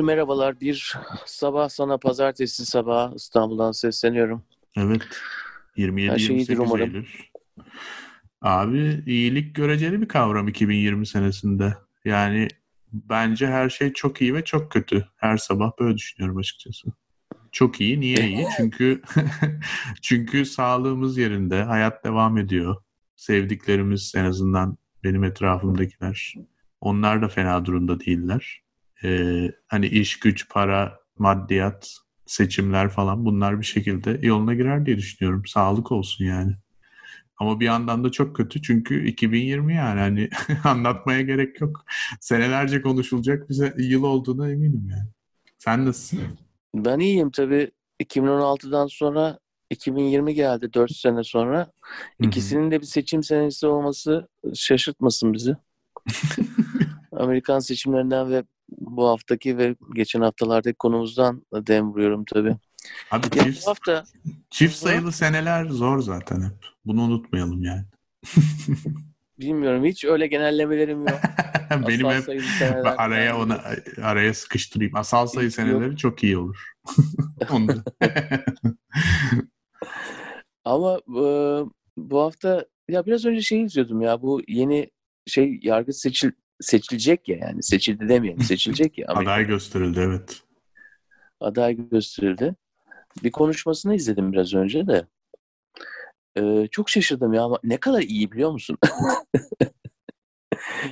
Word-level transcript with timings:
Mahir 0.00 0.16
merhabalar. 0.16 0.60
Bir 0.60 0.96
sabah 1.26 1.68
sana 1.68 1.98
pazartesi 1.98 2.66
sabahı 2.66 3.14
İstanbul'dan 3.16 3.72
sesleniyorum. 3.72 4.42
Evet. 4.76 5.02
27 5.76 6.12
Her 6.12 6.18
şey 6.18 6.36
iyidir 6.36 6.52
28 6.52 6.58
umarım. 6.58 6.94
Eylül. 6.94 7.06
Abi 8.42 9.02
iyilik 9.06 9.54
göreceli 9.54 10.00
bir 10.00 10.08
kavram 10.08 10.48
2020 10.48 11.06
senesinde. 11.06 11.74
Yani 12.04 12.48
bence 12.92 13.46
her 13.46 13.68
şey 13.68 13.92
çok 13.92 14.20
iyi 14.20 14.34
ve 14.34 14.44
çok 14.44 14.72
kötü. 14.72 15.08
Her 15.16 15.36
sabah 15.36 15.72
böyle 15.80 15.96
düşünüyorum 15.96 16.36
açıkçası. 16.36 16.88
Çok 17.52 17.80
iyi. 17.80 18.00
Niye 18.00 18.28
iyi? 18.28 18.46
Çünkü 18.56 19.02
çünkü 20.02 20.44
sağlığımız 20.44 21.18
yerinde, 21.18 21.62
hayat 21.62 22.04
devam 22.04 22.38
ediyor. 22.38 22.76
Sevdiklerimiz 23.16 24.12
en 24.16 24.24
azından 24.24 24.78
benim 25.04 25.24
etrafımdakiler. 25.24 26.34
Onlar 26.80 27.22
da 27.22 27.28
fena 27.28 27.64
durumda 27.64 28.00
değiller. 28.00 28.62
Ee, 29.04 29.52
hani 29.68 29.86
iş, 29.86 30.18
güç, 30.18 30.48
para, 30.48 30.98
maddiyat, 31.18 31.96
seçimler 32.26 32.88
falan 32.88 33.24
bunlar 33.24 33.60
bir 33.60 33.66
şekilde 33.66 34.18
yoluna 34.22 34.54
girer 34.54 34.86
diye 34.86 34.96
düşünüyorum. 34.96 35.46
Sağlık 35.46 35.92
olsun 35.92 36.24
yani. 36.24 36.52
Ama 37.36 37.60
bir 37.60 37.64
yandan 37.64 38.04
da 38.04 38.10
çok 38.12 38.36
kötü 38.36 38.62
çünkü 38.62 39.06
2020 39.06 39.74
yani 39.74 40.00
hani 40.00 40.28
anlatmaya 40.64 41.20
gerek 41.20 41.60
yok. 41.60 41.84
Senelerce 42.20 42.82
konuşulacak 42.82 43.48
bize 43.50 43.74
yıl 43.78 44.02
olduğuna 44.02 44.50
eminim 44.50 44.88
yani. 44.90 45.08
Sen 45.58 45.86
nasılsın? 45.86 46.20
Ben 46.74 46.98
iyiyim 46.98 47.30
tabii. 47.30 47.70
2016'dan 48.02 48.86
sonra 48.86 49.38
2020 49.70 50.34
geldi 50.34 50.72
4 50.74 50.96
sene 50.96 51.24
sonra. 51.24 51.72
İkisinin 52.20 52.70
de 52.70 52.80
bir 52.80 52.86
seçim 52.86 53.22
senesi 53.22 53.66
olması 53.66 54.28
şaşırtmasın 54.54 55.32
bizi. 55.32 55.56
Amerikan 57.12 57.58
seçimlerinden 57.58 58.30
ve 58.30 58.44
bu 58.78 59.08
haftaki 59.08 59.58
ve 59.58 59.76
geçen 59.94 60.20
haftalardaki 60.20 60.76
konumuzdan 60.76 61.46
dem 61.52 61.90
vuruyorum 61.90 62.24
tabii. 62.24 62.56
Abi 63.10 63.26
Ya 63.36 63.44
çift, 63.44 63.66
hafta 63.66 64.04
çift 64.50 64.76
sayılı 64.76 65.12
seneler 65.12 65.66
zor 65.66 65.98
zaten 65.98 66.42
hep. 66.42 66.66
Bunu 66.84 67.02
unutmayalım 67.02 67.62
yani. 67.62 67.84
bilmiyorum 69.40 69.84
hiç 69.84 70.04
öyle 70.04 70.26
genellemelerim 70.26 71.06
yok. 71.06 71.20
Benim 71.88 72.06
Asal 72.06 72.32
hep 72.32 72.42
araya 73.00 73.38
ona 73.38 73.64
araya 74.02 74.34
sıkıştırayım. 74.34 74.96
Asal 74.96 75.26
sayı 75.26 75.44
Yok. 75.46 75.52
seneleri 75.54 75.96
çok 75.96 76.24
iyi 76.24 76.38
olur. 76.38 76.72
Ama 80.64 80.96
e, 80.96 81.24
bu 81.96 82.20
hafta 82.20 82.66
ya 82.88 83.06
biraz 83.06 83.24
önce 83.26 83.42
şey 83.42 83.62
izliyordum 83.62 84.00
ya 84.00 84.22
bu 84.22 84.42
yeni 84.48 84.90
şey 85.26 85.60
yargı 85.62 85.92
seçil 85.92 86.30
seçilecek 86.60 87.28
ya 87.28 87.36
yani 87.36 87.62
seçildi 87.62 88.08
demeyelim 88.08 88.42
seçilecek 88.42 88.98
ya 88.98 89.06
Amerika'da. 89.08 89.34
Aday 89.34 89.46
gösterildi 89.46 90.00
evet. 90.00 90.40
aday 91.40 91.88
gösterildi. 91.90 92.54
Bir 93.24 93.30
konuşmasını 93.30 93.94
izledim 93.94 94.32
biraz 94.32 94.54
önce 94.54 94.86
de. 94.86 95.06
E, 96.36 96.66
çok 96.70 96.90
şaşırdım 96.90 97.32
ya 97.32 97.42
ama 97.42 97.58
ne 97.64 97.76
kadar 97.76 98.02
iyi 98.02 98.32
biliyor 98.32 98.50
musun? 98.50 98.78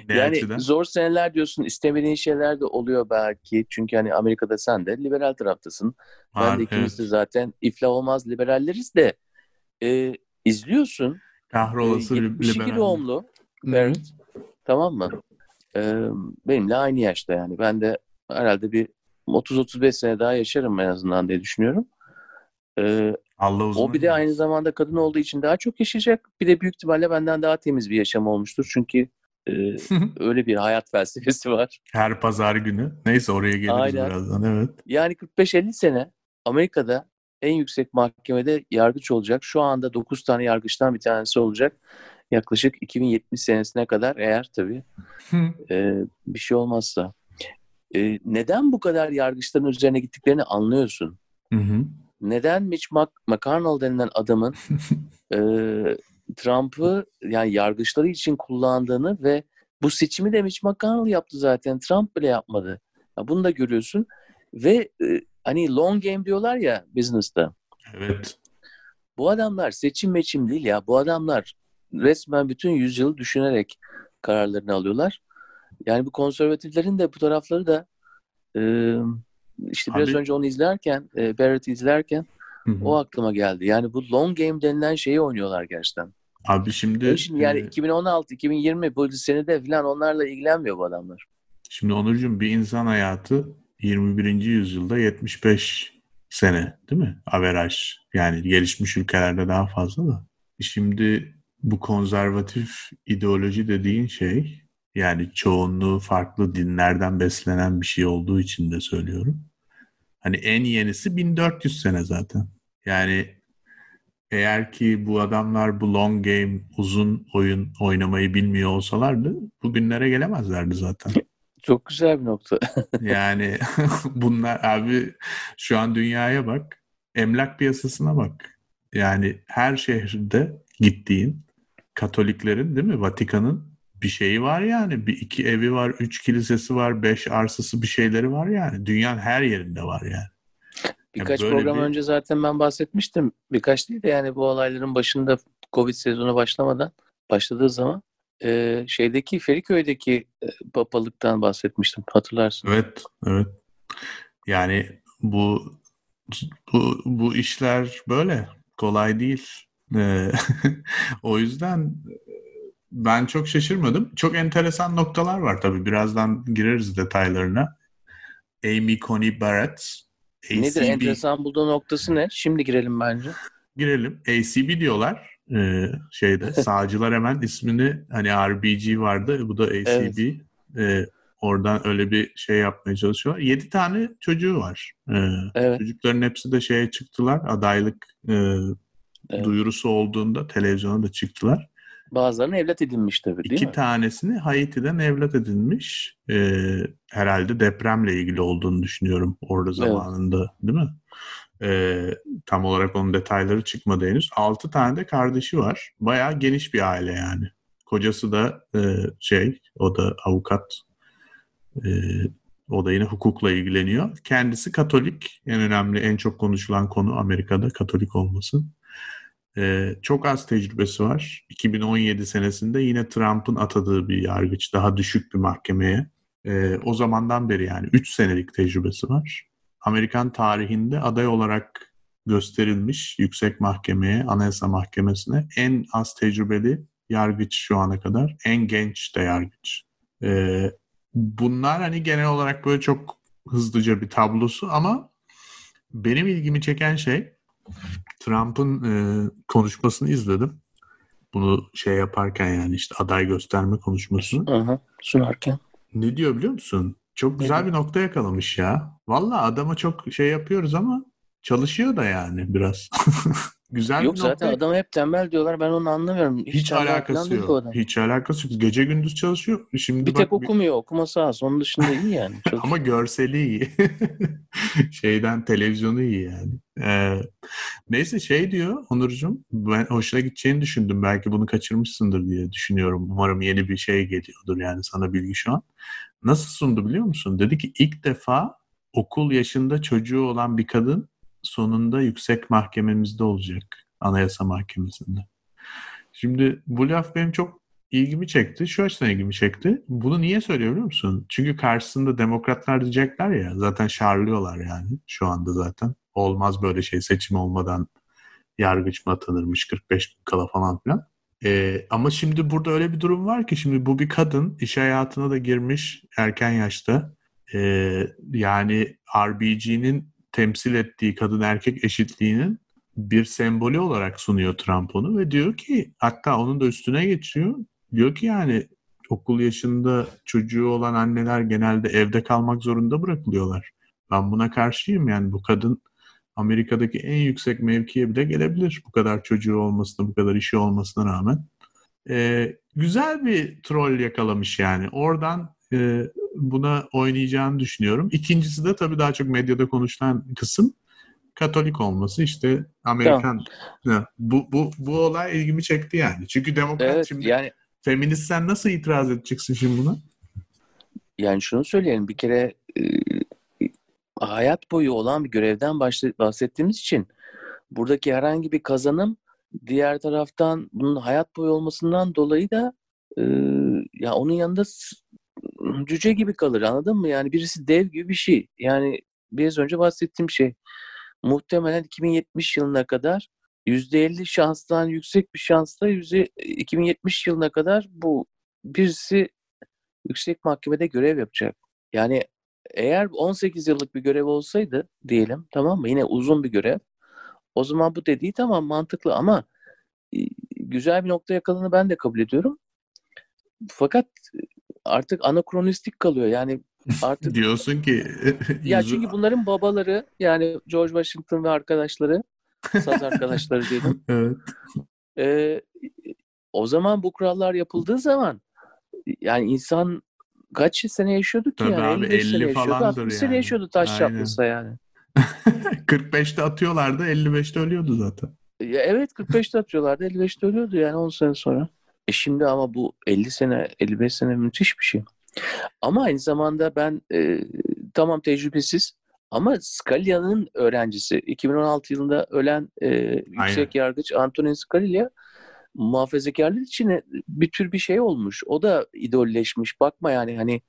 Yani 0.08 0.36
açıdan? 0.36 0.58
zor 0.58 0.84
seneler 0.84 1.34
diyorsun 1.34 1.62
istemediğin 1.62 2.14
şeyler 2.14 2.60
de 2.60 2.64
oluyor 2.64 3.10
belki. 3.10 3.66
Çünkü 3.70 3.96
hani 3.96 4.14
Amerika'da 4.14 4.58
sen 4.58 4.86
de 4.86 4.98
liberal 4.98 5.32
taraftasın. 5.32 5.94
Ben 6.36 6.42
Var, 6.42 6.58
de 6.58 6.62
ikimiz 6.62 6.98
de 6.98 7.02
evet. 7.02 7.10
zaten 7.10 7.54
iflah 7.60 7.88
olmaz 7.88 8.28
liberalleriz 8.28 8.94
de 8.94 9.16
e, 9.82 10.14
izliyorsun. 10.44 11.14
E, 11.14 11.18
Kahrolası 11.48 12.14
72 12.14 12.54
liberal. 12.54 12.76
doğumlu 12.76 13.24
Hı 13.64 13.70
hı. 13.70 13.72
Barrett. 13.72 14.14
Tamam 14.64 14.94
mı? 14.94 15.10
Ee, 15.76 16.04
benimle 16.46 16.76
aynı 16.76 17.00
yaşta 17.00 17.32
yani. 17.32 17.58
Ben 17.58 17.80
de 17.80 17.98
herhalde 18.30 18.72
bir 18.72 18.88
30-35 19.26 19.92
sene 19.92 20.18
daha 20.18 20.32
yaşarım 20.32 20.80
en 20.80 20.88
azından 20.88 21.28
diye 21.28 21.40
düşünüyorum. 21.40 21.86
Ee, 22.78 23.16
Allah 23.38 23.64
uzun 23.64 23.82
o 23.82 23.92
bir 23.92 24.02
de 24.02 24.12
aynı 24.12 24.34
zamanda 24.34 24.72
kadın 24.72 24.96
olduğu 24.96 25.18
için 25.18 25.42
daha 25.42 25.56
çok 25.56 25.80
yaşayacak. 25.80 26.30
Bir 26.40 26.46
de 26.46 26.60
büyük 26.60 26.74
ihtimalle 26.74 27.10
benden 27.10 27.42
daha 27.42 27.56
temiz 27.56 27.90
bir 27.90 27.96
yaşam 27.96 28.26
olmuştur. 28.26 28.70
Çünkü 28.74 29.08
e, 29.48 29.52
öyle 30.20 30.46
bir 30.46 30.56
hayat 30.56 30.90
felsefesi 30.90 31.50
var. 31.50 31.78
Her 31.92 32.20
pazar 32.20 32.56
günü. 32.56 32.92
Neyse 33.06 33.32
oraya 33.32 33.56
geliriz 33.56 33.94
Aynen. 33.94 34.06
birazdan 34.06 34.42
evet. 34.42 34.70
Yani 34.86 35.12
45-50 35.12 35.72
sene 35.72 36.10
Amerika'da 36.44 37.08
en 37.42 37.52
yüksek 37.52 37.94
mahkemede 37.94 38.64
yargıç 38.70 39.10
olacak. 39.10 39.44
Şu 39.44 39.60
anda 39.60 39.94
9 39.94 40.24
tane 40.24 40.44
yargıçtan 40.44 40.94
bir 40.94 41.00
tanesi 41.00 41.40
olacak. 41.40 41.76
Yaklaşık 42.30 42.74
2070 42.80 43.40
senesine 43.42 43.86
kadar 43.86 44.16
eğer 44.16 44.50
tabii 44.56 44.82
e, 45.70 45.94
bir 46.26 46.38
şey 46.38 46.56
olmazsa. 46.56 47.12
E, 47.94 48.18
neden 48.24 48.72
bu 48.72 48.80
kadar 48.80 49.08
yargıçların 49.10 49.66
üzerine 49.66 50.00
gittiklerini 50.00 50.42
anlıyorsun. 50.42 51.18
Hı 51.52 51.58
hı. 51.58 51.84
Neden 52.20 52.62
Mitch 52.62 52.86
Mc- 52.86 53.10
McConnell 53.26 53.80
denilen 53.80 54.08
adamın 54.14 54.54
e, 55.34 55.38
Trump'ı 56.36 57.06
yani 57.22 57.52
yargıçları 57.52 58.08
için 58.08 58.36
kullandığını 58.36 59.18
ve 59.22 59.42
bu 59.82 59.90
seçimi 59.90 60.32
de 60.32 60.42
Mitch 60.42 60.64
McConnell 60.64 61.10
yaptı 61.12 61.38
zaten. 61.38 61.78
Trump 61.78 62.16
bile 62.16 62.26
yapmadı. 62.26 62.80
Ya 63.18 63.28
bunu 63.28 63.44
da 63.44 63.50
görüyorsun. 63.50 64.06
Ve 64.54 64.88
e, 65.02 65.20
hani 65.44 65.76
long 65.76 66.04
game 66.04 66.24
diyorlar 66.24 66.56
ya 66.56 66.84
business'ta. 66.96 67.52
Evet. 67.94 68.38
Bu 69.18 69.30
adamlar 69.30 69.70
seçim 69.70 70.10
meçim 70.10 70.48
değil 70.48 70.64
ya. 70.64 70.86
Bu 70.86 70.98
adamlar 70.98 71.54
resmen 71.94 72.48
bütün 72.48 72.70
yüzyılı 72.70 73.18
düşünerek 73.18 73.78
kararlarını 74.22 74.74
alıyorlar. 74.74 75.22
Yani 75.86 76.06
bu 76.06 76.10
konservatiflerin 76.10 76.98
de 76.98 77.14
bu 77.14 77.18
tarafları 77.18 77.66
da 77.66 77.86
e, 78.56 78.62
işte 79.70 79.94
biraz 79.94 80.08
Abi- 80.08 80.16
önce 80.16 80.32
onu 80.32 80.46
izlerken, 80.46 81.10
e, 81.16 81.38
Barrett'i 81.38 81.72
izlerken 81.72 82.26
Hı 82.64 82.70
hı. 82.72 82.84
o 82.84 82.96
aklıma 82.96 83.32
geldi. 83.32 83.66
Yani 83.66 83.92
bu 83.92 84.10
long 84.12 84.38
game 84.38 84.62
denilen 84.62 84.94
şeyi 84.94 85.20
oynuyorlar 85.20 85.62
gerçekten. 85.64 86.12
Abi 86.48 86.72
şimdi 86.72 87.06
Onun 87.06 87.14
için 87.14 87.36
yani 87.36 87.60
e, 87.60 87.66
2016, 87.66 88.34
2020 88.34 88.96
bu 88.96 89.12
senede 89.12 89.64
falan 89.64 89.84
onlarla 89.84 90.26
ilgilenmiyor 90.28 90.78
bu 90.78 90.84
adamlar. 90.84 91.24
Şimdi 91.70 91.92
Onurcuğum 91.92 92.40
bir 92.40 92.50
insan 92.50 92.86
hayatı 92.86 93.48
21. 93.82 94.24
yüzyılda 94.42 94.98
75 94.98 95.92
sene 96.30 96.78
değil 96.90 97.02
mi? 97.02 97.18
Averaj. 97.26 97.96
Yani 98.14 98.42
gelişmiş 98.42 98.96
ülkelerde 98.96 99.48
daha 99.48 99.66
fazla 99.66 100.06
da. 100.08 100.26
Şimdi 100.60 101.34
bu 101.62 101.80
konservatif 101.80 102.70
ideoloji 103.06 103.68
dediğin 103.68 104.06
şey 104.06 104.62
yani 104.94 105.30
çoğunluğu 105.34 105.98
farklı 105.98 106.54
dinlerden 106.54 107.20
beslenen 107.20 107.80
bir 107.80 107.86
şey 107.86 108.06
olduğu 108.06 108.40
için 108.40 108.70
de 108.70 108.80
söylüyorum. 108.80 109.44
Hani 110.20 110.36
en 110.36 110.64
yenisi 110.64 111.16
1400 111.16 111.80
sene 111.80 112.04
zaten. 112.04 112.48
Yani 112.86 113.38
eğer 114.30 114.72
ki 114.72 115.06
bu 115.06 115.20
adamlar 115.20 115.80
bu 115.80 115.94
long 115.94 116.24
game, 116.24 116.60
uzun 116.76 117.26
oyun 117.34 117.72
oynamayı 117.80 118.34
bilmiyor 118.34 118.70
olsalardı 118.70 119.34
bugünlere 119.62 120.08
gelemezlerdi 120.08 120.74
zaten. 120.74 121.12
Çok 121.62 121.86
güzel 121.86 122.20
bir 122.20 122.24
nokta. 122.24 122.58
Yani 123.00 123.58
bunlar 124.14 124.64
abi 124.64 125.14
şu 125.56 125.78
an 125.78 125.94
dünyaya 125.94 126.46
bak. 126.46 126.82
Emlak 127.14 127.58
piyasasına 127.58 128.16
bak. 128.16 128.58
Yani 128.94 129.40
her 129.46 129.76
şehirde 129.76 130.62
gittiğin 130.80 131.47
Katoliklerin 131.98 132.76
değil 132.76 132.86
mi? 132.86 133.00
Vatikan'ın 133.00 133.64
bir 134.02 134.08
şeyi 134.08 134.42
var 134.42 134.60
yani. 134.60 135.06
Bir 135.06 135.16
iki 135.20 135.46
evi 135.46 135.72
var, 135.72 135.90
üç 135.98 136.22
kilisesi 136.22 136.74
var, 136.74 137.02
beş 137.02 137.28
arsası 137.28 137.82
bir 137.82 137.86
şeyleri 137.86 138.32
var 138.32 138.46
yani. 138.46 138.86
Dünyanın 138.86 139.18
her 139.18 139.42
yerinde 139.42 139.82
var 139.82 140.02
yani. 140.02 140.28
Birkaç 141.14 141.40
böyle 141.40 141.54
program 141.54 141.76
bir- 141.76 141.82
önce 141.82 142.02
zaten 142.02 142.42
ben 142.42 142.58
bahsetmiştim. 142.58 143.32
Birkaç 143.52 143.88
değil 143.88 144.02
de 144.02 144.08
yani 144.08 144.34
bu 144.34 144.44
olayların 144.46 144.94
başında 144.94 145.38
Covid 145.72 145.92
sezonu 145.94 146.34
başlamadan 146.34 146.92
başladığı 147.30 147.70
zaman 147.70 148.02
e, 148.44 148.84
şeydeki 148.88 149.38
Feriköy'deki 149.38 150.28
e, 150.42 150.46
papalıktan 150.74 151.42
bahsetmiştim. 151.42 152.04
Hatırlarsın. 152.12 152.68
Evet, 152.68 153.02
evet. 153.26 153.46
Yani 154.46 155.00
bu 155.20 155.72
bu, 156.72 156.98
bu 157.04 157.34
işler 157.36 158.00
böyle 158.08 158.48
kolay 158.76 159.20
değil. 159.20 159.46
O 161.22 161.38
yüzden 161.38 161.94
ben 162.92 163.26
çok 163.26 163.48
şaşırmadım. 163.48 164.14
Çok 164.16 164.36
enteresan 164.36 164.96
noktalar 164.96 165.38
var 165.38 165.60
tabii. 165.60 165.86
Birazdan 165.86 166.44
gireriz 166.54 166.96
detaylarına. 166.96 167.76
Amy 168.64 168.98
Coney 168.98 169.40
Barrett, 169.40 170.02
Nedir 170.50 170.80
ACB 170.80 170.88
enteresan 170.88 171.44
bulduğu 171.44 171.66
noktası 171.68 172.14
ne? 172.14 172.26
Şimdi 172.30 172.64
girelim 172.64 173.00
bence. 173.00 173.30
girelim. 173.76 174.20
ACB 174.28 174.80
diyorlar. 174.80 175.38
Ee, 175.54 175.86
şeyde 176.12 176.52
sağcılar 176.62 177.14
hemen 177.14 177.40
ismini 177.40 177.96
hani 178.12 178.28
RBG 178.28 178.98
vardı. 179.00 179.48
Bu 179.48 179.58
da 179.58 179.64
ACB. 179.64 180.18
Ee, 180.78 181.06
oradan 181.40 181.86
öyle 181.86 182.10
bir 182.10 182.32
şey 182.36 182.56
yapmaya 182.56 182.96
çalışıyorlar. 182.96 183.42
7 183.42 183.70
tane 183.70 184.08
çocuğu 184.20 184.58
var. 184.58 184.92
Ee, 185.10 185.14
Evet. 185.54 185.78
Çocukların 185.78 186.22
hepsi 186.22 186.52
de 186.52 186.60
şeye 186.60 186.90
çıktılar. 186.90 187.40
Adaylık 187.46 188.06
e, 188.28 188.34
Evet. 189.30 189.44
duyurusu 189.44 189.88
olduğunda 189.88 190.46
televizyona 190.46 191.02
da 191.02 191.12
çıktılar. 191.12 191.68
Bazılarını 192.12 192.56
evlat 192.56 192.82
edinmiş 192.82 193.20
tabii 193.20 193.44
değil 193.44 193.54
İki 193.54 193.66
mi? 193.66 193.72
tanesini 193.72 194.38
Haiti'den 194.38 194.98
evlat 194.98 195.34
edinmiş. 195.34 196.16
Ee, 196.30 196.80
herhalde 197.10 197.60
depremle 197.60 198.20
ilgili 198.20 198.40
olduğunu 198.40 198.82
düşünüyorum 198.82 199.36
orada 199.40 199.72
zamanında 199.72 200.36
evet. 200.36 200.50
değil 200.62 200.78
mi? 200.78 200.90
Ee, 201.62 202.14
tam 202.46 202.64
olarak 202.64 202.96
onun 202.96 203.14
detayları 203.14 203.64
çıkmadı 203.64 204.08
henüz. 204.08 204.30
Altı 204.36 204.70
tane 204.70 204.96
de 204.96 205.06
kardeşi 205.06 205.58
var. 205.58 205.92
Bayağı 206.00 206.38
geniş 206.38 206.74
bir 206.74 206.90
aile 206.90 207.12
yani. 207.12 207.44
Kocası 207.86 208.32
da 208.32 208.64
e, 208.74 208.80
şey, 209.20 209.60
o 209.78 209.96
da 209.96 210.16
avukat. 210.24 210.80
E, 211.76 211.90
o 212.70 212.84
da 212.84 212.92
yine 212.92 213.04
hukukla 213.04 213.50
ilgileniyor. 213.50 214.16
Kendisi 214.24 214.72
Katolik. 214.72 215.42
En 215.46 215.60
önemli, 215.60 215.98
en 215.98 216.16
çok 216.16 216.40
konuşulan 216.40 216.88
konu 216.88 217.18
Amerika'da 217.18 217.68
Katolik 217.70 218.16
olması. 218.16 218.62
Ee, 219.58 219.96
çok 220.02 220.26
az 220.26 220.46
tecrübesi 220.46 221.02
var. 221.02 221.46
2017 221.50 222.26
senesinde 222.26 222.80
yine 222.82 223.08
Trump'ın 223.08 223.56
atadığı 223.56 224.08
bir 224.08 224.22
yargıç. 224.22 224.74
Daha 224.74 224.96
düşük 224.96 225.34
bir 225.34 225.38
mahkemeye. 225.38 226.10
Ee, 226.44 226.76
o 226.84 226.94
zamandan 226.94 227.48
beri 227.48 227.64
yani 227.64 227.88
3 227.92 228.10
senelik 228.10 228.54
tecrübesi 228.54 229.08
var. 229.08 229.48
Amerikan 229.80 230.32
tarihinde 230.32 231.00
aday 231.00 231.26
olarak 231.26 231.94
gösterilmiş 232.26 233.18
yüksek 233.18 233.60
mahkemeye, 233.60 234.24
anayasa 234.24 234.68
mahkemesine 234.68 235.48
en 235.56 235.84
az 235.92 236.14
tecrübeli 236.14 236.84
yargıç 237.08 237.58
şu 237.58 237.76
ana 237.76 238.00
kadar. 238.00 238.36
En 238.44 238.66
genç 238.66 239.16
de 239.16 239.20
yargıç. 239.20 239.82
Ee, 240.22 240.70
bunlar 241.14 241.80
hani 241.80 242.02
genel 242.02 242.26
olarak 242.28 242.66
böyle 242.66 242.80
çok 242.80 243.18
hızlıca 243.48 244.00
bir 244.00 244.10
tablosu 244.10 244.68
ama 244.70 245.12
benim 245.94 246.26
ilgimi 246.26 246.60
çeken 246.60 246.96
şey 246.96 247.37
Trump'ın 248.20 248.84
e, 248.84 248.92
konuşmasını 249.48 250.10
izledim. 250.10 250.60
Bunu 251.34 251.70
şey 251.74 251.94
yaparken 251.94 252.54
yani 252.54 252.74
işte 252.74 252.94
aday 252.98 253.26
gösterme 253.26 253.76
konuşmasını. 253.76 254.54
Aha, 254.56 254.80
sunarken. 255.02 255.58
Ne 255.94 256.16
diyor 256.16 256.36
biliyor 256.36 256.52
musun? 256.52 256.96
Çok 257.14 257.40
güzel 257.40 257.66
bir 257.66 257.72
nokta 257.72 258.00
yakalamış 258.00 258.58
ya. 258.58 259.00
Valla 259.08 259.42
adama 259.42 259.74
çok 259.74 260.12
şey 260.12 260.28
yapıyoruz 260.28 260.74
ama 260.74 261.04
çalışıyor 261.48 261.96
da 261.96 262.04
yani 262.04 262.54
biraz. 262.54 262.88
güzel 263.70 264.04
yok 264.04 264.14
bir 264.14 264.20
zaten 264.20 264.48
nokta. 264.48 264.56
adama 264.56 264.76
hep 264.76 264.92
tembel 264.92 265.30
diyorlar. 265.30 265.60
Ben 265.60 265.70
onu 265.70 265.90
anlamıyorum. 265.90 266.38
Hiç, 266.38 266.54
Hiç 266.54 266.72
alakası 266.72 267.34
yok. 267.34 267.64
Hiç 267.74 267.98
alakası 267.98 268.52
yok. 268.52 268.60
Gece 268.60 268.84
gündüz 268.84 269.14
çalışıyor. 269.14 269.66
Şimdi 269.78 270.06
bir 270.06 270.14
bak, 270.14 270.16
tek 270.16 270.32
okumuyor. 270.32 270.74
Bir... 270.74 270.78
Okuması 270.78 271.22
az. 271.22 271.42
Onun 271.42 271.60
dışında 271.60 271.90
iyi 271.90 272.14
yani. 272.14 272.34
Çok... 272.50 272.64
Ama 272.64 272.76
görseli 272.76 273.46
iyi. 273.46 273.70
Şeyden 274.92 275.44
televizyonu 275.44 276.02
iyi 276.02 276.24
yani. 276.24 276.52
Ee, 276.82 277.22
neyse 277.90 278.20
şey 278.20 278.50
diyor 278.50 278.84
Onurcuğum. 278.90 279.38
Ben 279.52 279.86
hoşuna 279.86 280.20
gideceğini 280.20 280.60
düşündüm. 280.60 281.02
Belki 281.02 281.32
bunu 281.32 281.46
kaçırmışsındır 281.46 282.26
diye 282.26 282.52
düşünüyorum. 282.52 283.10
Umarım 283.10 283.40
yeni 283.40 283.68
bir 283.68 283.76
şey 283.76 284.04
geliyordur 284.06 284.56
yani 284.56 284.84
sana 284.84 285.12
bilgi 285.12 285.34
şu 285.34 285.52
an. 285.52 285.62
Nasıl 286.22 286.48
sundu 286.48 286.88
biliyor 286.88 287.04
musun? 287.04 287.38
Dedi 287.38 287.58
ki 287.58 287.72
ilk 287.78 288.04
defa 288.04 288.54
okul 288.92 289.32
yaşında 289.32 289.82
çocuğu 289.82 290.20
olan 290.20 290.58
bir 290.58 290.66
kadın 290.66 291.08
sonunda 291.42 292.00
yüksek 292.00 292.50
mahkememizde 292.50 293.24
olacak. 293.24 293.64
Anayasa 294.00 294.44
Mahkemesi'nde. 294.44 295.20
Şimdi 296.12 296.62
bu 296.66 296.88
laf 296.88 297.14
benim 297.14 297.32
çok 297.32 297.60
ilgimi 297.90 298.26
çekti. 298.26 298.68
Şu 298.68 298.82
açıdan 298.82 299.10
ilgimi 299.10 299.34
çekti. 299.34 299.82
Bunu 299.88 300.20
niye 300.20 300.40
söylüyor 300.40 300.70
biliyor 300.70 300.86
musun? 300.86 301.26
Çünkü 301.28 301.56
karşısında 301.56 302.18
demokratlar 302.18 302.80
diyecekler 302.80 303.30
ya 303.30 303.52
zaten 303.54 303.86
şarlıyorlar 303.86 304.58
yani 304.58 304.98
şu 305.06 305.26
anda 305.26 305.52
zaten. 305.52 305.94
Olmaz 306.14 306.62
böyle 306.62 306.82
şey 306.82 307.00
seçim 307.00 307.36
olmadan 307.36 307.88
yargıç 308.58 309.06
mı 309.06 309.12
atanırmış 309.12 309.68
45 309.68 310.14
gün 310.14 310.22
kala 310.24 310.46
falan 310.46 310.78
filan. 310.78 311.04
Ee, 311.44 311.86
ama 311.90 312.10
şimdi 312.10 312.50
burada 312.50 312.70
öyle 312.70 312.92
bir 312.92 313.00
durum 313.00 313.26
var 313.26 313.46
ki 313.46 313.56
şimdi 313.56 313.86
bu 313.86 313.98
bir 313.98 314.08
kadın 314.08 314.56
iş 314.60 314.76
hayatına 314.76 315.30
da 315.30 315.38
girmiş 315.38 316.04
erken 316.18 316.50
yaşta. 316.50 317.14
Ee, 317.54 318.06
yani 318.32 318.96
RBG'nin 319.16 320.12
temsil 320.32 320.74
ettiği 320.74 321.14
kadın 321.14 321.40
erkek 321.40 321.84
eşitliğinin 321.84 322.58
bir 322.96 323.24
sembolü 323.24 323.78
olarak 323.78 324.20
sunuyor 324.20 324.54
Trump 324.54 324.96
onu 324.96 325.18
ve 325.18 325.30
diyor 325.30 325.56
ki 325.56 325.92
hatta 325.98 326.38
onun 326.38 326.60
da 326.60 326.66
üstüne 326.66 327.06
geçiyor. 327.06 327.54
Diyor 327.94 328.14
ki 328.14 328.26
yani 328.26 328.68
okul 329.08 329.40
yaşında 329.40 330.06
çocuğu 330.24 330.68
olan 330.68 330.94
anneler 330.94 331.40
genelde 331.40 331.88
evde 331.88 332.22
kalmak 332.22 332.62
zorunda 332.62 333.02
bırakılıyorlar. 333.02 333.70
Ben 334.10 334.32
buna 334.32 334.50
karşıyım 334.50 335.08
yani 335.08 335.32
bu 335.32 335.42
kadın 335.42 335.82
Amerika'daki 336.36 336.98
en 336.98 337.16
yüksek 337.16 337.60
mevkiye 337.60 338.10
bile 338.10 338.24
gelebilir. 338.24 338.82
Bu 338.86 338.90
kadar 338.90 339.22
çocuğu 339.22 339.56
olmasına, 339.56 340.08
bu 340.08 340.14
kadar 340.14 340.34
işi 340.34 340.56
olmasına 340.56 341.04
rağmen. 341.04 341.44
Ee, 342.10 342.56
güzel 342.76 343.26
bir 343.26 343.62
troll 343.62 344.00
yakalamış 344.00 344.58
yani. 344.58 344.88
Oradan 344.92 345.54
e, 345.72 346.04
buna 346.40 346.84
oynayacağını 346.92 347.58
düşünüyorum. 347.58 348.08
İkincisi 348.12 348.64
de 348.64 348.76
tabii 348.76 348.98
daha 348.98 349.12
çok 349.12 349.28
medyada 349.28 349.68
konuşulan 349.68 350.34
kısım 350.34 350.74
Katolik 351.38 351.80
olması 351.80 352.22
işte 352.22 352.64
Amerikan 352.84 353.44
tamam. 353.84 354.06
bu 354.18 354.52
bu 354.52 354.70
bu 354.78 354.98
olay 355.00 355.40
ilgimi 355.40 355.62
çekti 355.62 355.96
yani. 355.96 356.28
Çünkü 356.28 356.56
demokrat 356.56 356.94
evet, 356.94 357.08
şimdi 357.08 357.28
yani 357.28 357.50
feminist 357.82 358.22
sen 358.22 358.46
nasıl 358.48 358.70
itiraz 358.70 359.10
edeceksin 359.10 359.54
şimdi 359.54 359.82
buna? 359.82 359.96
Yani 361.18 361.42
şunu 361.42 361.64
söyleyelim 361.64 362.08
bir 362.08 362.16
kere 362.16 362.54
e, 362.78 362.82
hayat 364.20 364.70
boyu 364.70 364.92
olan 364.92 365.24
bir 365.24 365.30
görevden 365.30 365.80
bahsettiğimiz 366.18 366.78
için 366.78 367.08
buradaki 367.70 368.14
herhangi 368.14 368.52
bir 368.52 368.62
kazanım 368.62 369.16
diğer 369.66 369.98
taraftan 369.98 370.70
bunun 370.72 370.96
hayat 370.96 371.36
boyu 371.36 371.50
olmasından 371.50 372.14
dolayı 372.14 372.50
da 372.50 372.72
e, 373.18 373.22
ya 373.94 374.12
onun 374.14 374.32
yanında 374.32 374.62
cüce 375.84 376.12
gibi 376.12 376.34
kalır 376.34 376.62
anladın 376.62 376.96
mı? 376.96 377.08
Yani 377.08 377.32
birisi 377.32 377.68
dev 377.68 377.86
gibi 377.86 378.08
bir 378.08 378.14
şey. 378.14 378.46
Yani 378.58 379.00
biraz 379.32 379.58
önce 379.58 379.78
bahsettiğim 379.78 380.30
şey. 380.30 380.54
Muhtemelen 381.22 381.82
2070 381.82 382.56
yılına 382.56 382.86
kadar 382.86 383.28
%50 383.66 384.26
şanstan 384.26 384.86
yüksek 384.86 385.34
bir 385.34 385.38
şansla 385.38 385.88
yüzde 385.88 386.28
2070 386.36 387.26
yılına 387.26 387.50
kadar 387.50 387.86
bu 387.90 388.26
birisi 388.64 389.28
yüksek 390.08 390.44
mahkemede 390.44 390.86
görev 390.86 391.18
yapacak. 391.18 391.56
Yani 391.92 392.22
eğer 392.74 393.08
18 393.12 393.68
yıllık 393.68 393.94
bir 393.94 394.00
görev 394.00 394.24
olsaydı 394.24 394.88
diyelim 395.08 395.48
tamam 395.50 395.80
mı? 395.80 395.88
Yine 395.88 396.04
uzun 396.04 396.44
bir 396.44 396.48
görev. 396.52 396.78
O 397.54 397.64
zaman 397.64 397.94
bu 397.94 398.06
dediği 398.06 398.32
tamam 398.32 398.64
mantıklı 398.66 399.14
ama 399.14 399.44
güzel 400.56 401.04
bir 401.04 401.08
nokta 401.08 401.34
yakaladığını 401.34 401.72
ben 401.72 401.90
de 401.90 401.96
kabul 401.96 402.20
ediyorum. 402.20 402.58
Fakat 403.68 404.06
artık 404.88 405.24
anakronistik 405.24 406.00
kalıyor. 406.00 406.26
Yani 406.26 406.60
artık 407.02 407.34
diyorsun 407.34 407.82
ki 407.82 408.04
ya 408.64 408.82
çünkü 408.82 409.10
bunların 409.10 409.46
babaları 409.46 410.06
yani 410.18 410.60
George 410.66 410.88
Washington 410.88 411.44
ve 411.44 411.50
arkadaşları 411.50 412.22
saz 412.72 413.02
arkadaşları 413.02 413.62
diyelim. 413.70 414.04
evet. 414.08 414.36
Ee, 415.18 415.60
o 416.52 416.66
zaman 416.66 417.02
bu 417.02 417.12
kurallar 417.12 417.54
yapıldığı 417.54 417.98
zaman 417.98 418.40
yani 419.20 419.50
insan 419.50 420.02
kaç 420.54 420.90
sene 420.90 421.12
yaşıyordu 421.12 421.50
ki 421.50 421.56
Tabii 421.56 421.72
yani? 421.72 421.84
Abi, 421.86 422.06
50 422.06 422.24
sene 422.24 422.42
yaşıyordu, 422.42 422.74
60 422.74 422.98
yani. 422.98 423.10
sene 423.10 423.36
yaşıyordu 423.36 423.68
taş 423.68 424.00
yapılsa 424.00 424.44
yani. 424.44 424.76
45'te 425.86 426.42
atıyorlardı, 426.42 427.02
55'te 427.02 427.60
ölüyordu 427.60 427.94
zaten. 427.94 428.30
Ya 428.60 428.82
evet 428.82 429.12
45'te 429.12 429.58
atıyorlardı, 429.58 430.04
55'te 430.04 430.46
ölüyordu 430.46 430.76
yani 430.76 430.96
10 430.96 431.08
sene 431.08 431.34
sonra. 431.34 431.68
E 432.08 432.12
şimdi 432.12 432.46
ama 432.46 432.74
bu 432.74 432.92
50 433.06 433.30
sene, 433.30 433.68
55 433.80 434.14
sene 434.14 434.36
müthiş 434.36 434.78
bir 434.78 434.84
şey. 434.84 435.02
Ama 435.82 436.02
aynı 436.02 436.18
zamanda 436.18 436.76
ben 436.76 437.02
e, 437.12 437.40
tamam 437.94 438.20
tecrübesiz 438.20 438.92
ama 439.30 439.56
Scalia'nın 439.60 440.48
öğrencisi 440.54 441.18
2016 441.18 441.92
yılında 441.92 442.26
ölen 442.30 442.68
e, 442.82 442.88
yüksek 443.26 443.58
Aynen. 443.58 443.70
yargıç 443.74 444.12
Antonin 444.12 444.52
Scalia 444.52 445.08
muhafazakarlar 445.74 446.60
için 446.60 447.02
bir 447.28 447.50
tür 447.50 447.72
bir 447.72 447.78
şey 447.78 448.00
olmuş. 448.00 448.42
O 448.46 448.62
da 448.62 448.86
idolleşmiş. 448.94 449.80
Bakma 449.80 450.10
yani 450.10 450.36
hani 450.36 450.62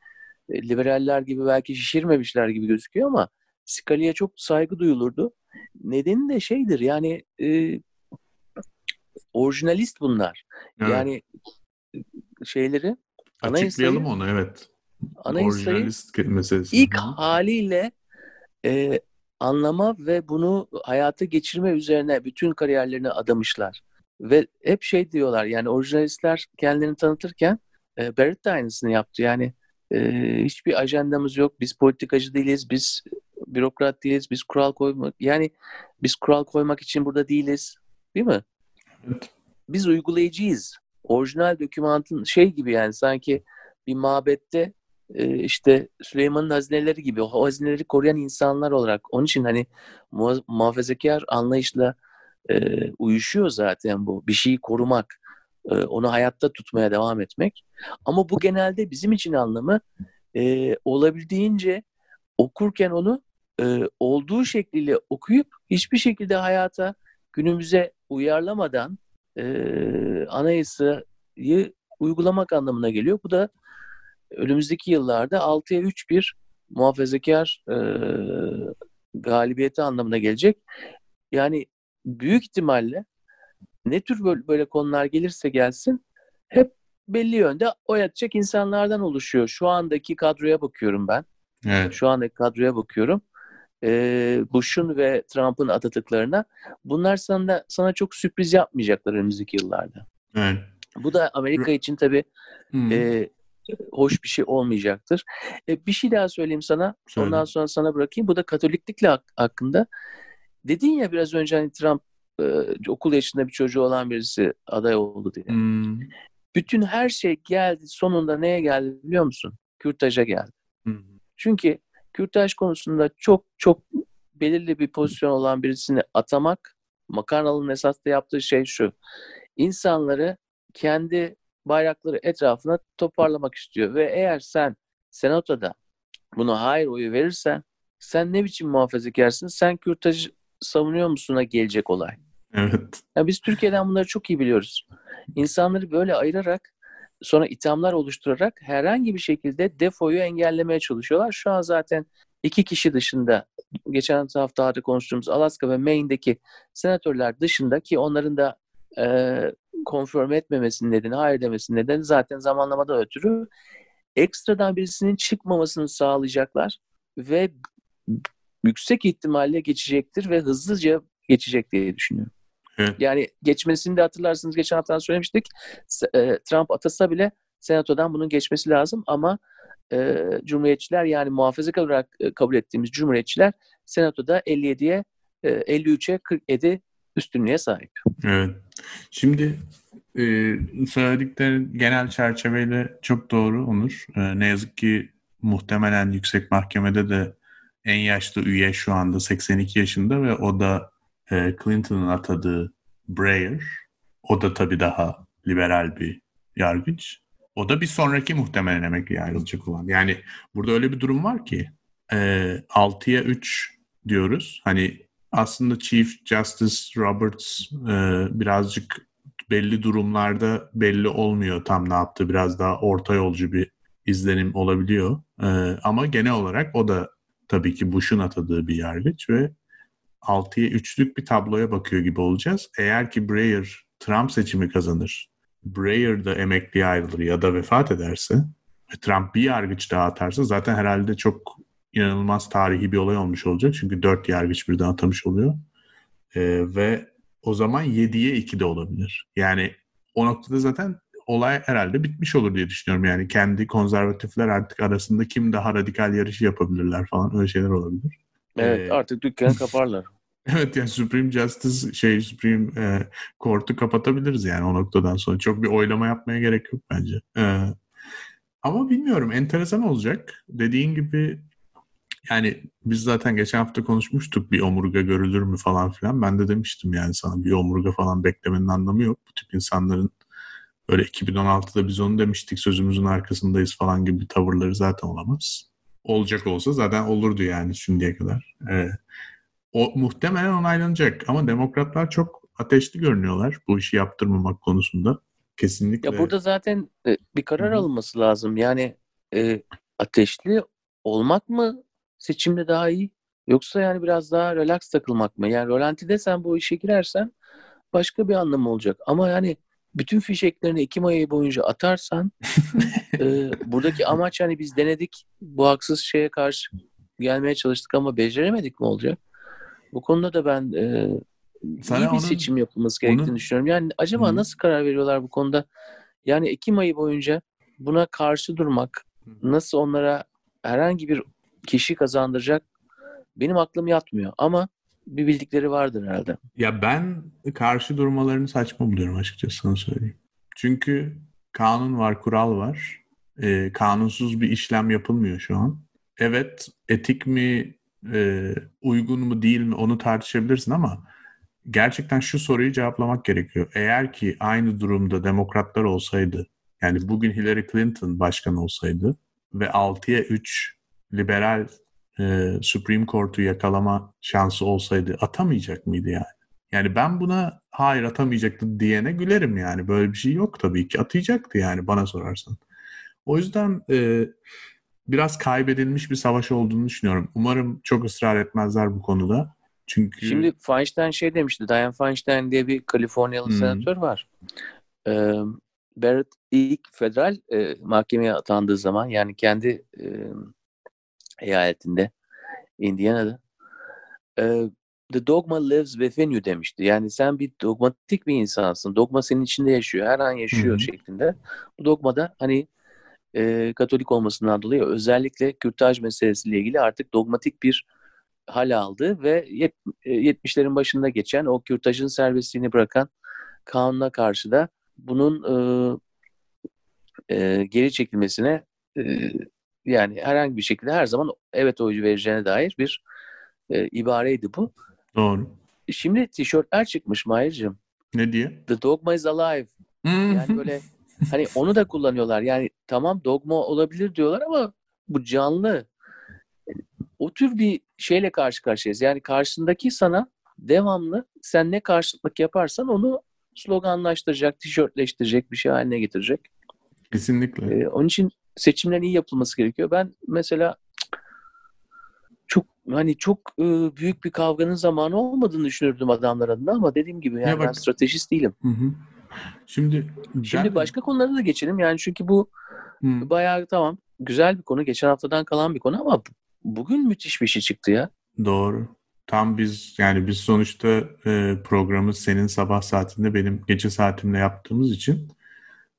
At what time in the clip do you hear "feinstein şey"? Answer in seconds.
380.60-381.36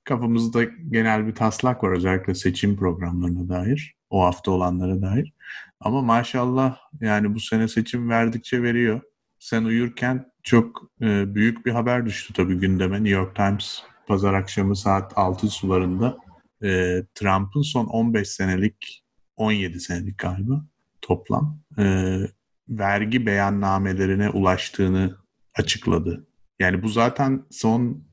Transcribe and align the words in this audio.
kafamızda 0.05 0.65
genel 0.65 1.27
bir 1.27 1.35
taslak 1.35 1.85
var 1.85 1.91
özellikle 1.93 2.35
seçim 2.35 2.77
programlarına 2.77 3.49
dair. 3.49 3.95
O 4.11 4.25
hafta 4.25 4.51
olanlara 4.51 5.03
dair. 5.03 5.33
Ama 5.81 6.03
maşallah 6.03 6.79
yani 7.01 7.35
bu 7.35 7.41
sene 7.41 7.69
seçim 7.69 8.11
verdikçe 8.11 8.63
veriyor. 8.63 9.01
Sen 9.39 9.65
uyurken 9.65 10.27
çok 10.43 10.91
e, 11.03 11.35
büyük 11.35 11.67
bir 11.67 11.71
haber 11.71 12.07
düştü 12.07 12.33
tabii 12.33 12.59
gündeme. 12.59 12.97
New 12.97 13.11
York 13.11 13.37
Times 13.37 13.83
pazar 14.07 14.35
akşamı 14.35 14.77
saat 14.77 15.13
6 15.17 15.49
sularında 15.49 16.19
e, 16.63 17.03
Trump'ın 17.15 17.63
son 17.63 17.87
15 17.87 18.29
senelik 18.29 19.05
17 19.37 19.81
senelik 19.81 20.19
galiba 20.19 20.65
toplam 21.03 21.61
e, 21.79 22.17
vergi 22.69 23.27
beyannamelerine 23.27 24.31
ulaştığını 24.31 25.17
açıkladı. 25.55 26.27
Yani 26.59 26.83
bu 26.83 26.89
zaten 26.89 27.43
son 27.51 28.05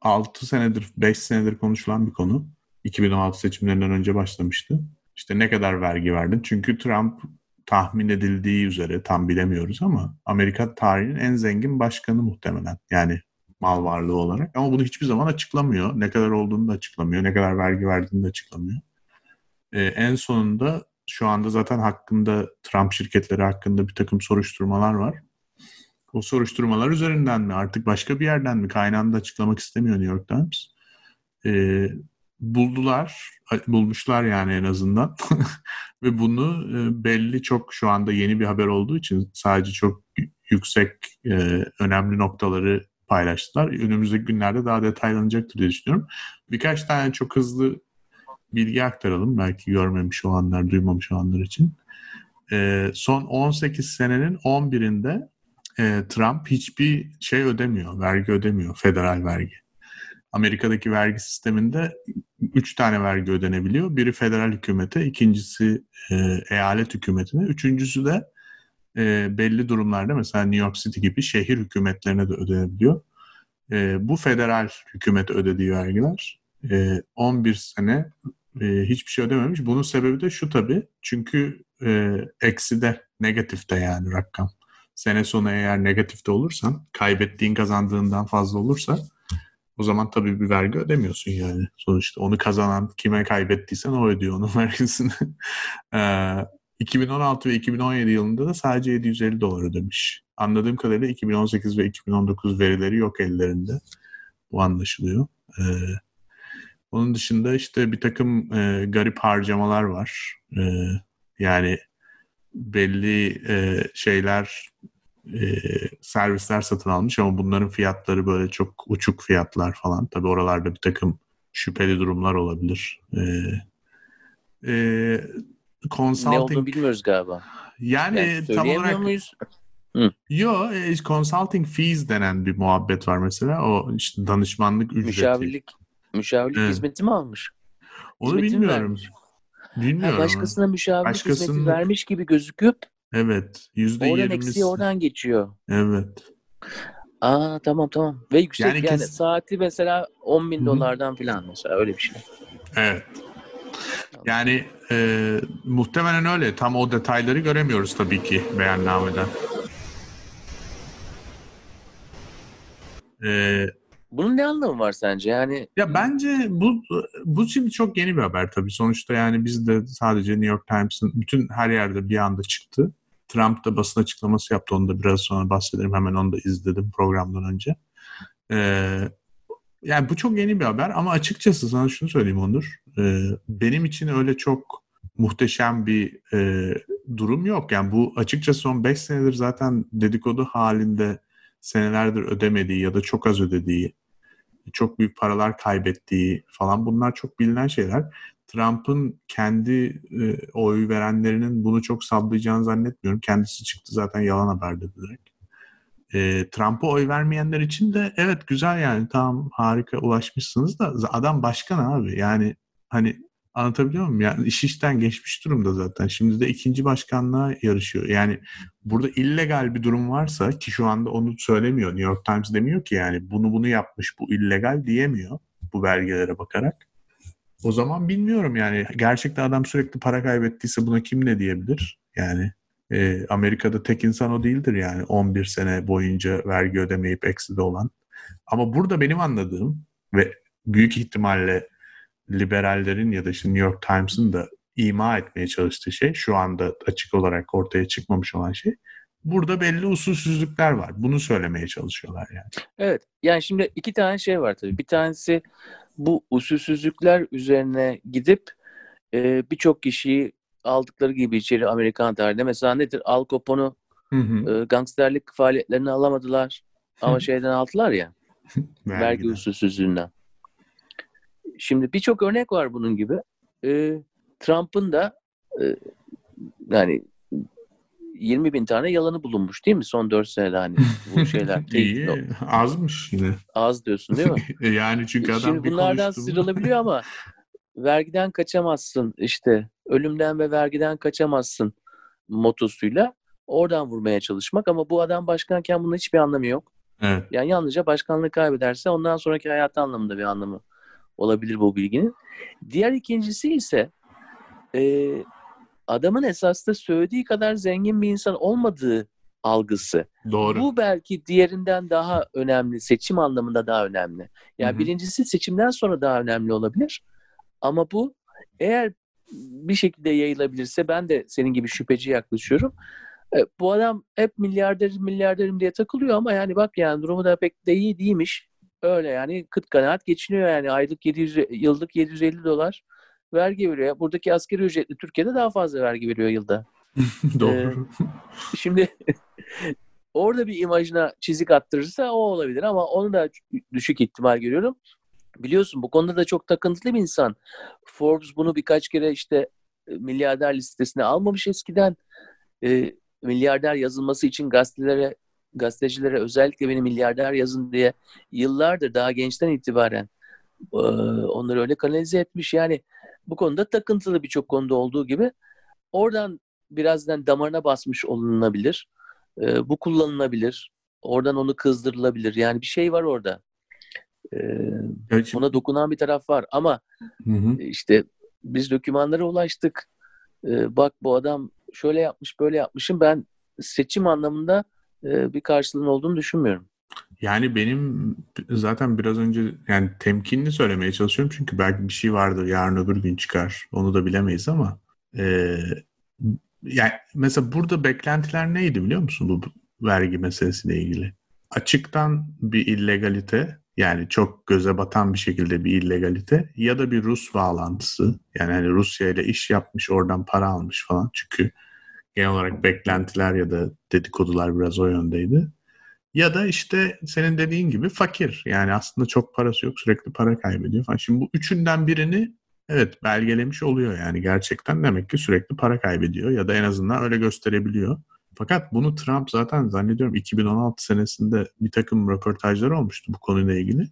6 0.00 0.46
senedir, 0.46 0.86
5 0.96 1.18
senedir 1.18 1.58
konuşulan 1.58 2.06
bir 2.06 2.12
konu. 2.12 2.48
2016 2.84 3.40
seçimlerinden 3.40 3.90
önce 3.90 4.14
başlamıştı. 4.14 4.80
İşte 5.16 5.38
ne 5.38 5.50
kadar 5.50 5.80
vergi 5.80 6.12
verdin? 6.12 6.40
Çünkü 6.44 6.78
Trump 6.78 7.22
tahmin 7.66 8.08
edildiği 8.08 8.66
üzere 8.66 9.02
tam 9.02 9.28
bilemiyoruz 9.28 9.82
ama 9.82 10.16
Amerika 10.24 10.74
tarihinin 10.74 11.16
en 11.16 11.36
zengin 11.36 11.80
başkanı 11.80 12.22
muhtemelen. 12.22 12.78
Yani 12.90 13.20
mal 13.60 13.84
varlığı 13.84 14.16
olarak. 14.16 14.56
Ama 14.56 14.72
bunu 14.72 14.84
hiçbir 14.84 15.06
zaman 15.06 15.26
açıklamıyor. 15.26 16.00
Ne 16.00 16.10
kadar 16.10 16.30
olduğunu 16.30 16.68
da 16.68 16.72
açıklamıyor. 16.72 17.22
Ne 17.24 17.34
kadar 17.34 17.58
vergi 17.58 17.86
verdiğini 17.86 18.24
de 18.24 18.28
açıklamıyor. 18.28 18.80
Ee, 19.72 19.82
en 19.82 20.14
sonunda 20.14 20.84
şu 21.10 21.26
anda 21.26 21.50
zaten 21.50 21.78
hakkında 21.78 22.46
Trump 22.62 22.92
şirketleri 22.92 23.42
hakkında 23.42 23.88
bir 23.88 23.94
takım 23.94 24.20
soruşturmalar 24.20 24.94
var. 24.94 25.22
O 26.18 26.22
soruşturmalar 26.22 26.90
üzerinden 26.90 27.40
mi 27.40 27.54
artık 27.54 27.86
başka 27.86 28.20
bir 28.20 28.24
yerden 28.24 28.58
mi 28.58 28.68
kaynağını 28.68 29.12
da 29.12 29.16
açıklamak 29.16 29.58
istemiyor 29.58 29.96
New 29.96 30.12
York 30.12 30.28
Times. 30.28 30.66
Ee, 31.46 31.88
buldular, 32.40 33.30
bulmuşlar 33.68 34.24
yani 34.24 34.52
en 34.52 34.64
azından. 34.64 35.16
Ve 36.02 36.18
bunu 36.18 36.66
e, 36.70 37.04
belli 37.04 37.42
çok 37.42 37.74
şu 37.74 37.88
anda 37.88 38.12
yeni 38.12 38.40
bir 38.40 38.44
haber 38.44 38.66
olduğu 38.66 38.98
için 38.98 39.30
sadece 39.34 39.72
çok 39.72 40.02
yüksek 40.50 40.92
e, 41.24 41.64
önemli 41.80 42.18
noktaları 42.18 42.86
paylaştılar. 43.06 43.68
Önümüzdeki 43.68 44.24
günlerde 44.24 44.64
daha 44.64 44.82
detaylanacaktır 44.82 45.58
diye 45.58 45.68
düşünüyorum. 45.68 46.08
Birkaç 46.50 46.84
tane 46.84 47.12
çok 47.12 47.36
hızlı 47.36 47.80
bilgi 48.52 48.84
aktaralım. 48.84 49.38
Belki 49.38 49.70
görmemiş 49.70 50.24
olanlar, 50.24 50.70
duymamış 50.70 51.12
olanlar 51.12 51.40
için. 51.40 51.74
E, 52.52 52.90
son 52.94 53.24
18 53.24 53.90
senenin 53.90 54.34
11'inde 54.36 55.28
Trump 56.08 56.50
hiçbir 56.50 57.10
şey 57.20 57.42
ödemiyor, 57.42 58.00
vergi 58.00 58.32
ödemiyor, 58.32 58.76
federal 58.76 59.24
vergi. 59.24 59.54
Amerika'daki 60.32 60.92
vergi 60.92 61.20
sisteminde 61.20 61.92
üç 62.54 62.74
tane 62.74 63.02
vergi 63.02 63.32
ödenebiliyor. 63.32 63.96
Biri 63.96 64.12
federal 64.12 64.52
hükümete, 64.52 65.06
ikincisi 65.06 65.84
e, 66.10 66.16
eyalet 66.50 66.94
hükümetine, 66.94 67.42
üçüncüsü 67.42 68.04
de 68.04 68.24
e, 68.96 69.28
belli 69.38 69.68
durumlarda 69.68 70.14
mesela 70.14 70.44
New 70.44 70.66
York 70.66 70.74
City 70.74 71.00
gibi 71.00 71.22
şehir 71.22 71.58
hükümetlerine 71.58 72.28
de 72.28 72.32
ödenebiliyor. 72.32 73.00
E, 73.72 74.08
bu 74.08 74.16
federal 74.16 74.68
hükümete 74.94 75.32
ödediği 75.32 75.70
vergiler 75.70 76.40
e, 76.70 77.02
11 77.16 77.54
sene 77.54 78.12
e, 78.60 78.66
hiçbir 78.66 79.10
şey 79.10 79.24
ödememiş. 79.24 79.66
Bunun 79.66 79.82
sebebi 79.82 80.20
de 80.20 80.30
şu 80.30 80.50
tabii. 80.50 80.86
Çünkü 81.02 81.64
e, 81.84 82.16
ekside, 82.42 83.02
negatifte 83.20 83.76
yani 83.76 84.12
rakam. 84.12 84.50
Sene 84.98 85.24
sonu 85.24 85.50
eğer 85.50 85.84
negatifte 85.84 86.30
olursan, 86.30 86.86
kaybettiğin 86.92 87.54
kazandığından 87.54 88.26
fazla 88.26 88.58
olursa 88.58 88.98
o 89.76 89.82
zaman 89.82 90.10
tabii 90.10 90.40
bir 90.40 90.50
vergi 90.50 90.78
ödemiyorsun 90.78 91.30
yani. 91.30 91.68
Sonuçta 91.76 92.20
onu 92.20 92.38
kazanan 92.38 92.90
kime 92.96 93.24
kaybettiysen 93.24 93.92
o 93.92 94.08
ödüyor 94.08 94.36
onun 94.36 94.50
vergisini. 94.56 95.12
2016 96.78 97.48
ve 97.48 97.54
2017 97.54 98.10
yılında 98.10 98.46
da 98.46 98.54
sadece 98.54 98.92
750 98.92 99.40
dolar 99.40 99.70
ödemiş. 99.70 100.22
Anladığım 100.36 100.76
kadarıyla 100.76 101.08
2018 101.08 101.78
ve 101.78 101.86
2019 101.86 102.60
verileri 102.60 102.96
yok 102.96 103.20
ellerinde. 103.20 103.80
Bu 104.52 104.62
anlaşılıyor. 104.62 105.26
Ee, 105.58 105.62
onun 106.90 107.14
dışında 107.14 107.54
işte 107.54 107.92
bir 107.92 108.00
takım 108.00 108.52
e, 108.52 108.86
garip 108.88 109.18
harcamalar 109.18 109.82
var. 109.82 110.40
E, 110.56 110.62
yani 111.38 111.78
belli 112.58 113.42
e, 113.48 113.84
şeyler 113.94 114.70
e, 115.34 115.58
servisler 116.00 116.60
satın 116.60 116.90
almış 116.90 117.18
ama 117.18 117.38
bunların 117.38 117.68
fiyatları 117.68 118.26
böyle 118.26 118.50
çok 118.50 118.84
uçuk 118.86 119.22
fiyatlar 119.22 119.78
falan. 119.82 120.06
Tabi 120.06 120.26
oralarda 120.26 120.74
bir 120.74 120.80
takım 120.80 121.18
şüpheli 121.52 121.98
durumlar 121.98 122.34
olabilir. 122.34 123.00
E, 123.16 123.22
e, 124.72 125.20
consulting... 125.90 126.34
Ne 126.34 126.40
olduğunu 126.40 126.66
bilmiyoruz 126.66 127.02
galiba. 127.02 127.42
Yani, 127.80 128.18
yani 128.18 128.46
tam 128.46 128.68
olarak... 128.68 128.98
muyuz? 128.98 129.32
Hı. 129.96 130.12
e, 130.74 130.96
consulting 130.96 131.66
fees 131.66 132.08
denen 132.08 132.46
bir 132.46 132.56
muhabbet 132.56 133.08
var 133.08 133.18
mesela. 133.18 133.62
O 133.62 133.94
işte 133.96 134.26
danışmanlık 134.26 134.92
ücreti. 134.92 135.06
Müşavirlik. 135.06 135.64
Müşavirlik 136.14 136.58
evet. 136.58 136.70
hizmeti 136.70 137.04
mi 137.04 137.10
almış? 137.10 137.50
Onu 138.20 138.30
Hizmetini 138.30 138.60
bilmiyorum. 138.60 138.82
Vermiş. 138.82 139.10
Bilmiyorum. 139.82 140.18
Ha, 140.18 140.24
başkasına 140.24 140.66
müşavirlik 140.66 141.06
Başkasının... 141.06 141.54
hizmeti 141.54 141.66
vermiş 141.66 142.04
gibi 142.04 142.26
gözüküp 142.26 142.76
Evet. 143.12 143.68
Yüzde 143.74 144.10
Oradan 144.10 144.30
eksiği 144.30 144.64
oradan 144.64 145.00
geçiyor. 145.00 145.48
Evet. 145.68 146.08
Aa 147.20 147.58
tamam 147.58 147.88
tamam. 147.88 148.20
Ve 148.32 148.40
yüksek 148.40 148.66
yani, 148.66 148.76
yani 148.76 148.98
kes... 148.98 149.10
saati 149.10 149.58
mesela 149.58 150.06
10 150.22 150.50
bin 150.50 150.58
Hı-hı. 150.58 150.66
dolardan 150.66 151.14
falan 151.14 151.44
mesela 151.48 151.74
öyle 151.76 151.96
bir 151.96 152.02
şey. 152.02 152.22
Evet. 152.76 153.02
Yani 154.26 154.64
e, 154.90 155.40
muhtemelen 155.64 156.26
öyle. 156.26 156.56
Tam 156.56 156.76
o 156.76 156.92
detayları 156.92 157.38
göremiyoruz 157.38 157.96
tabii 157.96 158.22
ki 158.22 158.44
beyannameden. 158.58 159.26
E, 163.24 163.30
Bunun 164.12 164.36
ne 164.36 164.46
anlamı 164.46 164.78
var 164.78 164.92
sence? 164.92 165.30
Yani 165.30 165.68
Ya 165.76 165.94
bence 165.94 166.46
bu 166.50 166.82
bu 167.24 167.48
şimdi 167.48 167.70
çok 167.70 167.96
yeni 167.96 168.16
bir 168.16 168.22
haber 168.22 168.50
tabii. 168.50 168.70
Sonuçta 168.70 169.14
yani 169.14 169.44
biz 169.44 169.66
de 169.66 169.86
sadece 169.86 170.32
New 170.32 170.46
York 170.46 170.66
Times'ın 170.66 171.12
bütün 171.14 171.48
her 171.48 171.70
yerde 171.70 172.08
bir 172.08 172.16
anda 172.16 172.42
çıktı. 172.42 172.92
Trump 173.28 173.64
da 173.64 173.76
basın 173.76 174.00
açıklaması 174.00 174.54
yaptı. 174.54 174.76
Onu 174.76 174.88
da 174.88 175.02
biraz 175.02 175.20
sonra 175.20 175.50
bahsederim. 175.50 175.94
Hemen 175.94 176.14
onu 176.14 176.32
da 176.32 176.36
izledim 176.44 176.90
programdan 176.96 177.44
önce. 177.44 177.76
Ee, 178.52 179.00
yani 179.82 180.08
bu 180.08 180.16
çok 180.16 180.38
yeni 180.38 180.60
bir 180.60 180.64
haber 180.64 180.90
ama 180.90 181.10
açıkçası 181.10 181.68
sana 181.68 181.88
şunu 181.88 182.08
söyleyeyim 182.08 182.38
Onur. 182.38 182.80
Ee, 182.98 183.22
benim 183.48 183.84
için 183.84 184.08
öyle 184.08 184.36
çok 184.36 184.82
muhteşem 185.18 185.86
bir 185.86 186.34
e, 186.34 186.74
durum 187.16 187.46
yok. 187.46 187.72
Yani 187.72 187.92
bu 187.92 188.12
açıkçası 188.16 188.60
son 188.60 188.84
5 188.84 188.98
senedir 188.98 189.32
zaten 189.32 189.84
dedikodu 189.92 190.44
halinde 190.44 191.18
senelerdir 191.60 192.22
ödemediği 192.22 192.80
ya 192.80 192.94
da 192.94 193.00
çok 193.00 193.26
az 193.26 193.40
ödediği, 193.40 193.94
çok 194.72 194.98
büyük 194.98 195.16
paralar 195.16 195.58
kaybettiği 195.58 196.44
falan 196.46 196.86
bunlar 196.86 197.14
çok 197.14 197.40
bilinen 197.40 197.66
şeyler. 197.66 198.04
Trump'ın 198.46 199.20
kendi 199.28 200.02
e, 200.20 200.50
oy 200.54 200.88
verenlerinin 200.88 201.64
bunu 201.64 201.82
çok 201.82 202.04
sallayacağını 202.04 202.64
zannetmiyorum. 202.64 203.20
Kendisi 203.20 203.64
çıktı 203.64 203.94
zaten 203.94 204.20
yalan 204.20 204.48
haber 204.48 204.80
dedi 204.80 204.92
direkt. 204.96 205.28
E, 206.14 206.50
Trump'a 206.50 206.86
oy 206.86 207.08
vermeyenler 207.08 207.60
için 207.60 207.94
de 207.94 208.12
evet 208.16 208.46
güzel 208.46 208.82
yani 208.82 209.08
tamam 209.08 209.48
harika 209.52 209.98
ulaşmışsınız 209.98 210.78
da 210.78 210.92
adam 211.10 211.42
başkan 211.42 211.78
abi. 211.78 212.18
Yani 212.18 212.56
hani 212.88 213.27
anlatabiliyor 213.54 214.04
muyum? 214.04 214.20
Yani 214.20 214.46
iş 214.46 214.64
işten 214.64 215.00
geçmiş 215.00 215.44
durumda 215.44 215.72
zaten. 215.72 216.06
Şimdi 216.06 216.40
de 216.40 216.48
ikinci 216.48 216.84
başkanlığa 216.84 217.54
yarışıyor. 217.62 218.08
Yani 218.08 218.40
burada 218.84 219.08
illegal 219.08 219.74
bir 219.74 219.82
durum 219.82 220.10
varsa 220.10 220.50
ki 220.50 220.70
şu 220.70 220.86
anda 220.86 221.10
onu 221.10 221.34
söylemiyor. 221.38 221.90
New 221.90 222.02
York 222.02 222.24
Times 222.24 222.54
demiyor 222.54 222.84
ki 222.84 222.94
yani 222.94 223.30
bunu 223.30 223.52
bunu 223.52 223.68
yapmış 223.68 224.14
bu 224.18 224.32
illegal 224.32 224.84
diyemiyor 224.86 225.38
bu 225.72 225.82
belgelere 225.82 226.38
bakarak. 226.38 226.88
O 227.64 227.72
zaman 227.72 228.08
bilmiyorum 228.08 228.56
yani 228.56 228.86
gerçekten 228.96 229.48
adam 229.48 229.64
sürekli 229.64 230.00
para 230.00 230.22
kaybettiyse 230.22 230.86
buna 230.86 231.02
kim 231.02 231.24
ne 231.24 231.38
diyebilir? 231.38 231.98
Yani 232.16 232.52
e, 232.92 233.26
Amerika'da 233.26 233.82
tek 233.82 234.04
insan 234.04 234.32
o 234.32 234.42
değildir 234.42 234.74
yani 234.74 235.04
11 235.04 235.44
sene 235.44 235.86
boyunca 235.86 236.42
vergi 236.46 236.80
ödemeyip 236.80 237.24
ekside 237.24 237.60
olan. 237.60 237.90
Ama 238.46 238.74
burada 238.74 239.00
benim 239.00 239.20
anladığım 239.20 239.84
ve 240.14 240.32
büyük 240.66 240.96
ihtimalle 240.96 241.68
liberallerin 242.30 243.12
ya 243.12 243.24
da 243.24 243.30
işte 243.30 243.48
New 243.48 243.64
York 243.64 243.82
Times'ın 243.82 244.32
da 244.32 244.48
ima 244.76 245.18
etmeye 245.18 245.46
çalıştığı 245.46 245.92
şey 245.92 246.14
şu 246.14 246.36
anda 246.36 246.74
açık 246.86 247.14
olarak 247.14 247.54
ortaya 247.54 247.88
çıkmamış 247.88 248.34
olan 248.34 248.52
şey 248.52 248.74
burada 249.24 249.60
belli 249.60 249.86
usulsüzlükler 249.86 250.72
var. 250.72 250.90
Bunu 250.96 251.20
söylemeye 251.20 251.66
çalışıyorlar 251.66 252.28
yani. 252.34 252.66
Evet. 252.78 253.02
Yani 253.22 253.42
şimdi 253.42 253.70
iki 253.76 253.92
tane 253.92 254.18
şey 254.18 254.40
var 254.40 254.54
tabii. 254.54 254.78
Bir 254.78 254.84
tanesi 254.84 255.42
bu 255.98 256.24
usulsüzlükler 256.30 257.26
üzerine 257.32 258.00
gidip 258.10 258.50
e, 259.14 259.50
birçok 259.50 259.82
kişiyi 259.82 260.32
aldıkları 260.64 261.12
gibi 261.12 261.36
içeri 261.36 261.68
Amerikan 261.68 262.14
tarihinde. 262.14 262.44
Mesela 262.44 262.74
nedir? 262.74 263.02
Al 263.04 263.24
Capone'u 263.30 263.76
e, 264.12 264.64
gangsterlik 264.64 265.34
faaliyetlerini 265.34 265.90
alamadılar. 265.90 266.62
Ama 267.02 267.20
şeyden 267.20 267.50
aldılar 267.50 267.90
ya. 267.90 268.12
vergi 268.86 269.28
usulsüzlüğünden. 269.28 270.10
Şimdi 271.58 271.92
birçok 271.92 272.22
örnek 272.22 272.52
var 272.52 272.72
bunun 272.72 272.96
gibi. 272.96 273.18
E, 273.64 274.02
Trump'ın 274.40 274.92
da 274.92 275.14
e, 275.60 275.76
yani 276.70 277.04
20 278.14 278.52
bin 278.52 278.64
tane 278.64 278.90
yalanı 278.90 279.22
bulunmuş 279.22 279.66
değil 279.66 279.76
mi 279.76 279.84
son 279.84 280.10
4 280.10 280.28
senede 280.28 280.56
hani 280.56 280.76
bu 281.14 281.26
şeyler. 281.26 281.62
İyi 281.72 282.08
azmış 282.48 283.12
yine. 283.12 283.34
Az 283.54 283.86
diyorsun 283.86 284.16
değil 284.16 284.30
mi? 284.30 284.42
yani 284.74 285.06
çünkü 285.06 285.32
adam 285.32 285.40
Şimdi 285.40 285.70
bunlardan 285.70 286.10
sıyrılabiliyor 286.10 286.78
ama 286.78 287.02
vergiden 287.76 288.30
kaçamazsın 288.30 289.14
işte 289.16 289.68
ölümden 289.86 290.38
ve 290.38 290.50
vergiden 290.50 290.96
kaçamazsın 290.96 291.72
motosuyla 292.28 293.14
oradan 293.46 293.86
vurmaya 293.86 294.20
çalışmak 294.20 294.68
ama 294.68 294.90
bu 294.90 295.00
adam 295.00 295.26
başkanken 295.26 295.84
bunun 295.84 295.96
hiçbir 295.96 296.18
anlamı 296.18 296.46
yok. 296.46 296.72
Evet. 297.02 297.24
Yani 297.30 297.48
yalnızca 297.48 297.86
başkanlığı 297.86 298.30
kaybederse 298.30 298.90
ondan 298.90 299.16
sonraki 299.16 299.48
hayatı 299.48 299.80
anlamında 299.80 300.18
bir 300.18 300.22
anlamı 300.22 300.60
olabilir 301.18 301.60
bu 301.60 301.76
bilginin. 301.76 302.14
Diğer 302.70 302.92
ikincisi 302.92 303.54
ise 303.54 303.90
e, 304.74 305.12
adamın 305.86 306.22
esasında 306.22 306.74
söylediği 306.74 307.24
kadar 307.24 307.54
zengin 307.54 308.02
bir 308.02 308.08
insan 308.08 308.42
olmadığı 308.42 309.08
algısı. 309.42 310.04
Doğru. 310.30 310.60
Bu 310.60 310.76
belki 310.76 311.26
diğerinden 311.26 311.90
daha 311.90 312.24
önemli, 312.34 312.80
seçim 312.80 313.18
anlamında 313.18 313.66
daha 313.66 313.86
önemli. 313.86 314.28
Yani 314.58 314.70
Hı-hı. 314.70 314.78
birincisi 314.78 315.24
seçimden 315.24 315.70
sonra 315.70 316.00
daha 316.00 316.20
önemli 316.20 316.52
olabilir. 316.52 317.02
Ama 317.60 317.90
bu 317.90 318.14
eğer 318.60 318.92
bir 319.32 319.74
şekilde 319.74 320.10
yayılabilirse 320.10 320.88
ben 320.88 321.08
de 321.08 321.24
senin 321.28 321.52
gibi 321.52 321.68
şüpheci 321.68 322.10
yaklaşıyorum. 322.10 322.72
E, 323.36 323.38
bu 323.60 323.72
adam 323.72 324.04
hep 324.14 324.38
milyarderim 324.38 325.04
milyarderim 325.04 325.60
diye 325.60 325.70
takılıyor 325.70 326.16
ama 326.16 326.32
yani 326.32 326.56
bak 326.56 326.78
yani 326.78 327.02
durumu 327.02 327.24
da 327.24 327.36
pek 327.36 327.66
de 327.66 327.74
iyi 327.74 327.98
değilmiş. 327.98 328.47
Öyle 328.82 329.08
yani 329.08 329.46
kıt 329.46 329.70
kanaat 329.70 330.06
geçiniyor 330.06 330.48
yani 330.48 330.70
aylık 330.70 331.06
700 331.06 331.36
yıllık 331.50 331.96
750 331.96 332.44
dolar 332.44 332.84
vergi 333.34 333.70
veriyor. 333.70 333.98
Buradaki 333.98 334.34
askeri 334.34 334.62
ücretli 334.62 334.96
Türkiye'de 334.96 335.34
daha 335.34 335.50
fazla 335.50 335.82
vergi 335.82 336.08
veriyor 336.08 336.28
yılda. 336.28 336.66
Doğru. 337.40 337.52
Ee, 337.52 338.06
şimdi 338.56 338.88
orada 340.14 340.46
bir 340.46 340.58
imajına 340.58 341.12
çizik 341.20 341.50
attırırsa 341.50 342.12
o 342.12 342.16
olabilir 342.16 342.62
ama 342.62 342.86
onu 342.86 343.12
da 343.12 343.28
düşük 343.72 344.00
ihtimal 344.00 344.38
görüyorum. 344.38 344.76
Biliyorsun 345.38 345.82
bu 345.82 345.90
konuda 345.90 346.16
da 346.16 346.24
çok 346.24 346.46
takıntılı 346.46 346.94
bir 346.94 347.00
insan. 347.00 347.36
Forbes 347.84 348.36
bunu 348.36 348.56
birkaç 348.56 348.88
kere 348.88 349.10
işte 349.10 349.48
e, 349.88 349.94
milyarder 349.94 350.56
listesine 350.56 351.04
almamış 351.04 351.46
eskiden. 351.46 351.96
E, 352.64 352.94
milyarder 353.22 353.74
yazılması 353.74 354.26
için 354.26 354.50
gazetelere 354.50 355.14
gazetecilere 355.54 356.20
özellikle 356.20 356.68
beni 356.68 356.82
milyarder 356.82 357.32
yazın 357.32 357.72
diye 357.72 357.92
yıllardır 358.32 358.94
daha 358.94 359.12
gençten 359.12 359.48
itibaren 359.48 360.08
e, 360.72 360.76
onları 361.26 361.60
öyle 361.60 361.74
kanalize 361.74 362.18
etmiş. 362.18 362.54
Yani 362.54 362.82
bu 363.26 363.36
konuda 363.36 363.64
takıntılı 363.64 364.22
birçok 364.22 364.48
konuda 364.48 364.74
olduğu 364.74 365.06
gibi 365.06 365.32
oradan 365.92 366.40
birazdan 366.70 367.26
damarına 367.26 367.64
basmış 367.64 368.04
olunabilir. 368.04 368.88
E, 369.40 369.68
bu 369.68 369.76
kullanılabilir. 369.76 370.72
Oradan 371.02 371.36
onu 371.36 371.56
kızdırılabilir. 371.56 372.34
Yani 372.34 372.60
bir 372.60 372.66
şey 372.66 372.92
var 372.92 373.02
orada. 373.02 373.42
E, 374.32 374.38
evet, 375.10 375.34
ona 375.34 375.52
dokunan 375.52 375.90
bir 375.90 375.96
taraf 375.96 376.28
var 376.30 376.44
ama 376.52 376.80
hı 377.24 377.30
hı. 377.30 377.62
işte 377.62 378.04
biz 378.44 378.70
dokümanlara 378.70 379.24
ulaştık. 379.24 379.88
E, 380.44 380.76
bak 380.76 380.92
bu 381.02 381.14
adam 381.14 381.50
şöyle 381.72 382.00
yapmış 382.00 382.40
böyle 382.40 382.56
yapmışım 382.56 383.00
ben 383.00 383.26
seçim 383.60 384.06
anlamında 384.06 384.64
e, 385.04 385.32
bir 385.32 385.40
karşılığın 385.40 385.86
olduğunu 385.86 386.16
düşünmüyorum. 386.16 386.68
Yani 387.20 387.54
benim 387.54 388.16
zaten 388.50 388.98
biraz 388.98 389.18
önce 389.18 389.54
yani 389.68 389.90
temkinli 390.00 390.52
söylemeye 390.52 390.92
çalışıyorum 390.92 391.34
çünkü 391.36 391.58
belki 391.58 391.88
bir 391.88 391.92
şey 391.92 392.12
vardır 392.12 392.46
yarın 392.46 392.76
öbür 392.76 392.96
gün 392.96 393.16
çıkar 393.16 393.66
onu 393.72 393.94
da 393.94 394.06
bilemeyiz 394.06 394.48
ama 394.48 394.80
e, 395.18 395.56
yani 396.62 396.92
mesela 397.14 397.52
burada 397.52 397.84
beklentiler 397.84 398.54
neydi 398.54 398.84
biliyor 398.84 399.00
musun 399.00 399.28
bu 399.28 399.40
vergi 399.86 400.18
meselesiyle 400.18 400.82
ilgili? 400.82 401.14
Açıktan 401.50 402.34
bir 402.40 402.66
illegalite 402.66 403.58
yani 403.76 404.08
çok 404.08 404.46
göze 404.46 404.78
batan 404.78 405.12
bir 405.12 405.18
şekilde 405.18 405.64
bir 405.64 405.82
illegalite 405.82 406.52
ya 406.56 406.78
da 406.78 406.90
bir 406.90 407.02
Rus 407.02 407.34
bağlantısı 407.34 408.20
yani 408.38 408.52
hani 408.52 408.68
Rusya 408.68 409.08
ile 409.08 409.24
iş 409.24 409.50
yapmış 409.50 409.90
oradan 409.90 410.24
para 410.24 410.48
almış 410.48 410.86
falan 410.88 411.10
çünkü 411.12 411.50
genel 412.18 412.30
olarak 412.30 412.64
beklentiler 412.64 413.34
ya 413.34 413.50
da 413.50 413.70
dedikodular 413.92 414.58
biraz 414.58 414.78
o 414.78 414.86
yöndeydi. 414.86 415.48
Ya 416.14 416.34
da 416.34 416.46
işte 416.46 416.98
senin 417.06 417.38
dediğin 417.38 417.70
gibi 417.70 417.88
fakir. 417.88 418.42
Yani 418.46 418.72
aslında 418.72 419.06
çok 419.06 419.34
parası 419.34 419.66
yok 419.66 419.80
sürekli 419.80 420.12
para 420.12 420.38
kaybediyor 420.38 420.84
falan. 420.84 420.96
Şimdi 420.96 421.20
bu 421.20 421.30
üçünden 421.34 421.86
birini 421.86 422.34
evet 422.68 423.02
belgelemiş 423.04 423.62
oluyor 423.62 423.98
yani 423.98 424.20
gerçekten 424.22 424.84
demek 424.84 425.10
ki 425.10 425.18
sürekli 425.18 425.56
para 425.56 425.80
kaybediyor 425.80 426.30
ya 426.30 426.48
da 426.48 426.54
en 426.54 426.64
azından 426.64 427.02
öyle 427.02 427.16
gösterebiliyor. 427.16 427.98
Fakat 428.34 428.72
bunu 428.72 428.94
Trump 428.94 429.30
zaten 429.30 429.68
zannediyorum 429.68 430.14
2016 430.14 430.84
senesinde 430.84 431.48
bir 431.60 431.70
takım 431.70 432.10
röportajlar 432.10 432.70
olmuştu 432.70 433.12
bu 433.12 433.18
konuyla 433.18 433.54
ilgili. 433.54 433.88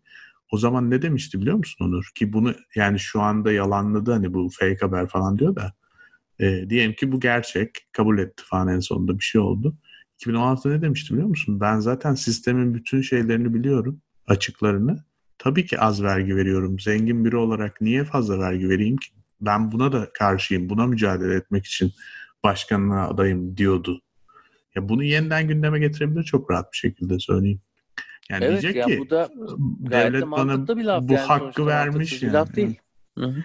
O 0.53 0.59
zaman 0.59 0.91
ne 0.91 1.03
demişti 1.03 1.41
biliyor 1.41 1.57
musun 1.57 1.85
Onur? 1.85 2.11
Ki 2.15 2.33
bunu 2.33 2.55
yani 2.75 2.99
şu 2.99 3.21
anda 3.21 3.53
yalanladı 3.53 4.13
hani 4.13 4.35
bu 4.35 4.49
fake 4.59 4.79
haber 4.81 5.07
falan 5.07 5.39
diyor 5.39 5.57
da 5.57 5.73
e, 6.41 6.71
diyelim 6.71 6.93
ki 6.93 7.13
bu 7.13 7.21
gerçek 7.21 7.71
kabul 7.93 8.19
etti 8.19 8.45
falan 8.47 8.69
en 8.69 8.81
sonunda 8.81 9.19
bir 9.19 9.25
şey 9.25 9.41
oldu. 9.41 9.77
2016'da 10.19 10.73
ne 10.73 10.83
demişti 10.83 11.13
biliyor 11.13 11.29
musun? 11.29 11.61
Ben 11.61 11.79
zaten 11.79 12.15
sistemin 12.15 12.75
bütün 12.75 13.01
şeylerini 13.01 13.55
biliyorum, 13.55 14.01
açıklarını. 14.27 15.05
Tabii 15.39 15.67
ki 15.67 15.81
az 15.81 16.03
vergi 16.03 16.37
veriyorum. 16.37 16.81
Zengin 16.81 17.25
biri 17.25 17.37
olarak 17.37 17.81
niye 17.81 18.05
fazla 18.05 18.39
vergi 18.39 18.69
vereyim 18.69 18.97
ki? 18.97 19.09
Ben 19.41 19.73
buna 19.73 19.93
da 19.93 20.13
karşıyım. 20.13 20.69
Buna 20.69 20.87
mücadele 20.87 21.35
etmek 21.35 21.67
için 21.67 21.93
başkanlığa 22.45 23.09
adayım 23.09 23.57
diyordu. 23.57 24.03
Ya 24.75 24.89
bunu 24.89 25.05
yeniden 25.05 25.49
gündeme 25.49 25.79
getirebilir 25.79 26.23
çok 26.23 26.51
rahat 26.51 26.73
bir 26.73 26.79
şekilde 26.79 27.19
söyleyeyim. 27.19 27.61
Yani 28.31 28.45
evet, 28.45 28.63
diyecek 28.63 28.77
ya 28.77 28.87
ki 28.87 28.99
bu 28.99 29.11
da 29.11 29.29
devlet 29.79 30.23
bana 30.23 30.69
bir 30.69 30.85
laf 30.85 31.09
bu 31.09 31.13
yani 31.13 31.27
hakkı 31.27 31.67
vermiş 31.67 32.23
bir 32.23 32.27
yani. 32.27 32.33
laf 32.33 32.57
değil. 32.57 32.79
Hı 33.19 33.27
hı. 33.27 33.45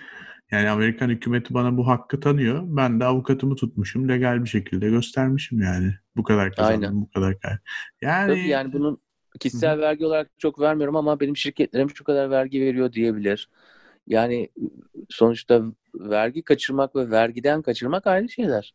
Yani 0.51 0.69
Amerikan 0.69 1.09
hükümeti 1.09 1.53
bana 1.53 1.77
bu 1.77 1.87
hakkı 1.87 2.19
tanıyor. 2.19 2.63
Ben 2.65 2.99
de 2.99 3.05
avukatımı 3.05 3.55
tutmuşum. 3.55 4.09
Legal 4.09 4.43
bir 4.43 4.49
şekilde 4.49 4.89
göstermişim 4.89 5.61
yani. 5.61 5.93
Bu 6.15 6.23
kadar 6.23 6.55
kazandım, 6.55 6.83
Aynen. 6.83 7.01
bu 7.01 7.09
kadar 7.09 7.39
kar. 7.39 7.59
Yani, 8.01 8.27
Tabii 8.27 8.47
yani 8.47 8.73
bunun 8.73 9.01
kişisel 9.39 9.79
vergi 9.79 10.05
olarak 10.05 10.29
çok 10.37 10.59
vermiyorum 10.59 10.95
ama 10.95 11.19
benim 11.19 11.37
şirketlerim 11.37 11.89
şu 11.89 12.03
kadar 12.03 12.29
vergi 12.29 12.61
veriyor 12.61 12.93
diyebilir. 12.93 13.49
Yani 14.07 14.49
sonuçta 15.09 15.63
vergi 15.95 16.41
kaçırmak 16.41 16.95
ve 16.95 17.11
vergiden 17.11 17.61
kaçırmak 17.61 18.07
ayrı 18.07 18.29
şeyler. 18.29 18.73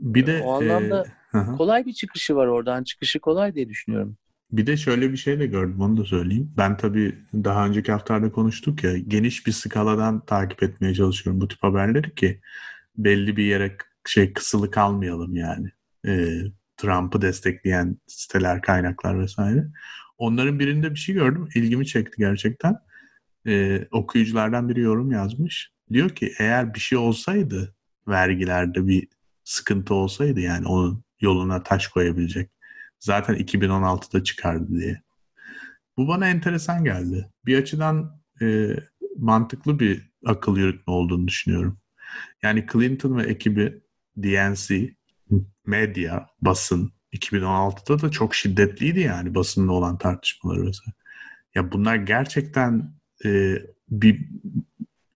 bir 0.00 0.26
de 0.26 0.42
O 0.44 0.52
anlamda 0.52 1.04
e. 1.34 1.56
Kolay 1.56 1.86
bir 1.86 1.92
çıkışı 1.92 2.36
var 2.36 2.46
oradan. 2.46 2.84
Çıkışı 2.84 3.20
kolay 3.20 3.54
diye 3.54 3.68
düşünüyorum. 3.68 4.16
Bir 4.52 4.66
de 4.66 4.76
şöyle 4.76 5.12
bir 5.12 5.16
şey 5.16 5.38
de 5.40 5.46
gördüm 5.46 5.80
onu 5.80 5.96
da 5.96 6.04
söyleyeyim. 6.04 6.54
Ben 6.56 6.76
tabii 6.76 7.18
daha 7.34 7.66
önceki 7.66 7.92
haftalarda 7.92 8.32
konuştuk 8.32 8.84
ya 8.84 8.98
geniş 8.98 9.46
bir 9.46 9.52
skaladan 9.52 10.24
takip 10.26 10.62
etmeye 10.62 10.94
çalışıyorum 10.94 11.40
bu 11.40 11.48
tip 11.48 11.62
haberleri 11.62 12.14
ki 12.14 12.40
belli 12.98 13.36
bir 13.36 13.44
yere 13.44 13.76
şey 14.06 14.32
kısılı 14.32 14.70
kalmayalım 14.70 15.36
yani. 15.36 15.68
Ee, 16.06 16.42
Trump'ı 16.76 17.22
destekleyen 17.22 17.96
siteler, 18.06 18.62
kaynaklar 18.62 19.20
vesaire. 19.20 19.66
Onların 20.18 20.58
birinde 20.58 20.90
bir 20.90 20.96
şey 20.96 21.14
gördüm. 21.14 21.48
ilgimi 21.54 21.86
çekti 21.86 22.16
gerçekten. 22.18 22.76
Ee, 23.46 23.88
okuyuculardan 23.90 24.68
biri 24.68 24.80
yorum 24.80 25.12
yazmış. 25.12 25.72
Diyor 25.92 26.10
ki 26.10 26.32
eğer 26.38 26.74
bir 26.74 26.80
şey 26.80 26.98
olsaydı 26.98 27.74
vergilerde 28.08 28.86
bir 28.86 29.08
sıkıntı 29.44 29.94
olsaydı 29.94 30.40
yani 30.40 30.66
onun 30.66 31.04
yoluna 31.20 31.62
taş 31.62 31.88
koyabilecek 31.88 32.50
zaten 33.02 33.36
2016'da 33.36 34.24
çıkardı 34.24 34.80
diye. 34.80 35.02
Bu 35.96 36.08
bana 36.08 36.28
enteresan 36.28 36.84
geldi. 36.84 37.30
Bir 37.46 37.58
açıdan 37.58 38.20
e, 38.42 38.76
mantıklı 39.16 39.78
bir 39.78 40.10
akıl 40.26 40.56
yürütme 40.56 40.92
olduğunu 40.92 41.28
düşünüyorum. 41.28 41.78
Yani 42.42 42.66
Clinton 42.72 43.16
ve 43.16 43.22
ekibi 43.22 43.82
DNC, 44.16 44.94
medya, 45.66 46.26
basın 46.40 46.92
2016'da 47.12 48.02
da 48.02 48.10
çok 48.10 48.34
şiddetliydi 48.34 49.00
yani 49.00 49.34
basınla 49.34 49.72
olan 49.72 49.98
tartışmaları 49.98 50.66
vesaire. 50.66 50.96
Ya 51.54 51.72
bunlar 51.72 51.96
gerçekten 51.96 52.94
e, 53.24 53.56
bir 53.88 54.28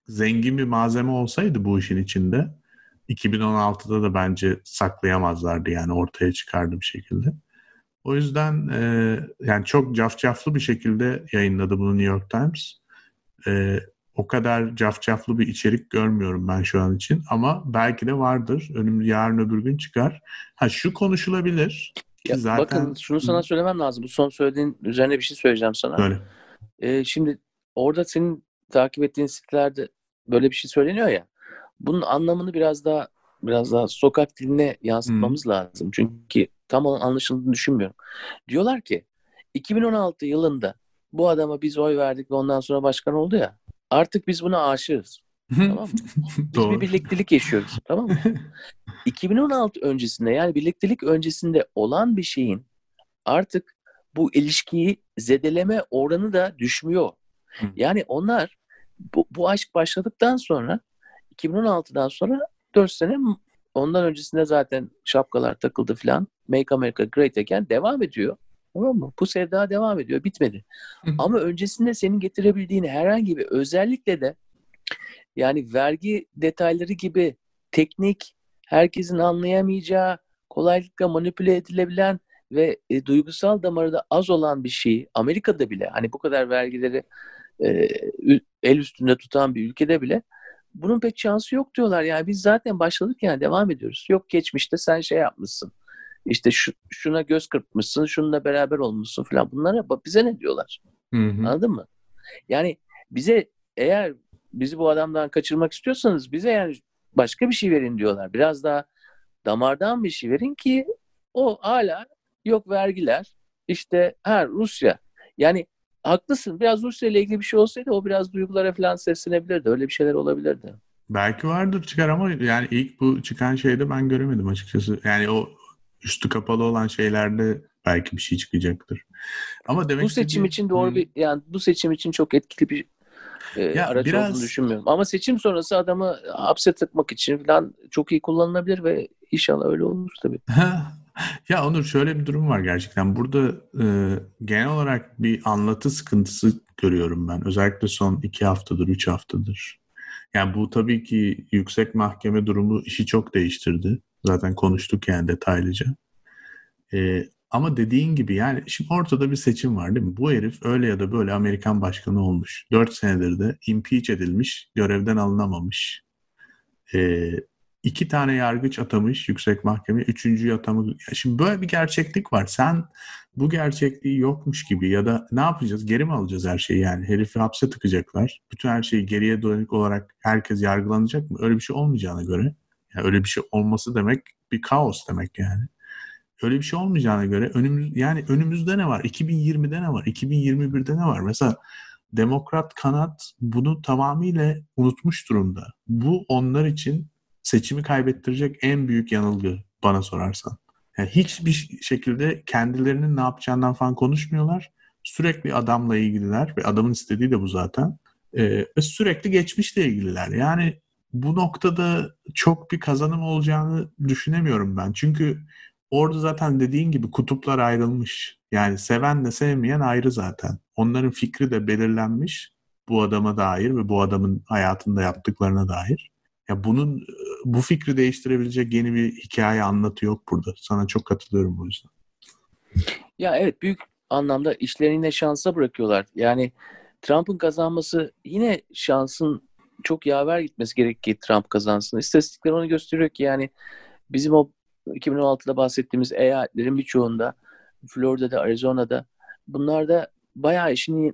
zengin 0.06 0.58
bir 0.58 0.64
malzeme 0.64 1.10
olsaydı 1.10 1.64
bu 1.64 1.78
işin 1.78 1.96
içinde 1.96 2.54
2016'da 3.08 4.02
da 4.02 4.14
bence 4.14 4.60
saklayamazlardı 4.64 5.70
yani 5.70 5.92
ortaya 5.92 6.32
çıkardı 6.32 6.80
bir 6.80 6.84
şekilde. 6.84 7.32
O 8.06 8.14
yüzden 8.14 8.68
e, 8.68 8.80
yani 9.40 9.64
çok 9.64 9.94
cafcaflı 9.96 10.54
bir 10.54 10.60
şekilde 10.60 11.24
yayınladı 11.32 11.78
bunu 11.78 11.98
New 11.98 12.12
York 12.12 12.30
Times. 12.30 12.72
E, 13.46 13.80
o 14.14 14.26
kadar 14.26 14.76
cafcaflı 14.76 15.38
bir 15.38 15.46
içerik 15.46 15.90
görmüyorum 15.90 16.48
ben 16.48 16.62
şu 16.62 16.80
an 16.80 16.96
için 16.96 17.22
ama 17.30 17.62
belki 17.66 18.06
de 18.06 18.18
vardır. 18.18 18.70
Önüm 18.74 19.00
yarın 19.00 19.38
öbür 19.38 19.58
gün 19.58 19.76
çıkar. 19.76 20.20
Ha 20.54 20.68
şu 20.68 20.94
konuşulabilir. 20.94 21.94
Ya 22.28 22.36
zaten 22.36 22.64
Bakın 22.64 22.94
şunu 22.94 23.20
sana 23.20 23.42
söylemem 23.42 23.78
lazım. 23.78 24.04
Bu 24.04 24.08
son 24.08 24.28
söylediğin 24.28 24.78
üzerine 24.82 25.18
bir 25.18 25.22
şey 25.22 25.36
söyleyeceğim 25.36 25.74
sana. 25.74 25.98
böyle. 25.98 26.18
Ee, 26.78 27.04
şimdi 27.04 27.38
orada 27.74 28.04
senin 28.04 28.44
takip 28.70 29.04
ettiğin 29.04 29.26
sitelerde 29.26 29.88
böyle 30.28 30.50
bir 30.50 30.56
şey 30.56 30.68
söyleniyor 30.68 31.08
ya. 31.08 31.26
Bunun 31.80 32.02
anlamını 32.02 32.54
biraz 32.54 32.84
daha 32.84 33.08
biraz 33.42 33.72
daha 33.72 33.88
sokak 33.88 34.36
diline 34.40 34.76
yansıtmamız 34.82 35.46
lazım. 35.46 35.90
Çünkü 35.92 36.48
tam 36.68 36.86
olan 36.86 37.00
anlaşıldığını 37.00 37.52
düşünmüyorum. 37.52 37.96
Diyorlar 38.48 38.80
ki 38.80 39.04
2016 39.54 40.26
yılında 40.26 40.74
bu 41.12 41.28
adama 41.28 41.62
biz 41.62 41.78
oy 41.78 41.96
verdik 41.96 42.30
ve 42.30 42.34
ondan 42.34 42.60
sonra 42.60 42.82
başkan 42.82 43.14
oldu 43.14 43.36
ya. 43.36 43.58
Artık 43.90 44.28
biz 44.28 44.42
buna 44.42 44.68
aşığız. 44.68 45.20
Tamam 45.56 45.84
mı? 45.84 45.88
Biz 46.38 46.54
Doğru. 46.54 46.80
bir 46.80 46.80
birliktelik 46.80 47.32
yaşıyoruz. 47.32 47.78
Tamam 47.84 48.06
mı? 48.06 48.18
2016 49.06 49.80
öncesinde 49.80 50.30
yani 50.30 50.54
birliktelik 50.54 51.02
öncesinde 51.02 51.68
olan 51.74 52.16
bir 52.16 52.22
şeyin 52.22 52.66
artık 53.24 53.76
bu 54.16 54.34
ilişkiyi 54.34 55.02
zedeleme 55.18 55.82
oranı 55.90 56.32
da 56.32 56.54
düşmüyor. 56.58 57.10
Yani 57.76 58.04
onlar 58.08 58.56
bu, 59.14 59.26
bu 59.30 59.48
aşk 59.48 59.74
başladıktan 59.74 60.36
sonra 60.36 60.80
2016'dan 61.36 62.08
sonra 62.08 62.40
4 62.74 62.92
sene 62.92 63.16
ondan 63.76 64.04
öncesinde 64.04 64.44
zaten 64.44 64.90
şapkalar 65.04 65.54
takıldı 65.54 65.94
filan. 65.94 66.28
Make 66.48 66.74
America 66.74 67.04
Great 67.04 67.38
Again 67.38 67.68
devam 67.68 68.02
ediyor. 68.02 68.36
Tamam 68.74 68.96
mı? 68.96 69.12
Bu 69.20 69.26
sevda 69.26 69.70
devam 69.70 70.00
ediyor. 70.00 70.24
Bitmedi. 70.24 70.64
Hı 71.04 71.10
hı. 71.10 71.14
Ama 71.18 71.38
öncesinde 71.38 71.94
senin 71.94 72.20
getirebildiğin 72.20 72.84
herhangi 72.84 73.36
bir 73.36 73.46
özellikle 73.46 74.20
de 74.20 74.34
yani 75.36 75.74
vergi 75.74 76.26
detayları 76.36 76.92
gibi 76.92 77.36
teknik, 77.70 78.36
herkesin 78.66 79.18
anlayamayacağı, 79.18 80.18
kolaylıkla 80.50 81.08
manipüle 81.08 81.56
edilebilen 81.56 82.20
ve 82.52 82.78
e, 82.90 83.06
duygusal 83.06 83.62
damarı 83.62 83.92
da 83.92 84.04
az 84.10 84.30
olan 84.30 84.64
bir 84.64 84.68
şeyi 84.68 85.08
Amerika'da 85.14 85.70
bile 85.70 85.86
hani 85.92 86.12
bu 86.12 86.18
kadar 86.18 86.50
vergileri 86.50 87.02
e, 87.64 87.88
el 88.62 88.78
üstünde 88.78 89.16
tutan 89.16 89.54
bir 89.54 89.70
ülkede 89.70 90.02
bile 90.02 90.22
bunun 90.82 91.00
pek 91.00 91.18
şansı 91.18 91.54
yok 91.54 91.74
diyorlar. 91.74 92.02
Yani 92.02 92.26
biz 92.26 92.40
zaten 92.40 92.78
başladık 92.78 93.22
yani 93.22 93.40
devam 93.40 93.70
ediyoruz. 93.70 94.06
Yok 94.10 94.28
geçmişte 94.28 94.76
sen 94.76 95.00
şey 95.00 95.18
yapmışsın. 95.18 95.72
İşte 96.26 96.50
şu, 96.50 96.72
şuna 96.90 97.22
göz 97.22 97.46
kırpmışsın, 97.46 98.04
şununla 98.06 98.44
beraber 98.44 98.78
olmuşsun 98.78 99.22
falan. 99.22 99.52
Bunlara 99.52 99.88
bak 99.88 100.04
bize 100.04 100.24
ne 100.24 100.38
diyorlar? 100.38 100.80
Hı 101.14 101.16
hı. 101.16 101.48
Anladın 101.48 101.70
mı? 101.70 101.86
Yani 102.48 102.76
bize 103.10 103.50
eğer 103.76 104.14
bizi 104.52 104.78
bu 104.78 104.88
adamdan 104.88 105.28
kaçırmak 105.28 105.72
istiyorsanız 105.72 106.32
bize 106.32 106.50
yani 106.50 106.74
başka 107.14 107.48
bir 107.48 107.54
şey 107.54 107.70
verin 107.70 107.98
diyorlar. 107.98 108.32
Biraz 108.32 108.64
daha 108.64 108.84
damardan 109.46 110.04
bir 110.04 110.10
şey 110.10 110.30
verin 110.30 110.54
ki 110.54 110.86
o 111.34 111.58
hala 111.60 112.06
yok 112.44 112.70
vergiler. 112.70 113.34
İşte 113.68 114.14
ha 114.22 114.46
Rusya. 114.46 114.98
Yani 115.38 115.66
haklısın. 116.06 116.60
Biraz 116.60 116.82
Rusya 116.82 117.08
ile 117.08 117.20
ilgili 117.20 117.40
bir 117.40 117.44
şey 117.44 117.60
olsaydı 117.60 117.90
o 117.90 118.04
biraz 118.04 118.32
duygulara 118.32 118.72
falan 118.72 118.96
seslenebilirdi. 118.96 119.68
Öyle 119.68 119.88
bir 119.88 119.92
şeyler 119.92 120.14
olabilirdi. 120.14 120.74
Belki 121.10 121.48
vardır 121.48 121.82
çıkar 121.82 122.08
ama 122.08 122.30
yani 122.32 122.68
ilk 122.70 123.00
bu 123.00 123.22
çıkan 123.22 123.56
şeyde 123.56 123.90
ben 123.90 124.08
göremedim 124.08 124.48
açıkçası. 124.48 125.00
Yani 125.04 125.30
o 125.30 125.48
üstü 126.04 126.28
kapalı 126.28 126.64
olan 126.64 126.86
şeylerde 126.86 127.62
belki 127.86 128.16
bir 128.16 128.22
şey 128.22 128.38
çıkacaktır. 128.38 129.02
Ama 129.68 129.88
demek 129.88 130.04
Bu 130.04 130.08
seçim 130.08 130.22
istediğim- 130.26 130.44
için 130.44 130.68
doğru 130.68 130.94
bir 130.94 131.08
yani 131.16 131.42
bu 131.46 131.60
seçim 131.60 131.92
için 131.92 132.10
çok 132.10 132.34
etkili 132.34 132.68
bir 132.68 132.84
e, 133.56 133.62
Ya 133.62 133.86
araç 133.88 134.06
biraz- 134.06 134.30
olduğunu 134.30 134.42
düşünmüyorum. 134.42 134.88
Ama 134.88 135.04
seçim 135.04 135.38
sonrası 135.38 135.76
adamı 135.76 136.16
hapse 136.32 136.72
tıkmak 136.72 137.12
için 137.12 137.38
falan 137.38 137.74
çok 137.90 138.12
iyi 138.12 138.20
kullanılabilir 138.20 138.84
ve 138.84 139.08
inşallah 139.32 139.66
öyle 139.66 139.84
olur 139.84 140.10
tabii. 140.22 140.38
ya 141.48 141.66
Onur 141.66 141.84
şöyle 141.84 142.18
bir 142.18 142.26
durum 142.26 142.48
var 142.48 142.60
gerçekten. 142.60 143.16
Burada 143.16 143.48
e, 143.82 143.86
genel 144.44 144.68
olarak 144.68 145.22
bir 145.22 145.42
anlatı 145.44 145.90
sıkıntısı 145.90 146.60
görüyorum 146.76 147.28
ben. 147.28 147.46
Özellikle 147.46 147.88
son 147.88 148.20
iki 148.22 148.44
haftadır, 148.44 148.88
üç 148.88 149.08
haftadır. 149.08 149.80
Yani 150.34 150.54
bu 150.54 150.70
tabii 150.70 151.04
ki 151.04 151.46
yüksek 151.52 151.94
mahkeme 151.94 152.46
durumu 152.46 152.82
işi 152.82 153.06
çok 153.06 153.34
değiştirdi. 153.34 154.02
Zaten 154.24 154.54
konuştuk 154.54 155.08
yani 155.08 155.28
detaylıca. 155.28 155.86
E, 156.94 157.28
ama 157.50 157.76
dediğin 157.76 158.16
gibi 158.16 158.34
yani 158.34 158.62
şimdi 158.66 158.92
ortada 158.92 159.30
bir 159.30 159.36
seçim 159.36 159.76
var 159.76 159.94
değil 159.94 160.06
mi? 160.06 160.16
Bu 160.16 160.32
herif 160.32 160.58
öyle 160.62 160.86
ya 160.86 161.00
da 161.00 161.12
böyle 161.12 161.32
Amerikan 161.32 161.80
başkanı 161.80 162.20
olmuş. 162.20 162.66
Dört 162.72 162.94
senedir 162.94 163.38
de 163.38 163.58
impeach 163.66 164.10
edilmiş, 164.10 164.70
görevden 164.74 165.16
alınamamış. 165.16 166.02
E, 166.94 167.30
iki 167.86 168.08
tane 168.08 168.34
yargıç 168.34 168.78
atamış 168.78 169.28
yüksek 169.28 169.64
mahkeme. 169.64 170.02
Üçüncüyü 170.02 170.54
atamı. 170.54 170.94
Şimdi 171.12 171.38
böyle 171.38 171.62
bir 171.62 171.68
gerçeklik 171.68 172.32
var. 172.32 172.46
Sen 172.46 172.84
bu 173.36 173.50
gerçekliği 173.50 174.18
yokmuş 174.18 174.64
gibi 174.64 174.88
ya 174.88 175.06
da 175.06 175.26
ne 175.32 175.40
yapacağız? 175.40 175.86
Geri 175.86 176.04
mi 176.04 176.12
alacağız 176.12 176.46
her 176.46 176.58
şeyi 176.58 176.80
yani? 176.80 177.08
Herifi 177.08 177.38
hapse 177.38 177.70
tıkacaklar. 177.70 178.40
Bütün 178.52 178.68
her 178.68 178.82
şeyi 178.82 179.06
geriye 179.06 179.42
dönük 179.42 179.72
olarak 179.72 180.14
herkes 180.20 180.62
yargılanacak 180.62 181.30
mı? 181.30 181.38
Öyle 181.40 181.54
bir 181.54 181.60
şey 181.60 181.76
olmayacağına 181.76 182.22
göre. 182.22 182.54
Yani 182.94 183.06
öyle 183.06 183.24
bir 183.24 183.28
şey 183.28 183.42
olması 183.50 183.94
demek 183.94 184.22
bir 184.52 184.60
kaos 184.62 185.08
demek 185.08 185.38
yani. 185.38 185.64
Öyle 186.42 186.54
bir 186.54 186.62
şey 186.62 186.78
olmayacağına 186.78 187.26
göre 187.26 187.50
önümüz 187.54 187.96
yani 187.96 188.24
önümüzde 188.28 188.78
ne 188.78 188.86
var? 188.86 189.04
2020'de 189.04 189.82
ne 189.82 189.88
var? 189.88 190.04
2021'de 190.04 190.96
ne 190.96 191.04
var? 191.06 191.20
Mesela 191.20 191.56
demokrat 192.12 192.74
kanat 192.74 193.32
bunu 193.40 193.82
tamamıyla 193.82 194.56
unutmuş 194.76 195.30
durumda. 195.30 195.66
Bu 195.88 196.24
onlar 196.28 196.64
için 196.64 197.10
seçimi 197.46 197.82
kaybettirecek 197.82 198.56
en 198.62 198.88
büyük 198.88 199.12
yanılgı 199.12 199.58
bana 199.82 200.02
sorarsan. 200.02 200.58
Yani 200.98 201.08
hiçbir 201.08 201.78
şekilde 201.82 202.42
kendilerinin 202.46 203.16
ne 203.16 203.20
yapacağından 203.20 203.74
falan 203.74 203.94
konuşmuyorlar. 203.94 204.72
Sürekli 205.02 205.54
adamla 205.54 205.96
ilgililer 205.96 206.54
ve 206.58 206.64
adamın 206.64 206.92
istediği 206.92 207.30
de 207.30 207.40
bu 207.40 207.48
zaten. 207.48 207.98
Ee, 208.38 208.66
sürekli 208.80 209.30
geçmişle 209.30 209.84
ilgililer. 209.84 210.28
Yani 210.28 210.80
bu 211.12 211.34
noktada 211.34 212.10
çok 212.34 212.70
bir 212.70 212.80
kazanım 212.80 213.22
olacağını 213.22 213.90
düşünemiyorum 214.08 214.76
ben. 214.76 214.92
Çünkü 214.92 215.40
orada 215.90 216.18
zaten 216.18 216.60
dediğin 216.60 216.90
gibi 216.90 217.10
kutuplar 217.10 217.58
ayrılmış. 217.58 218.38
Yani 218.52 218.78
sevenle 218.78 219.30
sevmeyen 219.30 219.80
ayrı 219.80 220.12
zaten. 220.12 220.58
Onların 220.76 221.10
fikri 221.10 221.50
de 221.50 221.66
belirlenmiş 221.66 222.52
bu 222.88 223.02
adama 223.02 223.36
dair 223.36 223.76
ve 223.76 223.88
bu 223.88 224.02
adamın 224.02 224.42
hayatında 224.46 225.02
yaptıklarına 225.02 225.68
dair. 225.68 226.15
Ya 226.48 226.64
bunun 226.64 227.06
bu 227.44 227.60
fikri 227.60 227.96
değiştirebilecek 227.96 228.72
yeni 228.72 228.94
bir 228.94 229.12
hikaye 229.12 229.62
anlatı 229.62 230.04
yok 230.04 230.22
burada. 230.30 230.50
Sana 230.56 230.86
çok 230.86 231.04
katılıyorum 231.04 231.58
bu 231.58 231.66
yüzden. 231.66 231.90
Ya 233.18 233.36
evet 233.36 233.62
büyük 233.62 233.78
anlamda 234.10 234.54
işlerini 234.54 234.94
yine 234.94 235.10
şansa 235.10 235.54
bırakıyorlar. 235.56 236.06
Yani 236.14 236.52
Trump'ın 237.02 237.38
kazanması 237.38 238.12
yine 238.24 238.60
şansın 238.74 239.42
çok 239.82 240.06
yaver 240.06 240.40
gitmesi 240.40 240.74
gerek 240.74 241.02
ki 241.02 241.18
Trump 241.20 241.50
kazansın. 241.50 241.98
İstatistikler 241.98 242.52
onu 242.52 242.68
gösteriyor 242.68 243.08
ki 243.08 243.22
yani 243.22 243.50
bizim 244.10 244.34
o 244.34 244.50
2016'da 244.86 245.56
bahsettiğimiz 245.56 246.12
eyaletlerin 246.12 246.78
birçoğunda 246.78 247.34
Florida'da, 247.88 248.40
Arizona'da 248.40 249.06
bunlarda 249.48 250.10
bayağı 250.36 250.72
işini 250.72 251.12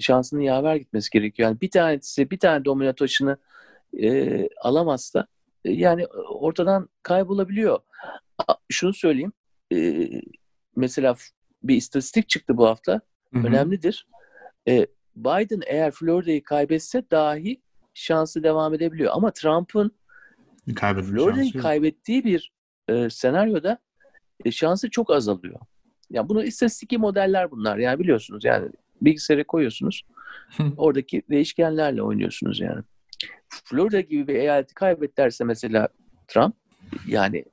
şansının 0.00 0.40
yaver 0.40 0.76
gitmesi 0.76 1.10
gerekiyor. 1.10 1.48
Yani 1.48 1.60
bir 1.60 1.70
tanesi 1.70 2.30
bir 2.30 2.38
tane 2.38 2.64
domino 2.64 2.92
taşını 2.92 3.36
e, 4.00 4.48
alamazsa 4.60 5.26
e, 5.64 5.72
yani 5.72 6.06
ortadan 6.28 6.88
kaybolabiliyor. 7.02 7.78
Şunu 8.68 8.92
söyleyeyim. 8.92 9.32
E, 9.72 10.08
mesela 10.76 11.14
bir 11.62 11.76
istatistik 11.76 12.28
çıktı 12.28 12.56
bu 12.56 12.66
hafta. 12.66 13.00
Hı-hı. 13.32 13.46
Önemlidir. 13.46 14.06
E, 14.68 14.86
Biden 15.16 15.60
eğer 15.66 15.90
Florida'yı 15.90 16.42
kaybetse 16.42 17.04
dahi 17.10 17.62
şansı 17.94 18.42
devam 18.42 18.74
edebiliyor. 18.74 19.10
Ama 19.14 19.32
Trump'ın 19.32 19.92
Florida'yı 21.02 21.52
kaybettiği 21.52 22.24
bir 22.24 22.52
e, 22.88 23.10
senaryoda 23.10 23.78
e, 24.44 24.50
şansı 24.50 24.90
çok 24.90 25.10
azalıyor. 25.10 25.60
Yani 26.10 26.28
bunu 26.28 26.44
istatistik 26.44 26.98
modeller 26.98 27.50
bunlar. 27.50 27.78
Yani 27.78 27.98
biliyorsunuz 27.98 28.44
yani 28.44 28.70
bilgisayara 29.02 29.44
koyuyorsunuz. 29.44 30.02
oradaki 30.76 31.22
değişkenlerle 31.30 32.02
oynuyorsunuz 32.02 32.60
yani. 32.60 32.82
Florida 33.48 34.00
gibi 34.00 34.28
bir 34.28 34.34
eyaleti 34.34 34.74
kaybederse 34.74 35.44
mesela 35.44 35.88
Trump 36.28 36.54
yani 37.06 37.44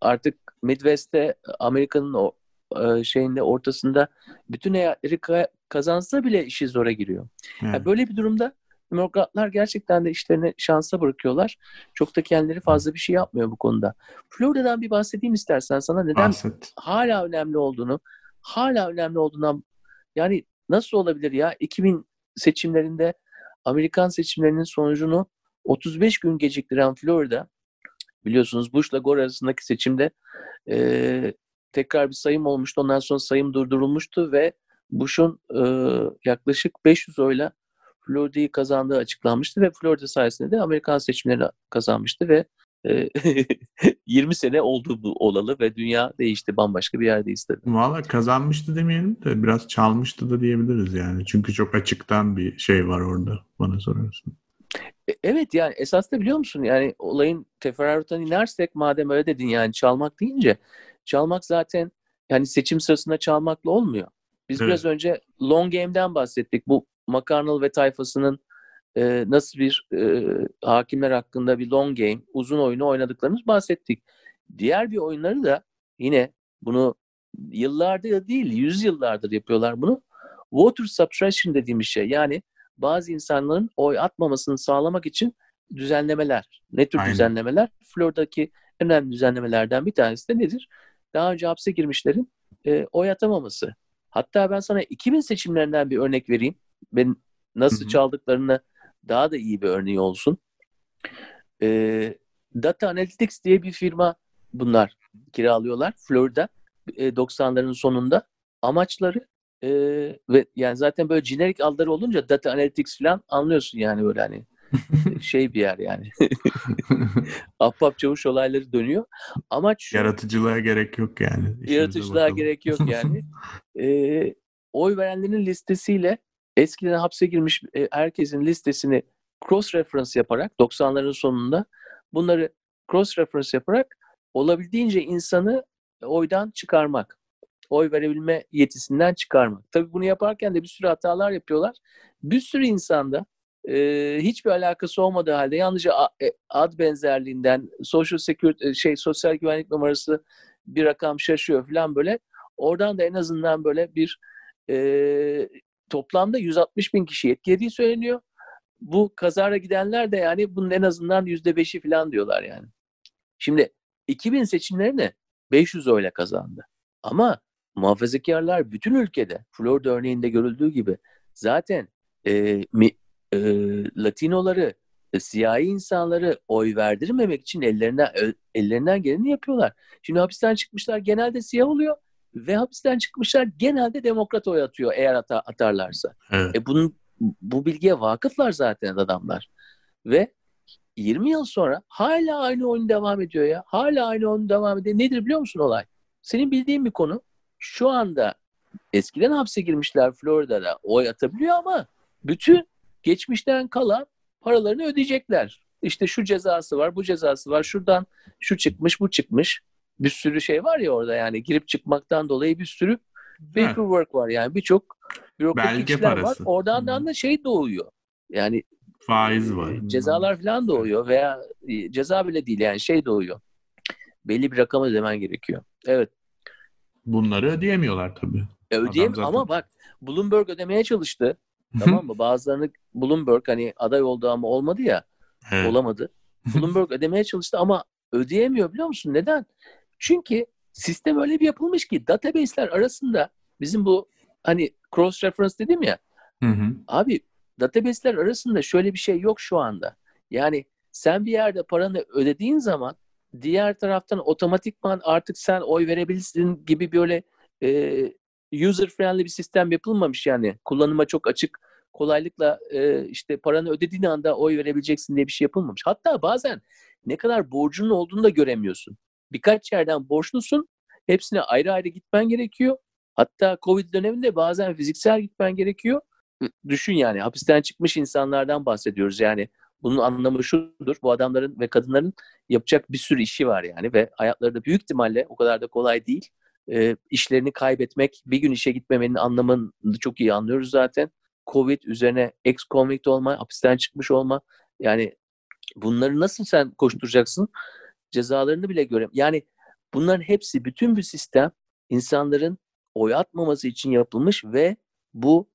artık 0.00 0.34
Midwest'te 0.62 1.34
Amerika'nın 1.58 2.14
o 2.14 2.32
e, 2.76 3.04
şeyinde 3.04 3.42
ortasında 3.42 4.08
bütün 4.50 4.74
eyaletleri 4.74 5.46
kazansa 5.68 6.24
bile 6.24 6.44
işi 6.44 6.68
zora 6.68 6.92
giriyor. 6.92 7.28
Evet. 7.62 7.74
Yani 7.74 7.84
böyle 7.84 8.08
bir 8.08 8.16
durumda 8.16 8.52
Demokratlar 8.92 9.48
gerçekten 9.48 10.04
de 10.04 10.10
işlerini 10.10 10.54
şansa 10.58 11.00
bırakıyorlar. 11.00 11.56
Çok 11.94 12.16
da 12.16 12.22
kendileri 12.22 12.60
fazla 12.60 12.94
bir 12.94 12.98
şey 12.98 13.14
yapmıyor 13.14 13.50
bu 13.50 13.56
konuda. 13.56 13.94
Florida'dan 14.30 14.80
bir 14.80 14.90
bahsedeyim 14.90 15.34
istersen 15.34 15.80
sana 15.80 16.02
neden 16.02 16.28
Bahset. 16.28 16.72
hala 16.76 17.24
önemli 17.24 17.58
olduğunu, 17.58 18.00
hala 18.40 18.88
önemli 18.88 19.18
olduğundan 19.18 19.64
yani 20.16 20.44
nasıl 20.68 20.96
olabilir 20.96 21.32
ya 21.32 21.54
2000 21.60 22.06
seçimlerinde 22.36 23.14
Amerikan 23.66 24.08
seçimlerinin 24.08 24.64
sonucunu 24.64 25.26
35 25.64 26.18
gün 26.18 26.38
geciktiren 26.38 26.94
Florida 26.94 27.48
biliyorsunuz 28.24 28.72
Bush'la 28.72 28.98
Gore 28.98 29.20
arasındaki 29.20 29.64
seçimde 29.64 30.10
e, 30.70 31.34
tekrar 31.72 32.08
bir 32.08 32.14
sayım 32.14 32.46
olmuştu. 32.46 32.80
Ondan 32.80 32.98
sonra 32.98 33.18
sayım 33.18 33.54
durdurulmuştu 33.54 34.32
ve 34.32 34.52
Bush'un 34.90 35.40
e, 35.54 35.62
yaklaşık 36.24 36.84
500 36.84 37.18
oyla 37.18 37.52
Florida'yı 38.06 38.52
kazandığı 38.52 38.96
açıklanmıştı 38.96 39.60
ve 39.60 39.70
Florida 39.80 40.06
sayesinde 40.06 40.50
de 40.50 40.60
Amerikan 40.60 40.98
seçimlerini 40.98 41.44
kazanmıştı 41.70 42.28
ve 42.28 42.44
20 44.06 44.34
sene 44.34 44.62
oldu 44.62 45.02
bu 45.02 45.12
olalı 45.12 45.56
ve 45.60 45.76
dünya 45.76 46.12
değişti. 46.18 46.56
Bambaşka 46.56 47.00
bir 47.00 47.06
yerdeyiz 47.06 47.44
tabii. 47.44 47.60
Valla 47.66 48.02
kazanmıştı 48.02 48.76
demeyelim 48.76 49.16
de 49.24 49.42
biraz 49.42 49.68
çalmıştı 49.68 50.30
da 50.30 50.40
diyebiliriz 50.40 50.94
yani. 50.94 51.24
Çünkü 51.26 51.52
çok 51.52 51.74
açıktan 51.74 52.36
bir 52.36 52.58
şey 52.58 52.88
var 52.88 53.00
orada 53.00 53.38
bana 53.58 53.80
sorarsın. 53.80 54.36
E, 55.10 55.12
evet 55.24 55.54
yani 55.54 55.74
esas 55.76 56.12
da 56.12 56.20
biliyor 56.20 56.38
musun 56.38 56.62
yani 56.62 56.94
olayın 56.98 57.46
teferruatına 57.60 58.18
inersek 58.18 58.74
madem 58.74 59.10
öyle 59.10 59.26
dedin 59.26 59.48
yani 59.48 59.72
çalmak 59.72 60.20
deyince 60.20 60.56
çalmak 61.04 61.44
zaten 61.44 61.90
yani 62.30 62.46
seçim 62.46 62.80
sırasında 62.80 63.18
çalmakla 63.18 63.70
olmuyor. 63.70 64.08
Biz 64.48 64.60
evet. 64.60 64.68
biraz 64.68 64.84
önce 64.84 65.20
long 65.42 65.72
game'den 65.72 66.14
bahsettik. 66.14 66.68
Bu 66.68 66.86
McConnell 67.06 67.60
ve 67.60 67.70
tayfasının 67.70 68.38
e, 68.96 69.24
nasıl 69.28 69.58
bir 69.58 69.88
e, 69.94 70.24
hakimler 70.64 71.10
hakkında 71.10 71.58
bir 71.58 71.70
long 71.70 71.98
game, 71.98 72.18
uzun 72.32 72.58
oyunu 72.58 72.86
oynadıklarımız 72.86 73.46
bahsettik. 73.46 74.02
Diğer 74.58 74.90
bir 74.90 74.96
oyunları 74.96 75.42
da 75.42 75.64
yine 75.98 76.32
bunu 76.62 76.94
yıllardır 77.50 78.28
değil, 78.28 78.52
yüz 78.52 78.84
yıllardır 78.84 79.30
yapıyorlar 79.30 79.80
bunu. 79.80 80.02
Voter 80.52 80.84
suppression 80.84 81.54
dediğimiz 81.54 81.86
şey 81.86 82.08
yani 82.08 82.42
bazı 82.78 83.12
insanların 83.12 83.70
oy 83.76 83.98
atmamasını 83.98 84.58
sağlamak 84.58 85.06
için 85.06 85.36
düzenlemeler. 85.74 86.62
Ne 86.72 86.88
tür 86.88 86.98
Aynen. 86.98 87.12
düzenlemeler? 87.12 87.68
Florida'daki 87.94 88.50
en 88.80 88.90
önemli 88.90 89.12
düzenlemelerden 89.12 89.86
bir 89.86 89.92
tanesi 89.92 90.28
de 90.28 90.38
nedir? 90.38 90.68
Daha 91.14 91.32
önce 91.32 91.46
hapse 91.46 91.70
girmişlerin 91.70 92.32
e, 92.66 92.86
oy 92.92 93.10
atamaması. 93.10 93.74
Hatta 94.10 94.50
ben 94.50 94.60
sana 94.60 94.82
2000 94.82 95.20
seçimlerinden 95.20 95.90
bir 95.90 95.98
örnek 95.98 96.30
vereyim. 96.30 96.54
Ben 96.92 97.16
nasıl 97.54 97.80
Hı-hı. 97.80 97.88
çaldıklarını 97.88 98.60
daha 99.08 99.30
da 99.30 99.36
iyi 99.36 99.62
bir 99.62 99.68
örneği 99.68 100.00
olsun. 100.00 100.38
E, 101.62 102.18
Data 102.54 102.88
Analytics 102.88 103.44
diye 103.44 103.62
bir 103.62 103.72
firma 103.72 104.16
bunlar 104.52 104.96
kiralıyorlar 105.32 105.92
Florida 105.96 106.48
e, 106.96 107.08
90'ların 107.08 107.74
sonunda. 107.74 108.28
Amaçları 108.62 109.26
e, 109.62 109.70
ve 110.28 110.46
yani 110.56 110.76
zaten 110.76 111.08
böyle 111.08 111.24
jenerik 111.24 111.60
adları 111.60 111.92
olunca 111.92 112.28
Data 112.28 112.52
Analytics 112.52 112.98
falan 112.98 113.22
anlıyorsun 113.28 113.78
yani 113.78 114.04
böyle 114.04 114.20
hani 114.20 114.46
şey 115.20 115.54
bir 115.54 115.60
yer 115.60 115.78
yani. 115.78 116.10
Ahbap 117.58 117.98
çavuş 117.98 118.26
olayları 118.26 118.72
dönüyor. 118.72 119.04
Amaç 119.50 119.82
şu, 119.82 119.96
Yaratıcılığa 119.96 120.58
gerek 120.58 120.98
yok 120.98 121.20
yani. 121.20 121.72
Yaratıcılığa 121.72 122.28
gerek 122.28 122.66
yok 122.66 122.80
yani. 122.90 123.24
e, 123.80 124.34
oy 124.72 124.96
verenlerin 124.96 125.46
listesiyle 125.46 126.18
eskiden 126.56 126.98
hapse 126.98 127.26
girmiş 127.26 127.62
e, 127.74 127.88
herkesin 127.92 128.46
listesini 128.46 129.02
cross 129.48 129.74
reference 129.74 130.20
yaparak 130.20 130.52
90'ların 130.60 131.14
sonunda 131.14 131.64
bunları 132.12 132.52
cross 132.90 133.18
reference 133.18 133.50
yaparak 133.52 133.96
olabildiğince 134.34 135.02
insanı 135.02 135.64
oydan 136.02 136.50
çıkarmak. 136.50 137.18
Oy 137.70 137.90
verebilme 137.92 138.44
yetisinden 138.52 139.14
çıkarmak. 139.14 139.72
Tabii 139.72 139.92
bunu 139.92 140.04
yaparken 140.04 140.54
de 140.54 140.62
bir 140.62 140.68
sürü 140.68 140.88
hatalar 140.88 141.30
yapıyorlar. 141.30 141.76
Bir 142.22 142.40
sürü 142.40 142.66
insanda 142.66 143.26
e, 143.68 144.18
hiçbir 144.20 144.50
alakası 144.50 145.02
olmadığı 145.02 145.32
halde 145.32 145.56
yalnızca 145.56 145.92
e, 146.22 146.32
ad 146.48 146.78
benzerliğinden 146.78 147.70
social 147.82 148.18
security 148.18 148.72
şey 148.72 148.96
sosyal 148.96 149.34
güvenlik 149.34 149.70
numarası 149.70 150.24
bir 150.66 150.84
rakam 150.84 151.20
şaşıyor 151.20 151.68
falan 151.68 151.94
böyle. 151.94 152.18
Oradan 152.56 152.98
da 152.98 153.04
en 153.04 153.14
azından 153.14 153.64
böyle 153.64 153.94
bir 153.94 154.20
e, 154.70 154.76
toplamda 155.90 156.38
160 156.38 156.94
bin 156.94 157.04
kişi 157.04 157.30
etkilediği 157.30 157.70
söyleniyor. 157.70 158.20
Bu 158.80 159.12
kazara 159.16 159.56
gidenler 159.56 160.12
de 160.12 160.16
yani 160.16 160.56
bunun 160.56 160.70
en 160.70 160.82
azından 160.82 161.26
%5'i 161.26 161.80
falan 161.80 162.12
diyorlar 162.12 162.42
yani. 162.42 162.66
Şimdi 163.38 163.72
2000 164.08 164.44
seçimlerini 164.44 165.12
500 165.50 165.88
oyla 165.88 166.10
kazandı. 166.10 166.66
Ama 167.02 167.40
muhafazakarlar 167.74 168.72
bütün 168.72 168.94
ülkede 168.94 169.44
Florida 169.50 169.90
örneğinde 169.90 170.28
görüldüğü 170.28 170.70
gibi 170.70 170.96
zaten 171.34 171.88
e, 172.26 172.62
mi, 172.72 172.90
e, 173.32 173.38
Latinoları, 173.96 174.74
e, 175.12 175.20
siyahi 175.20 175.62
insanları 175.62 176.40
oy 176.48 176.76
verdirmemek 176.76 177.40
için 177.40 177.62
ellerinden 177.62 178.12
ellerinden 178.54 179.02
geleni 179.02 179.30
yapıyorlar. 179.30 179.72
Şimdi 180.02 180.20
hapisten 180.20 180.54
çıkmışlar 180.54 180.98
genelde 180.98 181.40
siyah 181.42 181.68
oluyor 181.68 181.96
ve 182.36 182.56
hapisten 182.56 182.98
çıkmışlar 182.98 183.48
genelde 183.58 184.02
demokrat 184.02 184.48
oy 184.48 184.62
atıyor 184.62 184.92
eğer 184.96 185.14
ata, 185.14 185.40
atarlarsa. 185.40 186.14
Evet. 186.30 186.56
E 186.56 186.66
bunun 186.66 186.96
bu 187.20 187.66
bilgiye 187.66 188.00
vakıflar 188.00 188.52
zaten 188.52 188.96
adamlar. 188.96 189.50
Ve 190.06 190.32
20 190.96 191.30
yıl 191.30 191.44
sonra 191.44 191.82
hala 191.88 192.40
aynı 192.40 192.66
oyun 192.66 192.88
devam 192.88 193.20
ediyor 193.20 193.44
ya. 193.44 193.62
Hala 193.66 194.06
aynı 194.06 194.26
oyun 194.26 194.48
devam 194.48 194.78
ediyor. 194.78 194.98
Nedir 194.98 195.24
biliyor 195.24 195.40
musun 195.40 195.60
olay? 195.60 195.84
Senin 196.22 196.50
bildiğin 196.50 196.84
bir 196.84 196.90
konu. 196.90 197.22
Şu 197.58 197.88
anda 197.88 198.34
eskiden 198.92 199.30
hapse 199.30 199.60
girmişler 199.60 200.12
Florida'da 200.12 200.78
oy 200.82 201.08
atabiliyor 201.08 201.54
ama 201.54 201.86
bütün 202.24 202.68
geçmişten 203.02 203.68
kalan 203.68 204.06
paralarını 204.40 204.84
ödeyecekler. 204.84 205.66
İşte 205.82 206.06
şu 206.06 206.24
cezası 206.24 206.78
var, 206.78 206.96
bu 206.96 207.04
cezası 207.04 207.50
var, 207.50 207.62
şuradan 207.62 208.06
şu 208.40 208.56
çıkmış, 208.56 209.00
bu 209.00 209.10
çıkmış. 209.10 209.62
Bir 210.00 210.10
sürü 210.10 210.40
şey 210.40 210.64
var 210.64 210.78
ya 210.78 210.90
orada 210.90 211.14
yani 211.14 211.42
girip 211.42 211.68
çıkmaktan 211.68 212.28
dolayı 212.28 212.58
bir 212.58 212.64
sürü 212.64 212.98
paperwork 213.54 214.14
var 214.14 214.28
yani 214.28 214.54
birçok 214.54 214.96
bürokratik 215.38 215.90
işler 215.90 216.18
var. 216.18 216.36
Oradan 216.44 217.06
da 217.06 217.14
şey 217.14 217.44
doğuyor. 217.44 217.90
Yani 218.30 218.62
faiz 219.06 219.56
var. 219.56 219.72
E, 219.72 219.88
cezalar 219.88 220.42
falan 220.42 220.68
doğuyor 220.68 221.06
veya 221.06 221.40
e, 221.68 221.92
ceza 221.92 222.28
bile 222.28 222.46
değil 222.46 222.60
yani 222.60 222.80
şey 222.80 223.04
doğuyor. 223.04 223.40
Belli 224.24 224.52
bir 224.52 224.58
rakam 224.58 224.82
ödemen 224.82 225.20
gerekiyor. 225.20 225.62
Evet. 225.86 226.10
Bunları 227.06 227.50
ödeyemiyorlar 227.50 228.14
tabii. 228.14 228.44
E, 228.70 228.76
ödeyem 228.76 229.14
zaten... 229.14 229.28
ama 229.28 229.48
bak 229.48 229.68
Bloomberg 230.02 230.48
ödemeye 230.48 230.84
çalıştı. 230.84 231.36
tamam 231.84 232.06
mı? 232.06 232.18
Bazılarını 232.18 232.70
Bloomberg 232.94 233.48
hani 233.48 233.72
aday 233.76 234.02
oldu 234.02 234.30
ama 234.30 234.48
olmadı 234.48 234.82
ya. 234.82 235.04
Evet. 235.52 235.70
Olamadı. 235.70 236.12
Bloomberg 236.54 236.92
ödemeye 236.92 237.24
çalıştı 237.24 237.58
ama 237.58 237.84
ödeyemiyor 238.12 238.72
biliyor 238.72 238.88
musun? 238.88 239.14
Neden? 239.14 239.46
Çünkü 239.98 240.46
sistem 240.72 241.20
öyle 241.20 241.40
bir 241.40 241.44
yapılmış 241.44 241.84
ki 241.84 242.06
database'ler 242.06 242.68
arasında 242.68 243.30
bizim 243.60 243.84
bu 243.84 244.08
hani 244.42 244.70
cross 244.94 245.24
reference 245.24 245.54
dedim 245.58 245.82
ya. 245.82 245.98
Hı 246.42 246.48
hı. 246.48 246.76
Abi 246.88 247.20
database'ler 247.60 248.14
arasında 248.14 248.62
şöyle 248.62 248.92
bir 248.92 248.98
şey 248.98 249.20
yok 249.20 249.40
şu 249.40 249.58
anda. 249.58 249.96
Yani 250.30 250.64
sen 250.92 251.24
bir 251.24 251.32
yerde 251.32 251.62
paranı 251.62 252.04
ödediğin 252.08 252.58
zaman 252.58 252.96
diğer 253.42 253.78
taraftan 253.78 254.28
otomatikman 254.28 255.00
artık 255.04 255.38
sen 255.38 255.60
oy 255.60 255.86
verebilirsin 255.86 256.64
gibi 256.66 256.92
böyle 256.92 257.22
e, 257.62 258.12
user 258.52 258.88
friendly 258.88 259.24
bir 259.24 259.28
sistem 259.28 259.72
yapılmamış 259.72 260.26
yani. 260.26 260.58
Kullanıma 260.64 261.04
çok 261.04 261.28
açık 261.28 261.58
kolaylıkla 261.92 262.58
e, 262.70 263.04
işte 263.08 263.36
paranı 263.36 263.70
ödediğin 263.70 264.02
anda 264.02 264.36
oy 264.36 264.58
verebileceksin 264.58 265.16
diye 265.16 265.26
bir 265.26 265.32
şey 265.32 265.44
yapılmamış. 265.44 265.82
Hatta 265.84 266.22
bazen 266.22 266.62
ne 267.06 267.16
kadar 267.16 267.50
borcunun 267.50 267.90
olduğunu 267.90 268.22
da 268.22 268.28
göremiyorsun. 268.28 268.96
Birkaç 269.32 269.72
yerden 269.72 270.08
borçlusun. 270.08 270.68
Hepsine 271.06 271.40
ayrı 271.40 271.72
ayrı 271.72 271.88
gitmen 271.88 272.28
gerekiyor. 272.28 272.76
Hatta 273.14 273.58
Covid 273.62 273.92
döneminde 273.92 274.36
bazen 274.36 274.74
fiziksel 274.74 275.20
gitmen 275.20 275.56
gerekiyor. 275.56 276.00
Düşün 276.68 276.94
yani 276.94 277.20
hapisten 277.20 277.62
çıkmış 277.62 277.96
insanlardan 277.96 278.66
bahsediyoruz. 278.66 279.20
Yani 279.20 279.48
bunun 279.82 279.98
anlamı 279.98 280.44
şudur. 280.44 280.96
Bu 281.02 281.10
adamların 281.10 281.60
ve 281.60 281.68
kadınların 281.68 282.12
yapacak 282.48 282.92
bir 282.92 282.98
sürü 282.98 283.22
işi 283.22 283.46
var 283.46 283.64
yani 283.64 283.92
ve 283.92 284.10
hayatları 284.12 284.54
da 284.54 284.64
büyük 284.64 284.82
ihtimalle 284.82 285.26
o 285.28 285.36
kadar 285.36 285.60
da 285.60 285.66
kolay 285.66 286.06
değil. 286.06 286.28
E, 286.72 286.96
işlerini 287.10 287.52
kaybetmek, 287.52 288.22
bir 288.26 288.38
gün 288.38 288.52
işe 288.52 288.72
gitmemenin 288.72 289.14
anlamını 289.14 289.98
çok 290.00 290.20
iyi 290.20 290.32
anlıyoruz 290.32 290.70
zaten. 290.70 291.10
Covid 291.52 291.82
üzerine 291.82 292.32
ex-convict 292.44 293.08
olma, 293.08 293.38
hapisten 293.38 293.76
çıkmış 293.76 294.10
olma. 294.10 294.40
Yani 294.80 295.16
bunları 295.76 296.20
nasıl 296.20 296.44
sen 296.44 296.70
koşturacaksın? 296.70 297.48
Cezalarını 298.10 298.68
bile 298.68 298.84
görem. 298.84 299.10
Yani 299.12 299.42
bunların 299.94 300.22
hepsi 300.22 300.64
bütün 300.64 300.96
bir 300.96 301.02
sistem 301.02 301.50
insanların 301.90 302.58
oy 302.94 303.14
atmaması 303.14 303.68
için 303.68 303.90
yapılmış 303.90 304.44
ve 304.44 304.76
bu 305.14 305.50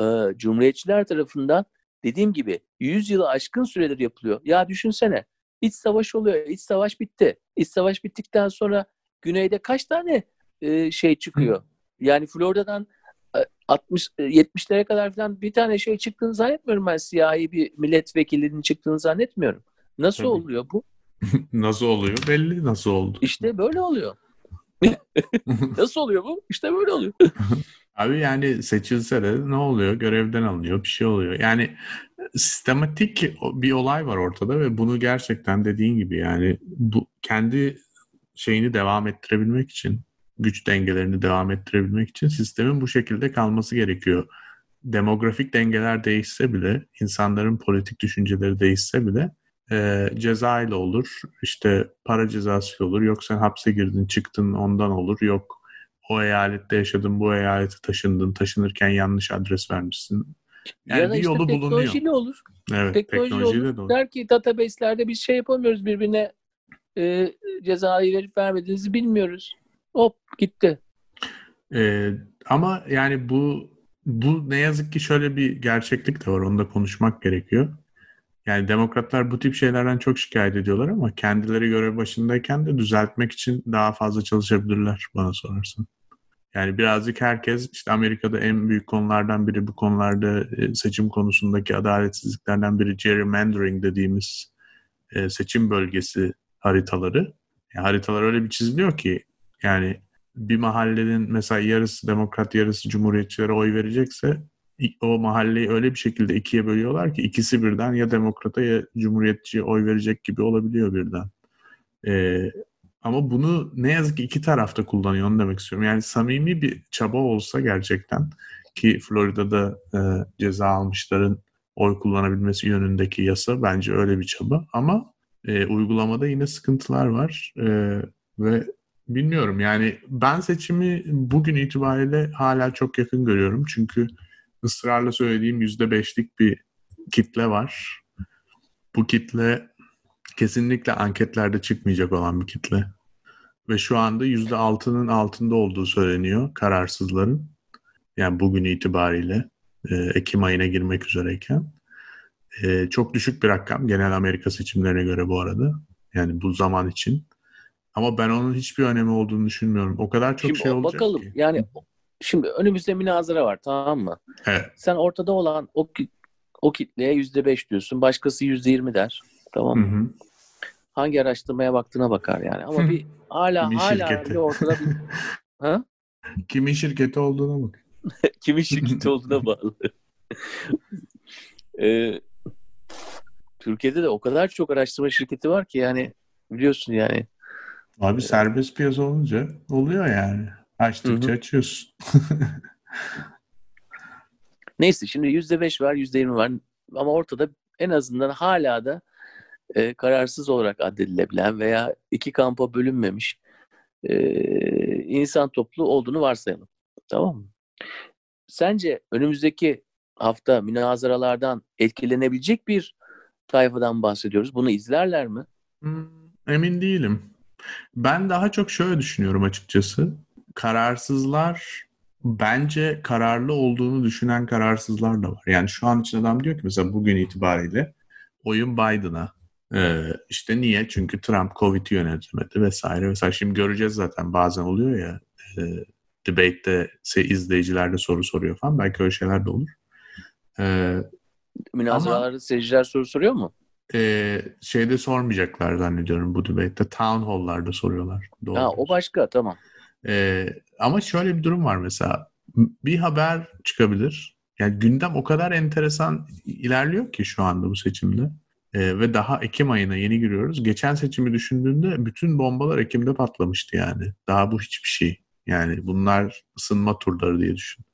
e, 0.00 0.04
cumhuriyetçiler 0.36 1.06
tarafından 1.06 1.64
dediğim 2.04 2.32
gibi 2.32 2.60
100 2.80 3.10
yılı 3.10 3.28
aşkın 3.28 3.64
süredir 3.64 3.98
yapılıyor. 3.98 4.40
Ya 4.44 4.68
düşünsene 4.68 5.24
iç 5.60 5.74
savaş 5.74 6.14
oluyor. 6.14 6.46
İç 6.46 6.60
savaş 6.60 7.00
bitti. 7.00 7.38
İç 7.56 7.68
savaş 7.68 8.04
bittikten 8.04 8.48
sonra 8.48 8.86
güneyde 9.22 9.58
kaç 9.58 9.84
tane 9.84 10.22
e, 10.60 10.90
şey 10.90 11.14
çıkıyor? 11.14 11.62
Yani 12.00 12.26
Florida'dan 12.26 12.86
60 13.68 14.08
70'lere 14.18 14.80
e, 14.80 14.84
kadar 14.84 15.12
falan 15.12 15.40
bir 15.40 15.52
tane 15.52 15.78
şey 15.78 15.98
çıktığını 15.98 16.34
zannetmiyorum 16.34 16.86
ben 16.86 16.96
siyahi 16.96 17.52
bir 17.52 17.72
milletvekilinin 17.78 18.62
çıktığını 18.62 19.00
zannetmiyorum. 19.00 19.64
Nasıl 19.98 20.22
Tabii. 20.22 20.28
oluyor 20.28 20.66
bu? 20.72 20.82
nasıl 21.52 21.86
oluyor? 21.86 22.18
Belli 22.28 22.64
nasıl 22.64 22.90
oldu. 22.90 23.18
İşte 23.20 23.58
böyle 23.58 23.80
oluyor. 23.80 24.16
nasıl 25.78 26.00
oluyor 26.00 26.24
bu? 26.24 26.42
İşte 26.50 26.72
böyle 26.72 26.92
oluyor. 26.92 27.12
Abi 27.96 28.18
yani 28.18 28.62
seçilse 28.62 29.22
de 29.22 29.50
ne 29.50 29.56
oluyor? 29.56 29.94
Görevden 29.94 30.42
alınıyor, 30.42 30.82
bir 30.82 30.88
şey 30.88 31.06
oluyor. 31.06 31.40
Yani 31.40 31.76
sistematik 32.36 33.24
bir 33.42 33.72
olay 33.72 34.06
var 34.06 34.16
ortada 34.16 34.60
ve 34.60 34.78
bunu 34.78 35.00
gerçekten 35.00 35.64
dediğin 35.64 35.96
gibi 35.96 36.18
yani 36.18 36.58
bu 36.62 37.06
kendi 37.22 37.78
şeyini 38.34 38.72
devam 38.72 39.06
ettirebilmek 39.06 39.70
için 39.70 40.00
güç 40.38 40.66
dengelerini 40.66 41.22
devam 41.22 41.50
ettirebilmek 41.50 42.08
için 42.08 42.28
sistemin 42.28 42.80
bu 42.80 42.88
şekilde 42.88 43.32
kalması 43.32 43.74
gerekiyor. 43.74 44.26
Demografik 44.84 45.54
dengeler 45.54 46.04
değişse 46.04 46.52
bile, 46.52 46.86
insanların 47.00 47.58
politik 47.58 48.00
düşünceleri 48.00 48.60
değişse 48.60 49.06
bile 49.06 49.30
e, 49.72 50.08
ceza 50.18 50.62
ile 50.62 50.74
olur, 50.74 51.20
işte 51.42 51.88
para 52.04 52.28
cezası 52.28 52.86
olur, 52.86 53.02
yok 53.02 53.24
sen 53.24 53.36
hapse 53.36 53.72
girdin 53.72 54.06
çıktın 54.06 54.52
ondan 54.52 54.90
olur, 54.90 55.18
yok 55.22 55.62
o 56.10 56.22
eyalette 56.22 56.76
yaşadın 56.76 57.20
bu 57.20 57.34
eyalete 57.34 57.76
taşındın, 57.82 58.32
taşınırken 58.32 58.88
yanlış 58.88 59.30
adres 59.30 59.70
vermişsin. 59.70 60.36
Yani 60.86 61.00
ya 61.00 61.12
bir 61.12 61.14
işte 61.14 61.24
yolu 61.24 61.46
teknolojiyle 61.46 62.06
bulunuyor. 62.06 62.22
olur. 62.22 62.40
Evet, 62.72 62.94
teknoloji 62.94 63.30
teknolojiyle 63.30 63.66
olur. 63.66 63.76
De 63.76 63.80
olur. 63.80 63.88
Der 63.88 64.10
ki 64.10 64.28
database'lerde 64.28 65.08
biz 65.08 65.20
şey 65.20 65.36
yapamıyoruz 65.36 65.86
birbirine 65.86 66.32
e, 66.98 67.32
cezayı 67.62 68.16
verip 68.16 68.36
vermediğinizi 68.38 68.94
bilmiyoruz. 68.94 69.56
Hop 69.92 70.16
gitti. 70.38 70.78
Ee, 71.74 72.10
ama 72.46 72.84
yani 72.88 73.28
bu 73.28 73.70
bu 74.06 74.50
ne 74.50 74.56
yazık 74.56 74.92
ki 74.92 75.00
şöyle 75.00 75.36
bir 75.36 75.52
gerçeklik 75.52 76.26
de 76.26 76.30
var. 76.30 76.40
Onu 76.40 76.58
da 76.58 76.68
konuşmak 76.68 77.22
gerekiyor. 77.22 77.76
Yani 78.46 78.68
demokratlar 78.68 79.30
bu 79.30 79.38
tip 79.38 79.54
şeylerden 79.54 79.98
çok 79.98 80.18
şikayet 80.18 80.56
ediyorlar 80.56 80.88
ama 80.88 81.14
kendileri 81.14 81.68
görev 81.68 81.96
başındayken 81.96 82.66
de 82.66 82.78
düzeltmek 82.78 83.32
için 83.32 83.62
daha 83.72 83.92
fazla 83.92 84.22
çalışabilirler 84.22 85.06
bana 85.14 85.32
sorarsan. 85.32 85.86
Yani 86.54 86.78
birazcık 86.78 87.20
herkes 87.20 87.70
işte 87.72 87.92
Amerika'da 87.92 88.40
en 88.40 88.68
büyük 88.68 88.86
konulardan 88.86 89.46
biri 89.46 89.66
bu 89.66 89.76
konularda 89.76 90.40
e, 90.56 90.74
seçim 90.74 91.08
konusundaki 91.08 91.76
adaletsizliklerden 91.76 92.78
biri 92.78 92.96
gerrymandering 92.96 93.82
dediğimiz 93.82 94.52
e, 95.12 95.30
seçim 95.30 95.70
bölgesi 95.70 96.32
haritaları. 96.58 97.34
Yani 97.74 97.84
haritalar 97.84 98.22
öyle 98.22 98.44
bir 98.44 98.50
çiziliyor 98.50 98.98
ki 98.98 99.24
yani 99.62 100.00
bir 100.36 100.56
mahallenin 100.56 101.32
mesela 101.32 101.60
yarısı 101.60 102.06
demokrat 102.06 102.54
yarısı 102.54 102.88
cumhuriyetçilere 102.88 103.52
oy 103.52 103.74
verecekse 103.74 104.42
o 105.00 105.18
mahalleyi 105.18 105.70
öyle 105.70 105.90
bir 105.90 105.98
şekilde 105.98 106.34
ikiye 106.34 106.66
bölüyorlar 106.66 107.14
ki 107.14 107.22
ikisi 107.22 107.62
birden 107.62 107.92
ya 107.92 108.10
demokrata 108.10 108.62
ya 108.62 108.82
cumhuriyetçiye 108.98 109.62
oy 109.62 109.84
verecek 109.86 110.24
gibi 110.24 110.42
olabiliyor 110.42 110.94
birden. 110.94 111.24
Ee, 112.06 112.50
ama 113.02 113.30
bunu 113.30 113.72
ne 113.76 113.92
yazık 113.92 114.16
ki 114.16 114.22
iki 114.22 114.40
tarafta 114.40 114.86
kullanıyor 114.86 115.28
onu 115.28 115.38
demek 115.38 115.58
istiyorum. 115.58 115.86
Yani 115.86 116.02
samimi 116.02 116.62
bir 116.62 116.82
çaba 116.90 117.16
olsa 117.16 117.60
gerçekten 117.60 118.30
ki 118.74 118.98
Florida'da 118.98 119.78
e, 119.94 119.98
ceza 120.38 120.66
almışların 120.66 121.38
oy 121.76 121.98
kullanabilmesi 121.98 122.68
yönündeki 122.68 123.22
yasa 123.22 123.62
bence 123.62 123.92
öyle 123.92 124.18
bir 124.18 124.24
çaba. 124.24 124.66
Ama 124.72 125.12
e, 125.46 125.66
uygulamada 125.66 126.26
yine 126.26 126.46
sıkıntılar 126.46 127.06
var 127.06 127.52
e, 127.58 127.66
ve 128.38 128.66
bilmiyorum 129.08 129.60
yani 129.60 129.98
ben 130.08 130.40
seçimi 130.40 131.02
bugün 131.06 131.56
itibariyle 131.56 132.30
hala 132.32 132.74
çok 132.74 132.98
yakın 132.98 133.24
görüyorum. 133.24 133.64
Çünkü 133.68 134.06
ısrarla 134.64 135.12
söylediğim 135.12 135.60
yüzde 135.60 135.90
beşlik 135.90 136.38
bir 136.38 136.64
kitle 137.12 137.46
var. 137.46 138.00
Bu 138.96 139.06
kitle 139.06 139.68
kesinlikle 140.36 140.92
anketlerde 140.92 141.60
çıkmayacak 141.60 142.12
olan 142.12 142.40
bir 142.40 142.46
kitle. 142.46 142.86
Ve 143.68 143.78
şu 143.78 143.98
anda 143.98 144.24
yüzde 144.24 144.56
altının 144.56 145.08
altında 145.08 145.54
olduğu 145.54 145.86
söyleniyor 145.86 146.54
kararsızların. 146.54 147.50
Yani 148.16 148.40
bugün 148.40 148.64
itibariyle 148.64 149.50
e, 149.90 149.94
Ekim 149.96 150.44
ayına 150.44 150.66
girmek 150.66 151.06
üzereyken. 151.06 151.72
E, 152.62 152.90
çok 152.90 153.14
düşük 153.14 153.42
bir 153.42 153.48
rakam 153.48 153.88
genel 153.88 154.16
Amerika 154.16 154.50
seçimlerine 154.50 155.02
göre 155.02 155.28
bu 155.28 155.40
arada. 155.40 155.72
Yani 156.14 156.40
bu 156.40 156.52
zaman 156.52 156.88
için. 156.88 157.26
Ama 157.94 158.18
ben 158.18 158.30
onun 158.30 158.54
hiçbir 158.54 158.84
önemi 158.84 159.10
olduğunu 159.10 159.46
düşünmüyorum. 159.46 159.94
O 159.98 160.08
kadar 160.08 160.36
çok 160.36 160.48
Şimdi 160.48 160.58
şey 160.58 160.72
olacak 160.72 160.94
bakalım. 160.94 161.20
ki. 161.20 161.32
Yani 161.34 161.64
şimdi 162.20 162.48
önümüzde 162.48 162.94
münazara 162.94 163.44
var 163.44 163.58
tamam 163.64 164.00
mı? 164.00 164.18
Evet. 164.46 164.66
Sen 164.76 164.94
ortada 164.94 165.32
olan 165.32 165.68
o 165.74 165.88
o 166.62 166.72
kitleye 166.72 167.14
yüzde 167.14 167.44
beş 167.44 167.70
diyorsun. 167.70 168.00
Başkası 168.00 168.44
yüzde 168.44 168.70
yirmi 168.70 168.94
der. 168.94 169.20
Tamam 169.52 169.78
mı? 169.78 169.86
Hı 169.86 170.00
hı. 170.04 170.10
Hangi 170.92 171.22
araştırmaya 171.22 171.72
baktığına 171.72 172.10
bakar 172.10 172.40
yani. 172.40 172.64
Ama 172.64 172.88
bir 172.88 173.06
hala 173.28 173.62
Kimin 173.62 173.76
hala 173.76 174.06
şirketi? 174.08 174.30
bir 174.30 174.36
ortada 174.36 174.70
bir... 174.70 174.96
ha? 175.60 175.84
Kimin 176.48 176.72
şirketi 176.72 177.20
olduğuna 177.20 177.62
bak. 177.62 177.84
Kimin 178.40 178.62
şirketi 178.62 179.08
olduğuna 179.08 179.46
bağlı. 179.46 179.74
ee, 181.82 182.20
Türkiye'de 183.58 184.02
de 184.02 184.08
o 184.08 184.20
kadar 184.20 184.48
çok 184.48 184.70
araştırma 184.70 185.10
şirketi 185.10 185.50
var 185.50 185.64
ki 185.64 185.78
yani 185.78 186.12
biliyorsun 186.50 186.92
yani. 186.92 187.26
Abi 188.00 188.22
serbest 188.22 188.76
piyasa 188.76 189.02
olunca 189.02 189.48
oluyor 189.70 190.06
yani. 190.06 190.48
Açtıkça 190.84 191.28
Hı-hı. 191.28 191.36
açıyorsun. 191.36 191.90
Neyse 194.78 195.06
şimdi 195.06 195.26
%5 195.26 195.80
var 195.80 195.94
%20 195.94 196.34
var 196.34 196.52
ama 196.94 197.12
ortada 197.12 197.48
en 197.78 197.90
azından 197.90 198.30
hala 198.30 198.84
da 198.84 199.00
e, 199.74 199.94
kararsız 199.94 200.48
olarak 200.48 200.80
addedilebilen 200.80 201.58
veya 201.58 201.94
iki 202.10 202.32
kampa 202.32 202.74
bölünmemiş 202.74 203.38
e, 204.02 204.16
insan 205.04 205.48
topluluğu 205.48 205.88
olduğunu 205.88 206.20
varsayalım. 206.20 206.68
Tamam 207.08 207.36
mı? 207.36 207.48
Sence 208.46 209.00
önümüzdeki 209.12 209.84
hafta 210.16 210.60
münazaralardan 210.60 211.62
etkilenebilecek 211.78 212.68
bir 212.68 212.96
tayfadan 213.48 214.02
bahsediyoruz. 214.02 214.54
Bunu 214.54 214.70
izlerler 214.70 215.26
mi? 215.26 215.44
Hmm, 215.82 216.08
emin 216.48 216.80
değilim. 216.80 217.22
Ben 217.96 218.30
daha 218.30 218.52
çok 218.52 218.70
şöyle 218.70 218.98
düşünüyorum 218.98 219.42
açıkçası. 219.42 220.14
Kararsızlar 220.54 221.84
bence 222.24 223.00
kararlı 223.04 223.52
olduğunu 223.52 224.04
düşünen 224.04 224.46
kararsızlar 224.46 225.22
da 225.22 225.32
var. 225.32 225.42
Yani 225.46 225.68
şu 225.68 225.86
an 225.86 226.00
için 226.00 226.20
adam 226.20 226.44
diyor 226.44 226.56
ki 226.56 226.60
mesela 226.64 226.92
bugün 226.92 227.16
itibariyle 227.16 227.94
oyun 228.44 228.76
Biden'a. 228.76 229.32
Ee, 229.74 230.02
işte 230.28 230.60
niye? 230.60 230.88
Çünkü 230.88 231.20
Trump 231.20 231.56
Covid'i 231.56 231.94
yönetemedi 231.94 232.62
vesaire 232.62 233.08
vesaire. 233.08 233.32
Şimdi 233.32 233.54
göreceğiz 233.54 233.94
zaten 233.94 234.32
bazen 234.32 234.62
oluyor 234.62 234.98
ya 234.98 235.20
e, 235.58 235.62
debate'de 236.26 236.90
izleyiciler 237.16 237.92
de 237.92 237.98
soru 237.98 238.24
soruyor 238.24 238.56
falan. 238.56 238.78
Belki 238.78 239.02
öyle 239.02 239.10
şeyler 239.10 239.44
de 239.44 239.50
olur. 239.50 239.68
Ee, 240.58 240.98
Münazaralarda 241.74 242.40
seyirciler 242.40 242.84
soru 242.84 243.06
soruyor 243.06 243.32
mu? 243.32 243.54
E, 243.94 244.42
şeyde 244.60 244.98
sormayacaklar 244.98 245.76
zannediyorum 245.76 246.34
bu 246.34 246.44
debate'de. 246.44 246.88
Town 246.88 247.22
hall'larda 247.22 247.72
soruyorlar. 247.72 248.28
Doğru. 248.46 248.58
Ha, 248.58 248.70
o 248.70 248.88
başka 248.88 249.28
tamam. 249.28 249.56
Ee, 250.08 250.48
ama 250.78 251.00
şöyle 251.00 251.36
bir 251.36 251.42
durum 251.42 251.64
var 251.64 251.76
mesela. 251.76 252.28
Bir 252.84 252.98
haber 252.98 253.48
çıkabilir. 253.64 254.36
Yani 254.58 254.78
gündem 254.78 255.16
o 255.16 255.24
kadar 255.24 255.52
enteresan 255.52 256.26
ilerliyor 256.44 257.12
ki 257.12 257.24
şu 257.24 257.42
anda 257.42 257.70
bu 257.70 257.76
seçimde. 257.76 258.30
Ee, 258.74 258.98
ve 258.98 259.14
daha 259.14 259.38
Ekim 259.38 259.70
ayına 259.70 259.96
yeni 259.96 260.20
giriyoruz. 260.20 260.62
Geçen 260.62 260.94
seçimi 260.94 261.32
düşündüğünde 261.32 262.06
bütün 262.06 262.38
bombalar 262.38 262.78
Ekim'de 262.78 263.14
patlamıştı 263.14 263.76
yani. 263.76 264.12
Daha 264.28 264.52
bu 264.52 264.60
hiçbir 264.60 264.88
şey. 264.88 265.20
Yani 265.46 265.86
bunlar 265.86 266.42
ısınma 266.58 266.98
turları 266.98 267.40
diye 267.40 267.56
düşün. 267.56 267.84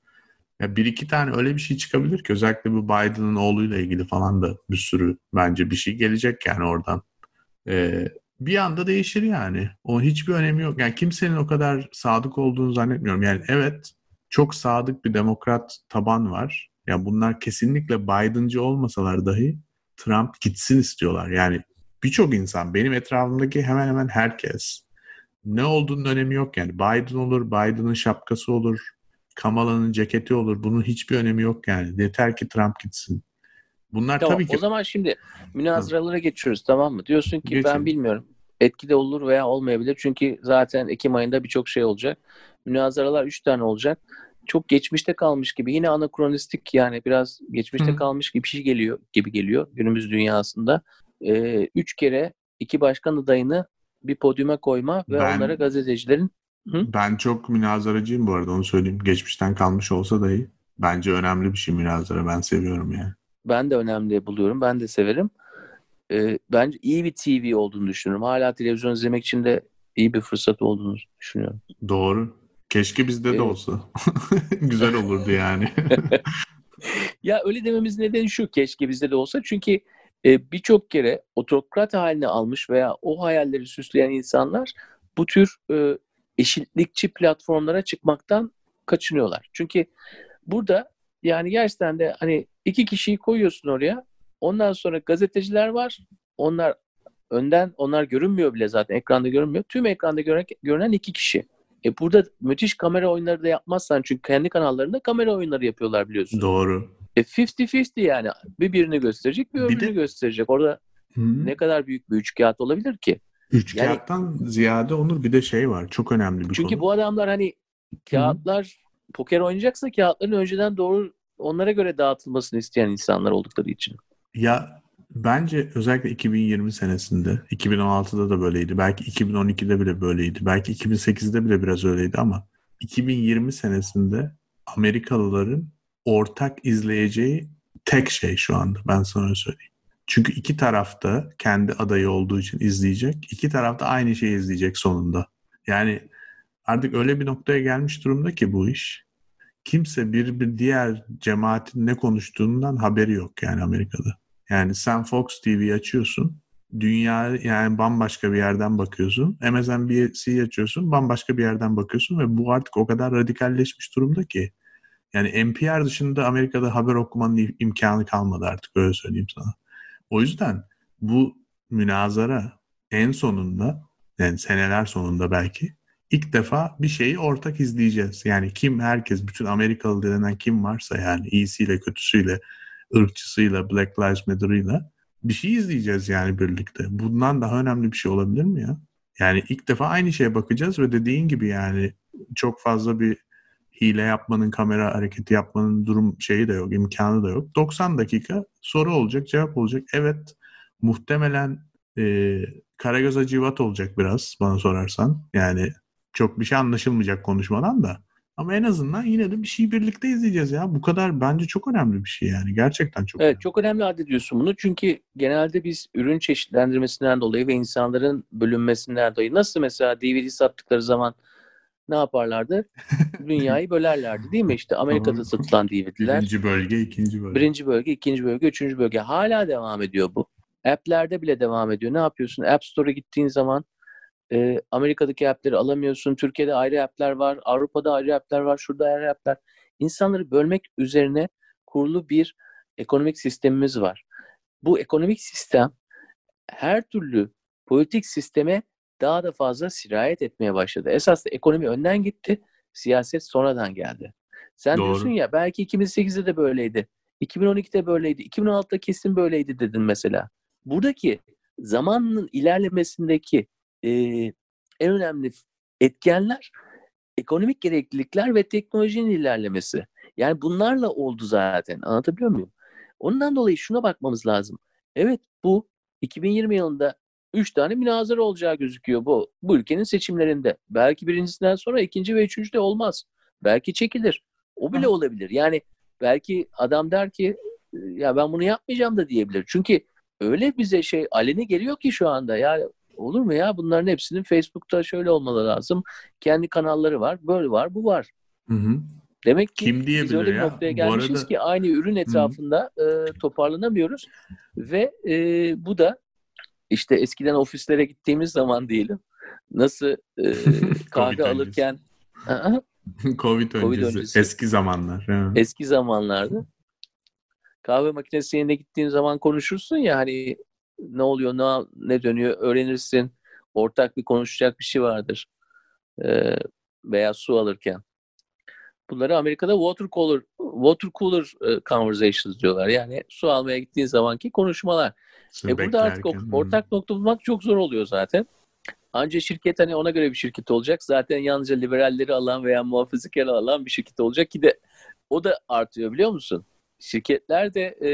Ya 0.61 0.77
bir 0.77 0.87
iki 0.87 1.09
tane 1.09 1.37
öyle 1.37 1.55
bir 1.55 1.61
şey 1.61 1.77
çıkabilir 1.77 2.25
ki 2.25 2.33
özellikle 2.33 2.73
bu 2.73 2.85
Biden'ın 2.85 3.37
oğluyla 3.37 3.79
ilgili 3.79 4.07
falan 4.07 4.43
da 4.43 4.57
bir 4.71 4.77
sürü 4.77 5.17
bence 5.35 5.71
bir 5.71 5.77
şey 5.77 5.95
gelecek 5.95 6.47
yani 6.47 6.65
oradan. 6.65 7.03
Ee, 7.69 8.09
bir 8.41 8.57
anda 8.57 8.87
değişir 8.87 9.23
yani. 9.23 9.71
O 9.85 10.01
hiçbir 10.01 10.33
önemi 10.33 10.63
yok. 10.63 10.81
Yani 10.81 10.95
kimsenin 10.95 11.37
o 11.37 11.47
kadar 11.47 11.89
sadık 11.93 12.39
olduğunu 12.39 12.73
zannetmiyorum. 12.73 13.23
Yani 13.23 13.43
evet 13.49 13.93
çok 14.29 14.55
sadık 14.55 15.05
bir 15.05 15.15
demokrat 15.15 15.79
taban 15.89 16.31
var. 16.31 16.71
Ya 16.87 16.95
yani 16.95 17.05
bunlar 17.05 17.41
kesinlikle 17.41 18.03
Biden'cı 18.03 18.63
olmasalar 18.63 19.27
dahi 19.27 19.59
Trump 19.97 20.41
gitsin 20.41 20.81
istiyorlar. 20.81 21.31
Yani 21.31 21.63
birçok 22.03 22.35
insan 22.35 22.75
benim 22.75 22.93
etrafımdaki 22.93 23.63
hemen 23.63 23.89
hemen 23.89 24.09
herkes 24.09 24.83
ne 25.45 25.65
olduğunun 25.65 26.05
önemi 26.05 26.35
yok 26.35 26.57
yani. 26.57 26.75
Biden 26.75 27.17
olur, 27.17 27.47
Biden'ın 27.47 27.95
şapkası 27.95 28.53
olur, 28.53 28.81
Kamala'nın 29.37 29.93
ceketi 29.93 30.35
olur. 30.35 30.63
Bunun 30.63 30.83
hiçbir 30.83 31.17
önemi 31.17 31.43
yok 31.43 31.69
yani. 31.69 32.03
Yeter 32.03 32.37
ki 32.37 32.49
Trump 32.49 32.81
gitsin. 32.81 33.23
Bunlar 33.93 34.21
tamam, 34.21 34.35
tabii 34.35 34.47
ki... 34.47 34.57
O 34.57 34.59
zaman 34.59 34.83
şimdi 34.83 35.15
münazaralara 35.55 36.19
geçiyoruz 36.19 36.63
tamam 36.63 36.95
mı? 36.95 37.07
Diyorsun 37.07 37.41
ki 37.41 37.49
Geçin. 37.49 37.65
ben 37.65 37.87
bilmiyorum. 37.87 38.27
Etkili 38.61 38.95
olur 38.95 39.27
veya 39.27 39.47
olmayabilir. 39.47 39.97
Çünkü 39.99 40.39
zaten 40.43 40.89
Ekim 40.89 41.15
ayında 41.15 41.45
birçok 41.45 41.69
şey 41.69 41.85
olacak. 41.85 42.19
Münazaralar 42.67 43.25
3 43.25 43.41
tane 43.41 43.63
olacak. 43.63 43.99
Çok 44.47 44.69
geçmişte 44.69 45.13
kalmış 45.13 45.53
gibi. 45.53 45.75
Yine 45.75 45.89
anakronistik 45.89 46.75
yani 46.75 47.03
biraz 47.05 47.41
geçmişte 47.51 47.93
Hı. 47.93 47.97
kalmış 47.97 48.31
gibi 48.31 48.43
bir 48.43 48.49
şey 48.49 48.63
geliyor 48.63 48.99
gibi 49.13 49.33
geliyor 49.33 49.67
günümüz 49.73 50.11
dünyasında. 50.11 50.83
Ee, 51.27 51.69
üç 51.75 51.95
kere 51.95 52.33
iki 52.61 52.81
başkan 52.81 53.17
adayını 53.17 53.67
bir 54.03 54.17
podyuma 54.17 54.57
koyma 54.57 55.05
ve 55.09 55.19
ben, 55.19 55.37
onlara 55.37 55.55
gazetecilerin 55.55 56.31
Hı? 56.69 56.93
Ben 56.93 57.17
çok 57.17 57.49
münazaracıyım 57.49 58.27
bu 58.27 58.35
arada 58.35 58.51
onu 58.51 58.65
söyleyeyim. 58.65 58.99
Geçmişten 59.05 59.55
kalmış 59.55 59.93
olsa 59.93 60.23
dahi 60.23 60.51
bence 60.79 61.13
önemli 61.13 61.53
bir 61.53 61.59
şey 61.59 61.75
münazara. 61.75 62.27
Ben 62.27 62.41
seviyorum 62.41 62.93
yani. 62.93 63.13
Ben 63.45 63.71
de 63.71 63.77
önemli 63.77 64.27
buluyorum. 64.27 64.61
Ben 64.61 64.81
de 64.81 64.89
severim. 64.89 65.31
Ee, 66.13 66.39
bence 66.53 66.79
iyi 66.83 67.05
bir 67.05 67.13
TV 67.13 67.57
olduğunu 67.57 67.87
düşünüyorum. 67.87 68.23
Hala 68.23 68.55
televizyon 68.55 68.93
izlemek 68.93 69.25
için 69.25 69.45
de 69.45 69.61
iyi 69.97 70.15
bir 70.15 70.21
fırsat 70.21 70.63
olduğunu 70.63 70.97
düşünüyorum. 71.21 71.61
Doğru. 71.89 72.37
Keşke 72.69 73.09
bizde 73.09 73.31
ee, 73.31 73.39
de 73.39 73.43
olsa. 73.43 73.81
Güzel 74.61 74.95
olurdu 74.95 75.31
yani. 75.31 75.73
ya 77.23 77.41
öyle 77.45 77.65
dememiz 77.65 77.99
nedeni 77.99 78.31
şu. 78.31 78.51
Keşke 78.51 78.89
bizde 78.89 79.11
de 79.11 79.17
olsa. 79.17 79.41
Çünkü 79.45 79.81
e, 80.25 80.53
birçok 80.53 80.91
kere 80.91 81.23
otokrat 81.37 81.95
haline 81.95 82.27
almış 82.27 82.71
veya 82.71 82.95
o 83.03 83.23
hayalleri 83.23 83.67
süsleyen 83.67 84.11
insanlar 84.11 84.73
bu 85.19 85.27
tür 85.27 85.57
e, 85.71 85.99
eşitlikçi 86.39 87.09
platformlara 87.09 87.83
çıkmaktan 87.83 88.53
kaçınıyorlar. 88.87 89.49
Çünkü 89.53 89.87
burada 90.47 90.91
yani 91.23 91.51
gerçekten 91.51 91.99
de 91.99 92.15
hani 92.19 92.47
iki 92.65 92.85
kişiyi 92.85 93.17
koyuyorsun 93.17 93.69
oraya. 93.69 94.05
Ondan 94.41 94.73
sonra 94.73 94.99
gazeteciler 94.99 95.69
var. 95.69 95.99
Onlar 96.37 96.75
önden 97.31 97.75
onlar 97.77 98.03
görünmüyor 98.03 98.55
bile 98.55 98.69
zaten 98.69 98.95
ekranda 98.95 99.29
görünmüyor. 99.29 99.65
Tüm 99.69 99.87
ekranda 99.87 100.21
görünen, 100.21 100.47
görünen 100.63 100.93
iki 100.93 101.13
kişi. 101.13 101.45
E 101.85 101.99
burada 101.99 102.25
müthiş 102.41 102.75
kamera 102.75 103.09
oyunları 103.09 103.43
da 103.43 103.49
yapmazsan 103.49 104.03
çünkü 104.05 104.23
kendi 104.23 104.49
kanallarında 104.49 105.01
kamera 105.01 105.35
oyunları 105.35 105.65
yapıyorlar 105.65 106.09
biliyorsun. 106.09 106.41
Doğru. 106.41 106.97
E 107.17 107.21
50-50 107.21 108.01
yani 108.01 108.29
bir 108.61 108.73
birini 108.73 109.01
gösterecek 109.01 109.55
bir, 109.55 109.61
bir 109.61 109.65
öbürünü 109.65 109.81
de... 109.81 109.93
gösterecek. 109.93 110.51
Orada 110.51 110.81
Hı-hı. 111.15 111.47
ne 111.47 111.57
kadar 111.57 111.87
büyük 111.87 112.11
bir 112.11 112.17
üçkağıt 112.17 112.61
olabilir 112.61 112.97
ki? 112.97 113.21
Üç 113.53 113.75
yani, 113.75 113.87
kağıttan 113.87 114.37
ziyade 114.47 114.95
Onur 114.95 115.23
bir 115.23 115.33
de 115.33 115.43
şey 115.43 115.71
var. 115.71 115.89
Çok 115.89 116.13
önemli 116.13 116.39
bir 116.39 116.45
çünkü 116.45 116.63
konu. 116.63 116.69
Çünkü 116.69 116.81
bu 116.81 116.91
adamlar 116.91 117.29
hani 117.29 117.55
kağıtlar 118.11 118.65
Hı-hı. 118.65 119.13
poker 119.15 119.41
oynayacaksa 119.41 119.91
kağıtların 119.91 120.33
önceden 120.33 120.77
doğru 120.77 121.13
onlara 121.41 121.73
göre 121.73 121.99
dağıtılmasını 121.99 122.59
isteyen 122.59 122.89
insanlar 122.89 123.31
oldukları 123.31 123.71
için. 123.71 123.97
Ya 124.35 124.83
bence 125.11 125.71
özellikle 125.75 126.11
2020 126.11 126.73
senesinde, 126.73 127.43
2016'da 127.51 128.31
da 128.31 128.41
böyleydi. 128.41 128.79
Belki 128.79 129.05
2012'de 129.05 129.81
bile 129.81 130.01
böyleydi. 130.01 130.39
Belki 130.43 130.73
2008'de 130.73 131.45
bile 131.45 131.63
biraz 131.63 131.85
öyleydi 131.85 132.19
ama 132.19 132.49
2020 132.81 133.53
senesinde 133.53 134.33
Amerikalıların 134.67 135.69
ortak 136.05 136.59
izleyeceği 136.63 137.51
tek 137.85 138.11
şey 138.11 138.37
şu 138.37 138.57
anda. 138.57 138.79
Ben 138.89 139.03
sana 139.03 139.35
söyleyeyim. 139.35 139.73
Çünkü 140.07 140.33
iki 140.33 140.57
tarafta 140.57 141.31
kendi 141.39 141.73
adayı 141.73 142.11
olduğu 142.11 142.41
için 142.41 142.61
izleyecek. 142.61 143.33
iki 143.33 143.49
tarafta 143.49 143.87
aynı 143.87 144.17
şeyi 144.17 144.37
izleyecek 144.37 144.79
sonunda. 144.79 145.27
Yani 145.67 146.09
artık 146.65 146.95
öyle 146.95 147.21
bir 147.21 147.27
noktaya 147.27 147.61
gelmiş 147.61 148.05
durumda 148.05 148.35
ki 148.35 148.53
bu 148.53 148.69
iş. 148.69 149.10
Kimse 149.65 150.13
bir, 150.13 150.41
bir 150.41 150.59
diğer 150.59 151.05
cemaatin 151.19 151.87
ne 151.87 151.97
konuştuğundan 151.97 152.77
haberi 152.77 153.13
yok 153.13 153.43
yani 153.43 153.63
Amerika'da. 153.63 154.19
Yani 154.51 154.75
sen 154.75 155.05
Fox 155.05 155.41
TV 155.41 155.75
açıyorsun. 155.75 156.41
Dünya 156.81 157.37
yani 157.43 157.79
bambaşka 157.79 158.33
bir 158.33 158.37
yerden 158.37 158.79
bakıyorsun. 158.79 159.39
MSNBC 159.53 160.43
açıyorsun. 160.43 160.91
Bambaşka 160.91 161.37
bir 161.37 161.43
yerden 161.43 161.77
bakıyorsun 161.77 162.19
ve 162.19 162.37
bu 162.37 162.53
artık 162.53 162.77
o 162.77 162.87
kadar 162.87 163.13
radikalleşmiş 163.13 163.97
durumda 163.97 164.25
ki. 164.25 164.53
Yani 165.13 165.45
NPR 165.45 165.85
dışında 165.85 166.27
Amerika'da 166.27 166.75
haber 166.75 166.95
okumanın 166.95 167.57
imkanı 167.59 168.07
kalmadı 168.07 168.45
artık 168.45 168.77
öyle 168.77 168.93
söyleyeyim 168.93 169.27
sana. 169.35 169.55
O 170.11 170.21
yüzden 170.21 170.65
bu 171.01 171.39
münazara 171.71 172.53
en 172.91 173.13
sonunda 173.13 173.83
yani 174.19 174.39
seneler 174.39 174.87
sonunda 174.87 175.31
belki 175.31 175.75
ilk 176.11 176.33
defa 176.33 176.77
bir 176.81 176.89
şeyi 176.89 177.19
ortak 177.19 177.61
izleyeceğiz. 177.61 178.23
Yani 178.25 178.53
kim 178.53 178.81
herkes 178.81 179.27
bütün 179.27 179.45
Amerikalı 179.45 180.03
denen 180.03 180.39
kim 180.39 180.65
varsa 180.65 180.99
yani 180.99 181.29
iyisiyle 181.29 181.81
kötüsüyle 181.81 182.41
ırkçısıyla 182.97 183.71
Black 183.71 183.99
Lives 183.99 184.27
Matter'ıyla 184.27 184.91
bir 185.25 185.35
şey 185.35 185.55
izleyeceğiz 185.55 186.09
yani 186.09 186.39
birlikte. 186.39 186.85
Bundan 186.91 187.43
daha 187.43 187.61
önemli 187.61 187.93
bir 187.93 187.97
şey 187.97 188.13
olabilir 188.13 188.45
mi 188.45 188.61
ya? 188.61 188.81
Yani 189.19 189.43
ilk 189.49 189.69
defa 189.69 189.87
aynı 189.87 190.13
şeye 190.13 190.35
bakacağız 190.35 190.79
ve 190.79 190.93
dediğin 190.93 191.29
gibi 191.29 191.49
yani 191.49 191.93
çok 192.35 192.61
fazla 192.61 193.01
bir 193.01 193.17
hile 193.81 194.03
yapmanın, 194.03 194.51
kamera 194.51 194.95
hareketi 194.95 195.35
yapmanın 195.35 195.87
durum 195.87 196.17
şeyi 196.21 196.49
de 196.49 196.53
yok, 196.53 196.75
imkanı 196.75 197.23
da 197.23 197.31
yok. 197.31 197.57
90 197.57 197.99
dakika 197.99 198.45
soru 198.61 198.95
olacak, 198.95 199.29
cevap 199.29 199.57
olacak. 199.57 199.83
Evet, 199.95 200.37
muhtemelen 200.83 201.59
e, 201.99 202.39
Karagöz 202.77 203.17
Acıvat 203.17 203.61
olacak 203.61 203.99
biraz 203.99 204.37
bana 204.41 204.59
sorarsan. 204.59 205.23
Yani 205.35 205.73
çok 206.13 206.41
bir 206.41 206.45
şey 206.45 206.59
anlaşılmayacak 206.59 207.25
konuşmadan 207.25 207.83
da. 207.83 208.01
Ama 208.37 208.55
en 208.55 208.63
azından 208.63 209.03
yine 209.05 209.31
de 209.31 209.43
bir 209.43 209.47
şey 209.47 209.71
birlikte 209.71 210.09
izleyeceğiz 210.09 210.51
ya. 210.51 210.75
Bu 210.75 210.81
kadar 210.81 211.21
bence 211.21 211.47
çok 211.47 211.69
önemli 211.69 212.05
bir 212.05 212.09
şey 212.09 212.29
yani. 212.29 212.55
Gerçekten 212.55 213.05
çok 213.05 213.21
Evet 213.21 213.29
önemli. 213.31 213.41
çok 213.43 213.59
önemli 213.59 213.85
addediyorsun 213.85 214.41
bunu. 214.41 214.57
Çünkü 214.57 214.99
genelde 215.17 215.65
biz 215.65 215.87
ürün 215.95 216.19
çeşitlendirmesinden 216.19 217.21
dolayı 217.21 217.47
ve 217.47 217.53
insanların 217.53 218.25
bölünmesinden 218.33 219.15
dolayı 219.17 219.35
nasıl 219.35 219.61
mesela 219.61 220.01
DVD 220.01 220.29
sattıkları 220.29 220.83
zaman 220.83 221.15
ne 221.89 221.97
yaparlardı? 221.97 222.69
Dünyayı 223.29 223.71
bölerlerdi 223.71 224.33
değil 224.33 224.45
mi? 224.45 224.55
İşte 224.55 224.77
Amerika'da 224.77 225.25
satılan 225.25 225.69
DVD'ler. 225.69 226.19
Birinci 226.21 226.43
bölge, 226.43 226.81
ikinci 226.81 227.23
bölge. 227.23 227.35
Birinci 227.41 227.67
bölge, 227.67 227.93
ikinci 227.93 228.25
bölge, 228.25 228.49
üçüncü 228.49 228.79
bölge. 228.79 228.99
Hala 228.99 229.49
devam 229.49 229.83
ediyor 229.83 230.09
bu. 230.15 230.27
App'lerde 230.65 231.23
bile 231.23 231.41
devam 231.41 231.71
ediyor. 231.73 231.93
Ne 231.95 231.99
yapıyorsun? 231.99 232.43
App 232.43 232.65
Store'a 232.65 232.93
gittiğin 232.93 233.29
zaman 233.29 233.65
e, 234.33 234.61
Amerika'daki 234.71 235.29
app'leri 235.29 235.57
alamıyorsun. 235.57 236.15
Türkiye'de 236.15 236.55
ayrı 236.55 236.83
app'ler 236.83 237.11
var. 237.11 237.39
Avrupa'da 237.45 237.93
ayrı 237.93 238.15
app'ler 238.15 238.41
var. 238.41 238.59
Şurada 238.59 238.87
ayrı 238.87 239.11
app'ler. 239.11 239.37
İnsanları 239.79 240.31
bölmek 240.31 240.63
üzerine 240.79 241.29
kurulu 241.67 242.09
bir 242.09 242.37
ekonomik 242.79 243.19
sistemimiz 243.19 243.81
var. 243.81 244.05
Bu 244.63 244.79
ekonomik 244.79 245.21
sistem 245.21 245.73
her 246.51 246.83
türlü 246.83 247.31
politik 247.67 248.07
sisteme 248.07 248.63
daha 249.01 249.23
da 249.25 249.33
fazla 249.33 249.71
sirayet 249.71 250.23
etmeye 250.23 250.55
başladı. 250.55 250.91
Esas 250.91 251.25
ekonomi 251.27 251.69
önden 251.69 252.03
gitti, 252.03 252.43
siyaset 252.73 253.25
sonradan 253.25 253.75
geldi. 253.75 254.13
Sen 254.57 254.79
Doğru. 254.79 254.87
diyorsun 254.87 255.09
ya 255.09 255.33
belki 255.33 255.67
2008'de 255.67 256.27
de 256.27 256.37
böyleydi. 256.37 256.89
2012'de 257.21 257.87
böyleydi. 257.87 258.23
2016'da 258.23 258.79
kesin 258.79 259.17
böyleydi 259.17 259.59
dedin 259.59 259.83
mesela. 259.83 260.29
Buradaki 260.65 261.21
zamanın 261.59 262.29
ilerlemesindeki 262.33 263.47
e, 263.85 263.91
en 264.81 264.93
önemli 264.93 265.31
etkenler 265.81 266.53
ekonomik 267.19 267.61
gereklilikler 267.61 268.35
ve 268.35 268.43
teknolojinin 268.43 269.11
ilerlemesi. 269.11 269.87
Yani 270.17 270.43
bunlarla 270.43 270.91
oldu 270.91 271.25
zaten. 271.25 271.81
Anlatabiliyor 271.83 272.31
muyum? 272.31 272.53
Ondan 273.01 273.37
dolayı 273.37 273.57
şuna 273.57 273.83
bakmamız 273.83 274.27
lazım. 274.27 274.59
Evet 274.97 275.21
bu 275.45 275.69
2020 276.01 276.57
yılında 276.57 276.95
3 277.35 277.53
tane 277.53 277.75
münazara 277.75 278.23
olacağı 278.23 278.55
gözüküyor 278.55 279.05
bu, 279.05 279.33
bu 279.43 279.57
ülkenin 279.57 279.83
seçimlerinde. 279.83 280.57
Belki 280.71 281.07
birincisinden 281.07 281.55
sonra 281.55 281.81
ikinci 281.81 282.17
ve 282.17 282.25
üçüncü 282.25 282.53
de 282.53 282.61
olmaz. 282.61 283.05
Belki 283.45 283.75
çekilir. 283.75 284.23
O 284.57 284.73
bile 284.73 284.87
Hı. 284.87 284.91
olabilir. 284.91 285.31
Yani 285.31 285.63
belki 286.01 286.49
adam 286.53 286.91
der 286.91 287.11
ki 287.11 287.37
ya 287.73 288.17
ben 288.17 288.33
bunu 288.33 288.45
yapmayacağım 288.45 288.97
da 288.97 289.09
diyebilir. 289.09 289.45
Çünkü 289.47 289.81
öyle 290.21 290.59
bize 290.59 290.83
şey 290.83 291.07
aleni 291.11 291.47
geliyor 291.47 291.77
ki 291.77 291.93
şu 291.93 292.09
anda 292.09 292.37
ya 292.37 292.59
olur 293.01 293.21
mu 293.21 293.35
ya 293.35 293.57
bunların 293.57 293.87
hepsinin 293.87 294.23
Facebook'ta 294.23 294.83
şöyle 294.83 295.11
olmalı 295.11 295.47
lazım. 295.47 295.83
Kendi 296.21 296.49
kanalları 296.49 297.01
var, 297.01 297.19
böyle 297.23 297.51
var, 297.51 297.75
bu 297.75 297.85
var. 297.85 298.11
Hı 298.49 298.55
hı. 298.55 298.81
Demek 299.27 299.57
ki 299.57 299.65
Kim 299.65 299.87
biz 299.87 300.15
öyle 300.15 300.31
bir 300.31 300.37
ya? 300.37 300.49
noktaya 300.49 300.73
gelmişiz 300.73 301.17
arada... 301.17 301.29
ki 301.29 301.41
aynı 301.41 301.67
ürün 301.67 301.97
etrafında 301.97 302.71
e, 302.79 303.13
toparlanamıyoruz 303.21 304.07
ve 304.57 304.93
e, 305.09 305.15
bu 305.65 305.79
da 305.79 305.99
işte 306.71 306.95
eskiden 306.95 307.35
ofislere 307.35 307.85
gittiğimiz 307.85 308.33
zaman 308.33 308.69
diyelim 308.69 308.99
nasıl 309.51 309.97
e, 310.19 310.35
kahve 310.91 311.29
alırken 311.29 311.79
COVID, 313.19 313.53
COVID 313.53 313.83
öncesi, 313.83 314.19
eski 314.19 314.49
zamanlar. 314.49 315.07
Eski 315.37 315.67
zamanlarda 315.67 316.47
kahve 317.63 317.91
makinesi 317.91 318.37
yerine 318.37 318.55
gittiğin 318.55 318.89
zaman 318.89 319.19
konuşursun 319.19 319.77
ya 319.77 319.97
hani 319.97 320.37
ne 320.89 321.03
oluyor 321.03 321.35
ne, 321.35 321.67
ne 321.77 322.03
dönüyor 322.03 322.37
öğrenirsin 322.39 323.13
ortak 323.55 323.97
bir 323.97 324.05
konuşacak 324.05 324.59
bir 324.59 324.65
şey 324.65 324.83
vardır 324.83 325.27
ee, 326.05 326.37
veya 326.85 327.15
su 327.15 327.39
alırken 327.39 327.83
bunları 328.91 329.17
Amerika'da 329.17 329.53
water 329.53 329.87
cooler 329.93 330.23
water 330.55 330.91
cooler 330.95 331.25
conversations 331.69 332.39
diyorlar 332.39 332.69
yani 332.69 333.03
su 333.09 333.31
almaya 333.31 333.59
gittiğin 333.59 333.87
zamanki 333.87 334.31
konuşmalar 334.31 334.93
e 335.49 335.59
burada 335.59 335.83
artık 335.83 336.05
hmm. 336.05 336.33
ortak 336.33 336.73
nokta 336.73 336.95
bulmak 336.95 337.25
çok 337.25 337.43
zor 337.43 337.57
oluyor 337.57 337.87
zaten. 337.87 338.27
Ancak 338.93 339.23
şirket 339.23 339.59
hani 339.59 339.77
ona 339.77 339.91
göre 339.91 340.11
bir 340.11 340.17
şirket 340.17 340.51
olacak. 340.51 340.85
Zaten 340.85 341.19
yalnızca 341.19 341.57
liberalleri 341.57 342.15
alan 342.15 342.45
veya 342.45 342.65
muhafazakar 342.65 343.27
alan 343.27 343.67
bir 343.67 343.71
şirket 343.71 344.01
olacak 344.01 344.31
ki 344.31 344.43
de 344.43 344.59
o 345.11 345.25
da 345.25 345.39
artıyor 345.49 345.93
biliyor 345.93 346.11
musun? 346.11 346.45
Şirketler 346.81 347.55
de 347.55 347.63
e, 347.63 347.91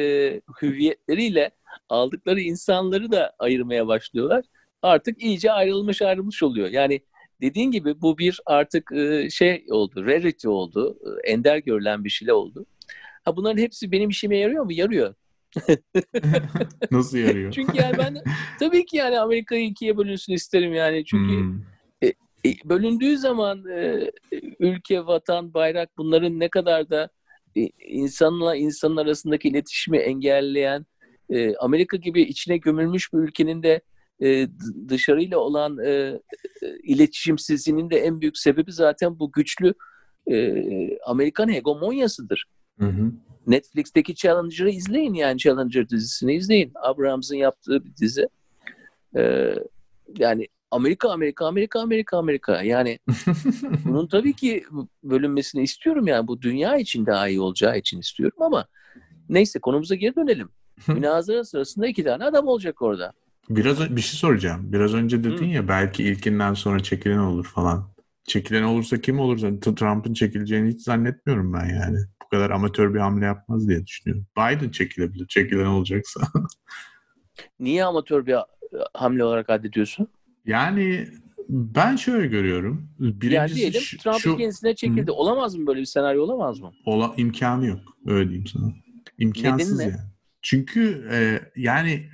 hüviyetleriyle 0.62 1.51
aldıkları 1.89 2.41
insanları 2.41 3.12
da 3.12 3.32
ayırmaya 3.39 3.87
başlıyorlar. 3.87 4.45
Artık 4.82 5.22
iyice 5.22 5.53
ayrılmış 5.53 6.03
ayrılmış 6.03 6.43
oluyor. 6.43 6.68
Yani 6.68 7.01
dediğin 7.41 7.70
gibi 7.70 8.01
bu 8.01 8.18
bir 8.18 8.41
artık 8.47 8.93
e, 8.93 9.30
şey 9.30 9.66
oldu, 9.70 10.07
rarity 10.07 10.49
oldu, 10.49 10.99
e, 11.05 11.30
ender 11.30 11.59
görülen 11.59 12.05
bir 12.05 12.11
şey 12.11 12.32
oldu. 12.32 12.66
Ha 13.24 13.37
bunların 13.37 13.62
hepsi 13.62 13.93
benim 13.93 14.11
işime 14.11 14.37
yarıyor 14.39 14.64
mu? 14.64 14.72
Yarıyor. 14.72 15.14
Nasıl 16.91 17.18
yarıyor? 17.18 17.53
Çünkü 17.55 17.76
yani 17.76 17.99
ben 17.99 18.22
tabii 18.59 18.87
ki 18.87 18.97
yani 18.97 19.20
Amerika'yı 19.20 19.64
ikiye 19.64 19.97
bölünsün 19.97 20.32
isterim 20.32 20.74
yani. 20.74 21.05
Çünkü 21.05 21.34
hmm. 21.34 21.61
e, 22.03 22.07
e, 22.47 22.55
bölündüğü 22.64 23.18
zaman 23.18 23.64
e, 23.66 24.11
ülke, 24.59 25.07
vatan, 25.07 25.55
bayrak 25.55 25.91
bunların 25.99 26.41
ne 26.41 26.49
kadar 26.49 26.91
da 26.91 27.11
insanla 27.88 28.57
insanın 28.57 28.96
arasındaki 28.96 29.48
iletişimi 29.48 29.98
engelleyen 29.98 30.86
e, 31.30 31.57
Amerika 31.57 31.96
gibi 31.96 32.22
içine 32.22 32.57
gömülmüş 32.57 33.12
bir 33.12 33.18
ülkenin 33.18 33.62
de 33.62 33.80
e, 34.22 34.48
dışarıyla 34.88 35.38
olan 35.38 35.78
e, 35.78 35.90
e, 35.90 36.20
iletişimsizliğinin 36.82 37.90
de 37.90 37.96
en 37.96 38.20
büyük 38.20 38.38
sebebi 38.38 38.72
zaten 38.72 39.18
bu 39.18 39.32
güçlü 39.32 39.74
e, 40.30 40.98
Amerikan 40.98 41.52
hegemonyasıdır. 41.52 42.44
Hı 42.78 42.86
hı. 42.86 43.12
Netflix'teki 43.46 44.14
Challenger'ı 44.14 44.70
izleyin 44.70 45.14
yani 45.14 45.38
Challenger 45.38 45.88
dizisini 45.88 46.34
izleyin. 46.34 46.72
Abrahams'ın 46.74 47.36
yaptığı 47.36 47.84
bir 47.84 47.96
dizi. 47.96 48.28
Ee, 49.16 49.54
yani 50.18 50.48
Amerika, 50.71 51.11
Amerika, 51.11 51.47
Amerika, 51.47 51.81
Amerika, 51.81 52.19
Amerika. 52.19 52.62
Yani 52.62 52.99
bunun 53.85 54.07
tabii 54.07 54.33
ki 54.33 54.64
bölünmesini 55.05 55.62
istiyorum 55.62 56.07
yani. 56.07 56.29
Bu 56.29 56.43
dünya 56.43 56.77
için 56.77 57.07
daha 57.07 57.29
iyi 57.29 57.41
olacağı 57.41 57.79
için 57.79 58.01
istiyorum 58.01 58.39
ama 58.41 58.67
neyse 59.29 59.59
konumuza 59.59 59.95
geri 59.95 60.17
dönelim. 60.17 60.49
Münazara 60.89 61.45
sırasında 61.45 61.87
iki 61.87 62.05
tane 62.05 62.25
adam 62.25 62.47
olacak 62.47 62.83
orada. 62.83 63.12
Biraz 63.51 63.97
bir 63.97 64.01
şey 64.01 64.19
soracağım. 64.19 64.73
Biraz 64.73 64.95
önce 64.95 65.25
dedin 65.25 65.51
Hı. 65.51 65.55
ya 65.55 65.69
belki 65.69 66.05
ilkinden 66.05 66.55
sonra 66.55 66.81
çekilen 66.81 67.19
olur 67.19 67.47
falan. 67.47 67.91
Çekilen 68.25 68.62
olursa 68.62 69.01
kim 69.01 69.21
olursa 69.21 69.61
Trump'ın 69.61 70.14
çekileceğini 70.14 70.69
hiç 70.69 70.81
zannetmiyorum 70.83 71.53
ben 71.53 71.67
yani 71.67 71.99
bu 72.25 72.29
kadar 72.29 72.51
amatör 72.51 72.95
bir 72.95 72.99
hamle 72.99 73.25
yapmaz 73.25 73.69
diye 73.69 73.87
düşünüyorum. 73.87 74.27
Biden 74.39 74.71
çekilebilir. 74.71 75.27
Çekilen 75.27 75.67
olacaksa. 75.67 76.21
Niye 77.61 77.85
amatör 77.85 78.27
bir 78.27 78.37
hamle 78.95 79.25
olarak 79.25 79.51
addediyorsun? 79.51 80.09
Yani 80.47 81.09
ben 81.49 81.97
şöyle 81.97 82.26
görüyorum. 82.26 82.88
Birincisi 82.99 83.34
yani 83.34 83.55
diyelim 83.55 83.82
Trump 84.03 84.18
şu, 84.18 84.36
kendisine 84.36 84.74
çekildi. 84.74 85.11
Hı. 85.11 85.14
Olamaz 85.14 85.55
mı 85.55 85.66
böyle 85.66 85.80
bir 85.80 85.86
senaryo 85.86 86.22
olamaz 86.22 86.61
mı? 86.61 86.72
Ola, 86.84 87.14
imkanı 87.16 87.66
yok. 87.66 87.80
Öyle 88.07 88.28
diyeyim 88.28 88.47
sana. 88.47 88.72
İmkansız 89.18 89.80
yani. 89.80 89.94
Çünkü 90.42 91.09
e, 91.12 91.40
yani 91.57 92.11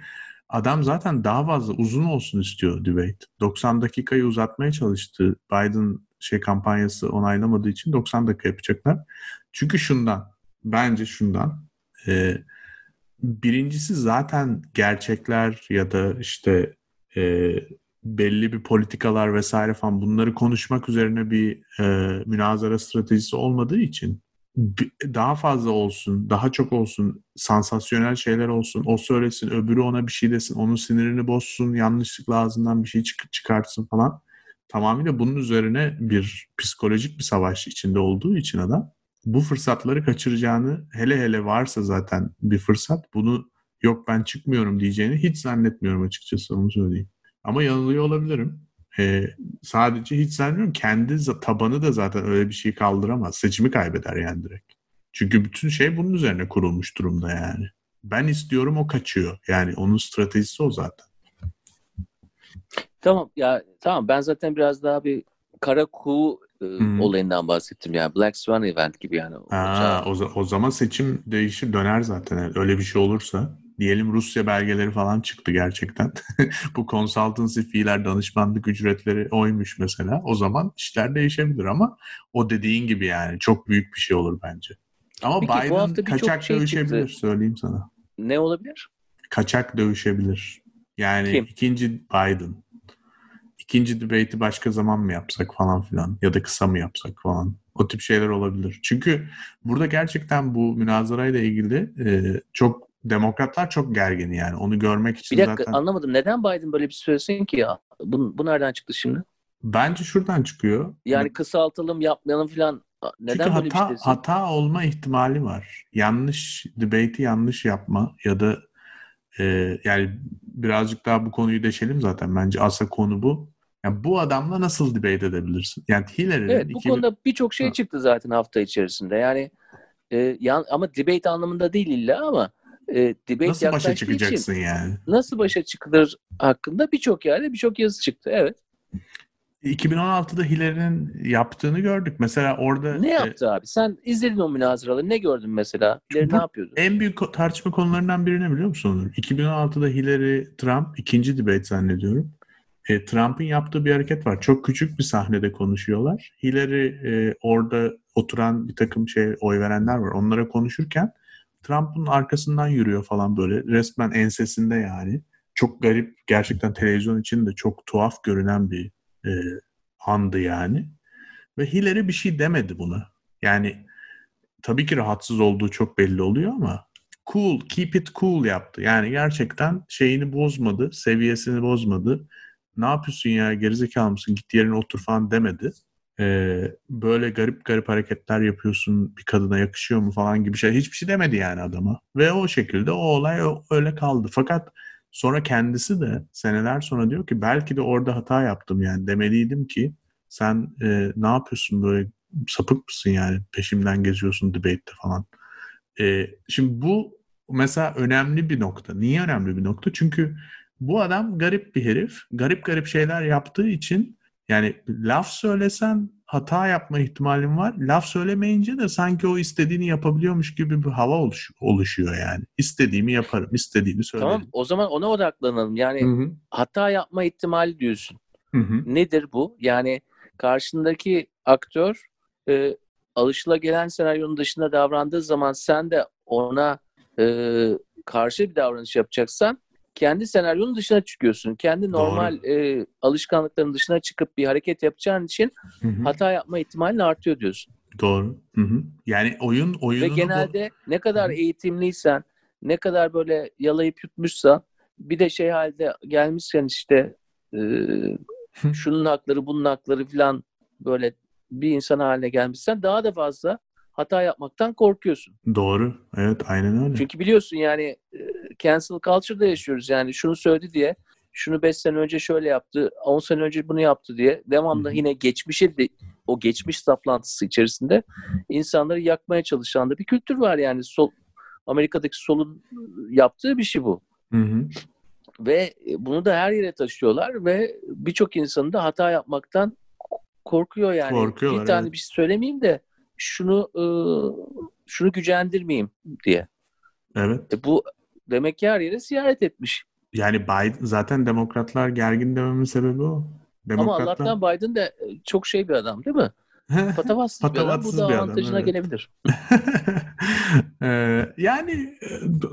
adam 0.49 0.83
zaten 0.83 1.25
daha 1.25 1.47
fazla 1.47 1.73
uzun 1.73 2.05
olsun 2.05 2.41
istiyor 2.41 2.85
debate. 2.85 3.27
90 3.41 3.83
dakikayı 3.83 4.25
uzatmaya 4.25 4.73
çalıştı. 4.73 5.37
Biden 5.53 5.99
şey 6.21 6.41
kampanyası 6.41 7.09
onaylamadığı 7.09 7.69
için 7.69 7.93
90 7.93 8.27
dakika 8.27 8.49
yapacaklar. 8.49 8.99
Çünkü 9.53 9.79
şundan, 9.79 10.31
bence 10.65 11.07
şundan. 11.07 11.65
E, 12.07 12.37
birincisi 13.23 13.95
zaten 13.95 14.63
gerçekler 14.75 15.67
ya 15.71 15.91
da 15.91 16.15
işte 16.21 16.75
e, 17.17 17.53
belli 18.05 18.53
bir 18.53 18.63
politikalar 18.63 19.35
vesaire 19.35 19.75
falan 19.75 20.01
bunları 20.01 20.35
konuşmak 20.35 20.89
üzerine 20.89 21.31
bir 21.31 21.63
e, 21.81 21.85
münazara 22.27 22.79
stratejisi 22.79 23.37
olmadığı 23.37 23.79
için 23.79 24.23
daha 25.15 25.35
fazla 25.35 25.71
olsun, 25.71 26.31
daha 26.31 26.53
çok 26.53 26.73
olsun, 26.73 27.25
sansasyonel 27.37 28.17
şeyler 28.17 28.49
olsun, 28.49 28.83
o 28.87 28.97
söylesin, 28.97 29.51
öbürü 29.51 29.81
ona 29.81 30.07
bir 30.07 30.13
şey 30.13 30.31
desin, 30.31 30.55
onun 30.55 30.77
sinirini 30.77 31.27
bozsun, 31.27 31.75
yanlışlıkla 31.75 32.37
ağzından 32.37 32.85
bir 32.85 32.89
şey 32.89 33.03
çık- 33.03 33.33
çıkartsın 33.33 33.87
falan. 33.87 34.21
Tamamıyla 34.69 35.19
bunun 35.19 35.37
üzerine 35.37 35.97
bir 36.01 36.49
psikolojik 36.59 37.19
bir 37.19 37.23
savaş 37.23 37.67
içinde 37.67 37.99
olduğu 37.99 38.37
için 38.37 38.59
adam 38.59 38.91
bu 39.25 39.41
fırsatları 39.41 40.05
kaçıracağını 40.05 40.87
hele 40.93 41.21
hele 41.21 41.45
varsa 41.45 41.83
zaten 41.83 42.31
bir 42.43 42.59
fırsat 42.59 43.15
bunu 43.15 43.51
yok 43.83 44.09
ben 44.09 44.23
çıkmıyorum 44.23 44.81
diyeceğini 44.81 45.17
hiç 45.17 45.39
zannetmiyorum 45.39 46.03
açıkçası 46.03 46.57
onu 46.57 46.71
söyleyeyim. 46.71 47.09
Ama 47.45 47.63
yanılıyor 47.63 48.05
olabilirim. 48.05 48.61
Ee, 48.99 49.27
sadece 49.63 50.19
hiç 50.19 50.35
zannetmiyorum. 50.35 50.73
Kendi 50.73 51.41
tabanı 51.41 51.83
da 51.83 51.93
zaten 51.93 52.25
öyle 52.25 52.49
bir 52.49 52.55
şey 52.55 52.75
kaldıramaz. 52.75 53.37
Seçimi 53.37 53.71
kaybeder 53.71 54.17
yani 54.17 54.43
direkt. 54.43 54.73
Çünkü 55.13 55.45
bütün 55.45 55.69
şey 55.69 55.97
bunun 55.97 56.13
üzerine 56.13 56.49
kurulmuş 56.49 56.99
durumda 56.99 57.31
yani. 57.31 57.67
Ben 58.05 58.27
istiyorum 58.27 58.77
o 58.77 58.87
kaçıyor. 58.87 59.39
Yani 59.49 59.75
onun 59.77 59.97
stratejisi 59.97 60.63
o 60.63 60.71
zaten. 60.71 61.07
Tamam 63.01 63.31
ya 63.37 63.63
tamam 63.81 64.09
ben 64.09 64.21
zaten 64.21 64.57
biraz 64.57 64.83
daha 64.83 65.05
bir 65.05 65.25
kara 65.61 65.87
kuğu 65.87 66.41
hmm. 66.59 67.01
olayından 67.01 67.49
bahsettim 67.49 67.95
yani 67.95 68.15
Black 68.15 68.37
Swan 68.37 68.63
event 68.63 69.01
gibi 69.01 69.17
yani. 69.17 69.37
Ha, 69.51 70.05
o, 70.07 70.11
o 70.11 70.45
zaman 70.45 70.71
seçim 70.71 71.23
değişir 71.27 71.73
döner 71.73 72.03
zaten 72.03 72.59
öyle 72.59 72.79
bir 72.79 72.83
şey 72.83 73.03
olursa. 73.03 73.59
Diyelim 73.83 74.13
Rusya 74.13 74.47
belgeleri 74.47 74.91
falan 74.91 75.21
çıktı 75.21 75.53
gerçekten. 75.53 76.13
Bu 76.77 76.87
consultancy 76.91 77.61
fiiller 77.61 78.05
danışmanlık 78.05 78.69
ücretleri 78.69 79.29
oymuş 79.31 79.79
mesela. 79.79 80.23
O 80.25 80.35
zaman 80.35 80.73
işler 80.77 81.15
değişebilir 81.15 81.65
ama 81.65 81.97
o 82.33 82.51
dediğin 82.51 82.87
gibi 82.87 83.07
yani 83.07 83.39
çok 83.39 83.69
büyük 83.69 83.95
bir 83.95 84.01
şey 84.01 84.17
olur 84.17 84.41
bence. 84.43 84.75
Ama 85.23 85.41
Peki, 85.41 85.53
Biden 85.53 86.05
kaçak 86.05 86.43
şey 86.43 86.57
dövüşebilir 86.57 87.09
çıktı. 87.09 87.21
söyleyeyim 87.21 87.57
sana. 87.57 87.91
Ne 88.19 88.39
olabilir? 88.39 88.89
Kaçak 89.31 89.77
dövüşebilir. 89.77 90.63
Yani 90.99 91.33
Kim? 91.33 91.45
ikinci 91.45 91.93
Biden. 91.93 92.55
İkinci 93.59 94.01
debate'i 94.01 94.41
başka 94.41 94.71
zaman 94.71 95.01
mı 95.01 95.13
yapsak 95.13 95.55
falan 95.55 95.83
filan 95.83 96.19
ya 96.23 96.35
da 96.35 96.43
kısa 96.43 96.67
mı 96.67 96.79
yapsak 96.79 97.13
falan. 97.23 97.57
O 97.75 97.89
tip 97.89 98.01
şeyler 98.01 98.29
olabilir. 98.29 98.81
Çünkü 98.83 99.29
burada 99.65 99.87
gerçekten 99.87 100.55
bu 100.55 100.77
münazarayla 100.77 101.41
ilgili 101.41 101.91
e, 102.09 102.41
çok 102.53 102.92
demokratlar 103.05 103.71
çok 103.71 103.95
gergin 103.95 104.33
yani. 104.33 104.57
Onu 104.57 104.79
görmek 104.79 105.19
için 105.19 105.39
bir 105.39 105.43
dakika, 105.43 105.65
zaten... 105.65 105.73
anlamadım. 105.73 106.13
Neden 106.13 106.41
Biden 106.45 106.73
böyle 106.73 106.89
bir 106.89 106.95
söylesin 106.95 107.45
ki 107.45 107.57
ya? 107.57 107.79
Bu, 108.01 108.39
bu 108.39 108.47
nereden 108.47 108.73
çıktı 108.73 108.95
şimdi? 108.95 109.23
Bence 109.65 110.05
şuradan 110.05 110.43
çıkıyor. 110.43 110.95
Yani 111.07 111.33
kısaltalım 111.33 112.01
yapmayalım 112.01 112.49
falan. 112.49 112.83
Neden 113.21 113.45
Çünkü 113.45 113.57
böyle 113.57 113.69
hata, 113.69 113.91
bir 113.91 113.97
şey 113.97 114.05
hata 114.05 114.51
olma 114.51 114.85
ihtimali 114.85 115.45
var. 115.45 115.85
Yanlış 115.93 116.67
debate'i 116.77 117.23
yanlış 117.23 117.65
yapma 117.65 118.17
ya 118.25 118.41
da 118.41 118.59
e, 119.39 119.45
yani 119.85 120.11
birazcık 120.43 121.07
daha 121.07 121.27
bu 121.27 121.31
konuyu 121.31 121.63
deşelim 121.63 122.01
zaten. 122.01 122.37
Bence 122.37 122.61
asıl 122.61 122.89
konu 122.89 123.23
bu. 123.23 123.53
Yani 123.85 124.05
bu 124.05 124.21
adamla 124.21 124.61
nasıl 124.61 124.95
debate 124.95 125.27
edebilirsin? 125.27 125.85
Yani 125.89 126.07
Hillary'nin... 126.19 126.49
Evet 126.49 126.67
bu 126.67 126.79
2000... 126.79 126.91
konuda 126.91 127.17
birçok 127.25 127.55
şey 127.55 127.73
çıktı 127.73 128.01
zaten 128.01 128.31
hafta 128.31 128.61
içerisinde. 128.61 129.17
Yani 129.17 129.51
e, 130.11 130.37
yan, 130.41 130.65
ama 130.71 130.95
debate 130.95 131.29
anlamında 131.29 131.73
değil 131.73 131.87
illa 131.87 132.27
ama 132.27 132.51
e, 132.89 133.15
debate 133.29 133.49
nasıl 133.49 133.73
başa 133.73 133.95
çıkacaksın 133.95 134.53
için, 134.53 134.63
yani? 134.63 134.95
Nasıl 135.07 135.39
başa 135.39 135.63
çıkılır 135.63 136.17
hakkında 136.39 136.93
birçok 136.93 137.25
yerde 137.25 137.53
birçok 137.53 137.79
yazı 137.79 138.03
çıktı. 138.03 138.31
Evet. 138.33 138.57
2016'da 139.65 140.45
Hillary'nin 140.45 141.25
yaptığını 141.25 141.81
gördük. 141.81 142.17
Mesela 142.19 142.57
orada... 142.57 142.95
Ne 142.95 143.09
e, 143.09 143.13
yaptı 143.13 143.45
e, 143.45 143.49
abi? 143.49 143.67
Sen 143.67 143.99
izledin 144.05 144.39
o 144.39 144.49
münazaraları. 144.49 145.09
Ne 145.09 145.19
gördün 145.19 145.51
mesela? 145.51 146.01
Hillary 146.13 146.29
ne 146.33 146.37
yapıyordu? 146.37 146.73
En 146.77 147.01
büyük 147.01 147.33
tartışma 147.33 147.71
konularından 147.71 148.27
birini 148.27 148.53
biliyor 148.53 148.69
musun? 148.69 149.13
2016'da 149.17 149.87
Hillary 149.87 150.45
Trump 150.59 150.99
ikinci 150.99 151.39
debate 151.39 151.65
zannediyorum. 151.65 152.33
E, 152.89 153.05
Trump'ın 153.05 153.45
yaptığı 153.45 153.85
bir 153.85 153.93
hareket 153.93 154.27
var. 154.27 154.41
Çok 154.41 154.65
küçük 154.65 154.99
bir 154.99 155.05
sahnede 155.05 155.53
konuşuyorlar. 155.53 156.33
Hillary 156.43 156.87
e, 156.87 157.35
orada 157.43 157.93
oturan 158.15 158.69
bir 158.69 158.77
takım 158.77 159.09
şey 159.09 159.35
oy 159.41 159.61
verenler 159.61 159.97
var. 159.97 160.11
Onlara 160.11 160.49
konuşurken 160.49 161.13
Trump'ın 161.63 162.07
arkasından 162.07 162.69
yürüyor 162.69 163.05
falan 163.05 163.37
böyle. 163.37 163.65
Resmen 163.65 164.11
ensesinde 164.11 164.75
yani. 164.75 165.23
Çok 165.55 165.83
garip. 165.83 166.19
Gerçekten 166.27 166.75
televizyon 166.75 167.21
için 167.21 167.47
de 167.47 167.53
çok 167.53 167.87
tuhaf 167.87 168.25
görünen 168.25 168.71
bir 168.71 168.91
e, 169.27 169.31
andı 170.07 170.41
yani. 170.41 170.91
Ve 171.59 171.67
Hillary 171.67 172.09
bir 172.09 172.13
şey 172.13 172.39
demedi 172.39 172.79
buna. 172.79 173.07
Yani 173.43 173.87
tabii 174.63 174.87
ki 174.87 174.97
rahatsız 174.97 175.41
olduğu 175.41 175.69
çok 175.69 175.99
belli 175.99 176.23
oluyor 176.23 176.53
ama 176.53 176.87
cool, 177.33 177.61
keep 177.61 177.97
it 177.97 178.15
cool 178.15 178.45
yaptı. 178.45 178.81
Yani 178.81 179.11
gerçekten 179.11 179.85
şeyini 179.89 180.33
bozmadı, 180.33 180.93
seviyesini 180.93 181.63
bozmadı 181.63 182.29
ne 182.77 182.87
yapıyorsun 182.87 183.31
ya 183.31 183.55
gerizekalı 183.55 184.11
mısın 184.11 184.35
git 184.35 184.55
yerine 184.55 184.75
otur 184.75 184.99
falan 184.99 185.31
demedi. 185.31 185.73
Ee, 186.21 186.77
böyle 186.91 187.31
garip 187.31 187.65
garip 187.65 187.89
hareketler 187.89 188.41
yapıyorsun 188.41 189.17
bir 189.17 189.25
kadına 189.25 189.59
yakışıyor 189.59 190.01
mu 190.01 190.13
falan 190.13 190.45
gibi 190.45 190.57
şey 190.57 190.73
hiçbir 190.73 190.97
şey 190.97 191.09
demedi 191.09 191.37
yani 191.37 191.61
adama. 191.61 192.01
Ve 192.17 192.33
o 192.33 192.49
şekilde 192.49 192.91
o 192.91 192.97
olay 192.97 193.41
öyle 193.71 193.95
kaldı. 193.95 194.29
Fakat 194.31 194.69
sonra 195.11 195.43
kendisi 195.43 196.01
de 196.01 196.23
seneler 196.33 196.81
sonra 196.81 197.11
diyor 197.11 197.27
ki 197.27 197.43
belki 197.43 197.77
de 197.77 197.81
orada 197.81 198.17
hata 198.17 198.43
yaptım 198.43 198.83
yani 198.83 199.07
demeliydim 199.07 199.67
ki 199.67 199.95
sen 200.29 200.75
e, 200.83 201.13
ne 201.17 201.29
yapıyorsun 201.29 201.83
böyle 201.83 202.09
sapık 202.49 202.89
mısın 202.89 203.11
yani 203.11 203.41
peşimden 203.53 204.03
geziyorsun 204.03 204.55
debate'te 204.55 204.93
falan. 205.03 205.25
E, 206.01 206.31
şimdi 206.49 206.83
bu 206.83 207.19
mesela 207.51 207.95
önemli 207.95 208.51
bir 208.51 208.61
nokta. 208.61 208.95
Niye 208.95 209.23
önemli 209.23 209.57
bir 209.57 209.65
nokta? 209.65 209.93
Çünkü 209.93 210.37
bu 210.81 211.03
adam 211.03 211.39
garip 211.39 211.75
bir 211.75 211.85
herif. 211.85 212.19
Garip 212.33 212.65
garip 212.65 212.87
şeyler 212.87 213.23
yaptığı 213.23 213.69
için 213.69 214.19
yani 214.49 214.77
laf 214.89 215.29
söylesen 215.29 216.11
hata 216.27 216.67
yapma 216.67 217.01
ihtimalin 217.01 217.57
var. 217.57 217.75
Laf 217.79 218.05
söylemeyince 218.05 218.79
de 218.79 218.89
sanki 218.89 219.27
o 219.27 219.39
istediğini 219.39 219.87
yapabiliyormuş 219.87 220.55
gibi 220.55 220.85
bir 220.85 220.91
hava 220.91 221.15
oluş, 221.15 221.51
oluşuyor 221.61 222.17
yani. 222.19 222.45
İstediğimi 222.59 223.13
yaparım, 223.13 223.55
istediğimi 223.55 224.05
söylerim. 224.05 224.33
Tamam 224.33 224.49
o 224.53 224.65
zaman 224.65 224.91
ona 224.91 225.09
odaklanalım. 225.09 225.77
Yani 225.77 226.03
Hı-hı. 226.03 226.31
hata 226.51 226.91
yapma 226.91 227.25
ihtimali 227.25 227.79
diyorsun. 227.79 228.19
Hı-hı. 228.55 228.95
Nedir 228.95 229.33
bu? 229.33 229.57
Yani 229.61 230.01
karşındaki 230.37 231.27
aktör 231.45 232.03
e, 232.49 232.77
alışıla 233.15 233.89
senaryonun 233.89 234.37
dışında 234.37 234.73
davrandığı 234.73 235.23
zaman 235.23 235.53
sen 235.53 235.91
de 235.91 236.05
ona 236.27 236.79
e, 237.19 237.25
karşı 238.05 238.51
bir 238.51 238.55
davranış 238.55 238.97
yapacaksan 238.97 239.59
kendi 239.95 240.27
senaryonun 240.27 240.77
dışına 240.77 241.01
çıkıyorsun. 241.01 241.55
Kendi 241.55 241.93
normal 241.93 242.45
e, 242.45 242.87
alışkanlıkların 243.03 243.75
dışına 243.75 244.01
çıkıp 244.01 244.37
bir 244.37 244.45
hareket 244.45 244.83
yapacağın 244.83 245.25
için 245.25 245.53
Hı-hı. 245.83 246.03
hata 246.03 246.33
yapma 246.33 246.59
ihtimalin 246.59 246.99
artıyor 246.99 247.41
diyorsun. 247.41 247.75
Doğru. 248.01 248.39
Hı-hı. 248.55 248.83
Yani 249.07 249.37
oyun 249.41 249.77
oyunu 249.81 250.05
Ve 250.05 250.09
genelde 250.09 250.71
bu... 250.87 250.91
ne 250.91 250.99
kadar 250.99 251.31
Hı-hı. 251.31 251.39
eğitimliysen, 251.39 252.25
ne 252.63 252.77
kadar 252.77 253.13
böyle 253.13 253.51
yalayıp 253.59 254.05
yutmuşsa 254.05 254.63
bir 254.99 255.19
de 255.19 255.29
şey 255.29 255.51
halde 255.51 255.93
gelmişsen 256.09 256.67
işte 256.67 257.17
e, 257.55 257.61
şunun 258.73 259.05
hakları, 259.05 259.47
bunun 259.47 259.65
hakları 259.65 260.07
falan 260.07 260.45
böyle 260.81 261.15
bir 261.51 261.71
insan 261.71 261.99
haline 261.99 262.29
gelmişsen 262.29 262.83
daha 262.83 263.05
da 263.05 263.13
fazla 263.13 263.59
hata 263.93 264.23
yapmaktan 264.23 264.75
korkuyorsun. 264.75 265.35
Doğru. 265.55 265.95
Evet 266.17 266.43
aynen 266.49 266.85
öyle. 266.85 266.97
Çünkü 266.97 267.19
biliyorsun 267.19 267.57
yani 267.57 267.97
cancel 268.59 268.99
culture'da 269.05 269.47
yaşıyoruz. 269.47 269.91
Yani 269.91 270.15
şunu 270.15 270.37
söyledi 270.37 270.73
diye 270.73 270.95
şunu 271.33 271.63
5 271.63 271.77
sene 271.77 271.97
önce 271.99 272.19
şöyle 272.19 272.49
yaptı, 272.49 272.91
10 273.05 273.19
sene 273.19 273.43
önce 273.43 273.69
bunu 273.69 273.81
yaptı 273.81 274.17
diye 274.17 274.43
devamlı 274.47 274.89
Hı-hı. 274.89 274.97
yine 274.97 275.13
geçmişe 275.13 275.77
de, 275.77 275.89
o 276.27 276.41
geçmiş 276.41 276.79
saplantısı 276.79 277.47
içerisinde 277.47 278.03
insanları 278.49 279.01
yakmaya 279.01 279.43
çalışan 279.43 279.91
da 279.91 279.99
bir 279.99 280.05
kültür 280.05 280.37
var 280.37 280.59
yani 280.59 280.85
sol 280.85 281.11
Amerika'daki 281.67 282.17
solun 282.17 282.63
yaptığı 283.11 283.59
bir 283.59 283.63
şey 283.63 283.85
bu. 283.85 284.01
Hı-hı. 284.33 284.69
Ve 285.41 285.75
bunu 285.99 286.25
da 286.25 286.37
her 286.37 286.53
yere 286.53 286.73
taşıyorlar 286.73 287.45
ve 287.45 287.77
birçok 287.89 288.37
insanın 288.37 288.73
da 288.73 288.85
hata 288.85 289.11
yapmaktan 289.11 289.77
korkuyor 290.45 290.93
yani. 290.93 291.35
Bir 291.43 291.67
tane 291.67 291.83
evet. 291.83 291.93
bir 291.93 291.97
şey 291.97 292.15
söylemeyeyim 292.15 292.61
de 292.61 292.81
şunu 293.23 293.71
e, 293.75 293.85
şunu 294.87 295.13
gücendirmeyeyim 295.13 295.91
diye. 296.25 296.49
Evet. 297.17 297.55
E, 297.55 297.65
bu 297.65 297.85
demek 298.31 298.59
ki 298.59 298.69
her 298.69 298.81
yere 298.81 299.01
ziyaret 299.01 299.43
etmiş. 299.43 299.85
Yani 300.13 300.43
Biden 300.43 300.79
zaten 300.81 301.27
demokratlar 301.27 301.89
gergin 301.89 302.37
dememin 302.37 302.65
sebebi 302.65 303.03
o. 303.03 303.25
Demokratlar... 303.69 304.03
Ama 304.03 304.31
Allah'tan 304.31 304.41
Biden 304.41 304.75
de 304.75 304.95
çok 305.25 305.47
şey 305.47 305.69
bir 305.69 305.75
adam 305.75 306.05
değil 306.05 306.17
mi? 306.17 306.31
Patavatsız, 306.97 307.41
Patavatsız 307.43 307.99
bir 307.99 308.03
adam. 308.03 308.09
Bu 308.09 308.15
da 308.15 308.23
avantajına 308.23 308.57
evet. 308.57 308.67
gelebilir. 308.67 309.11
ee, 310.83 311.35
yani 311.37 311.99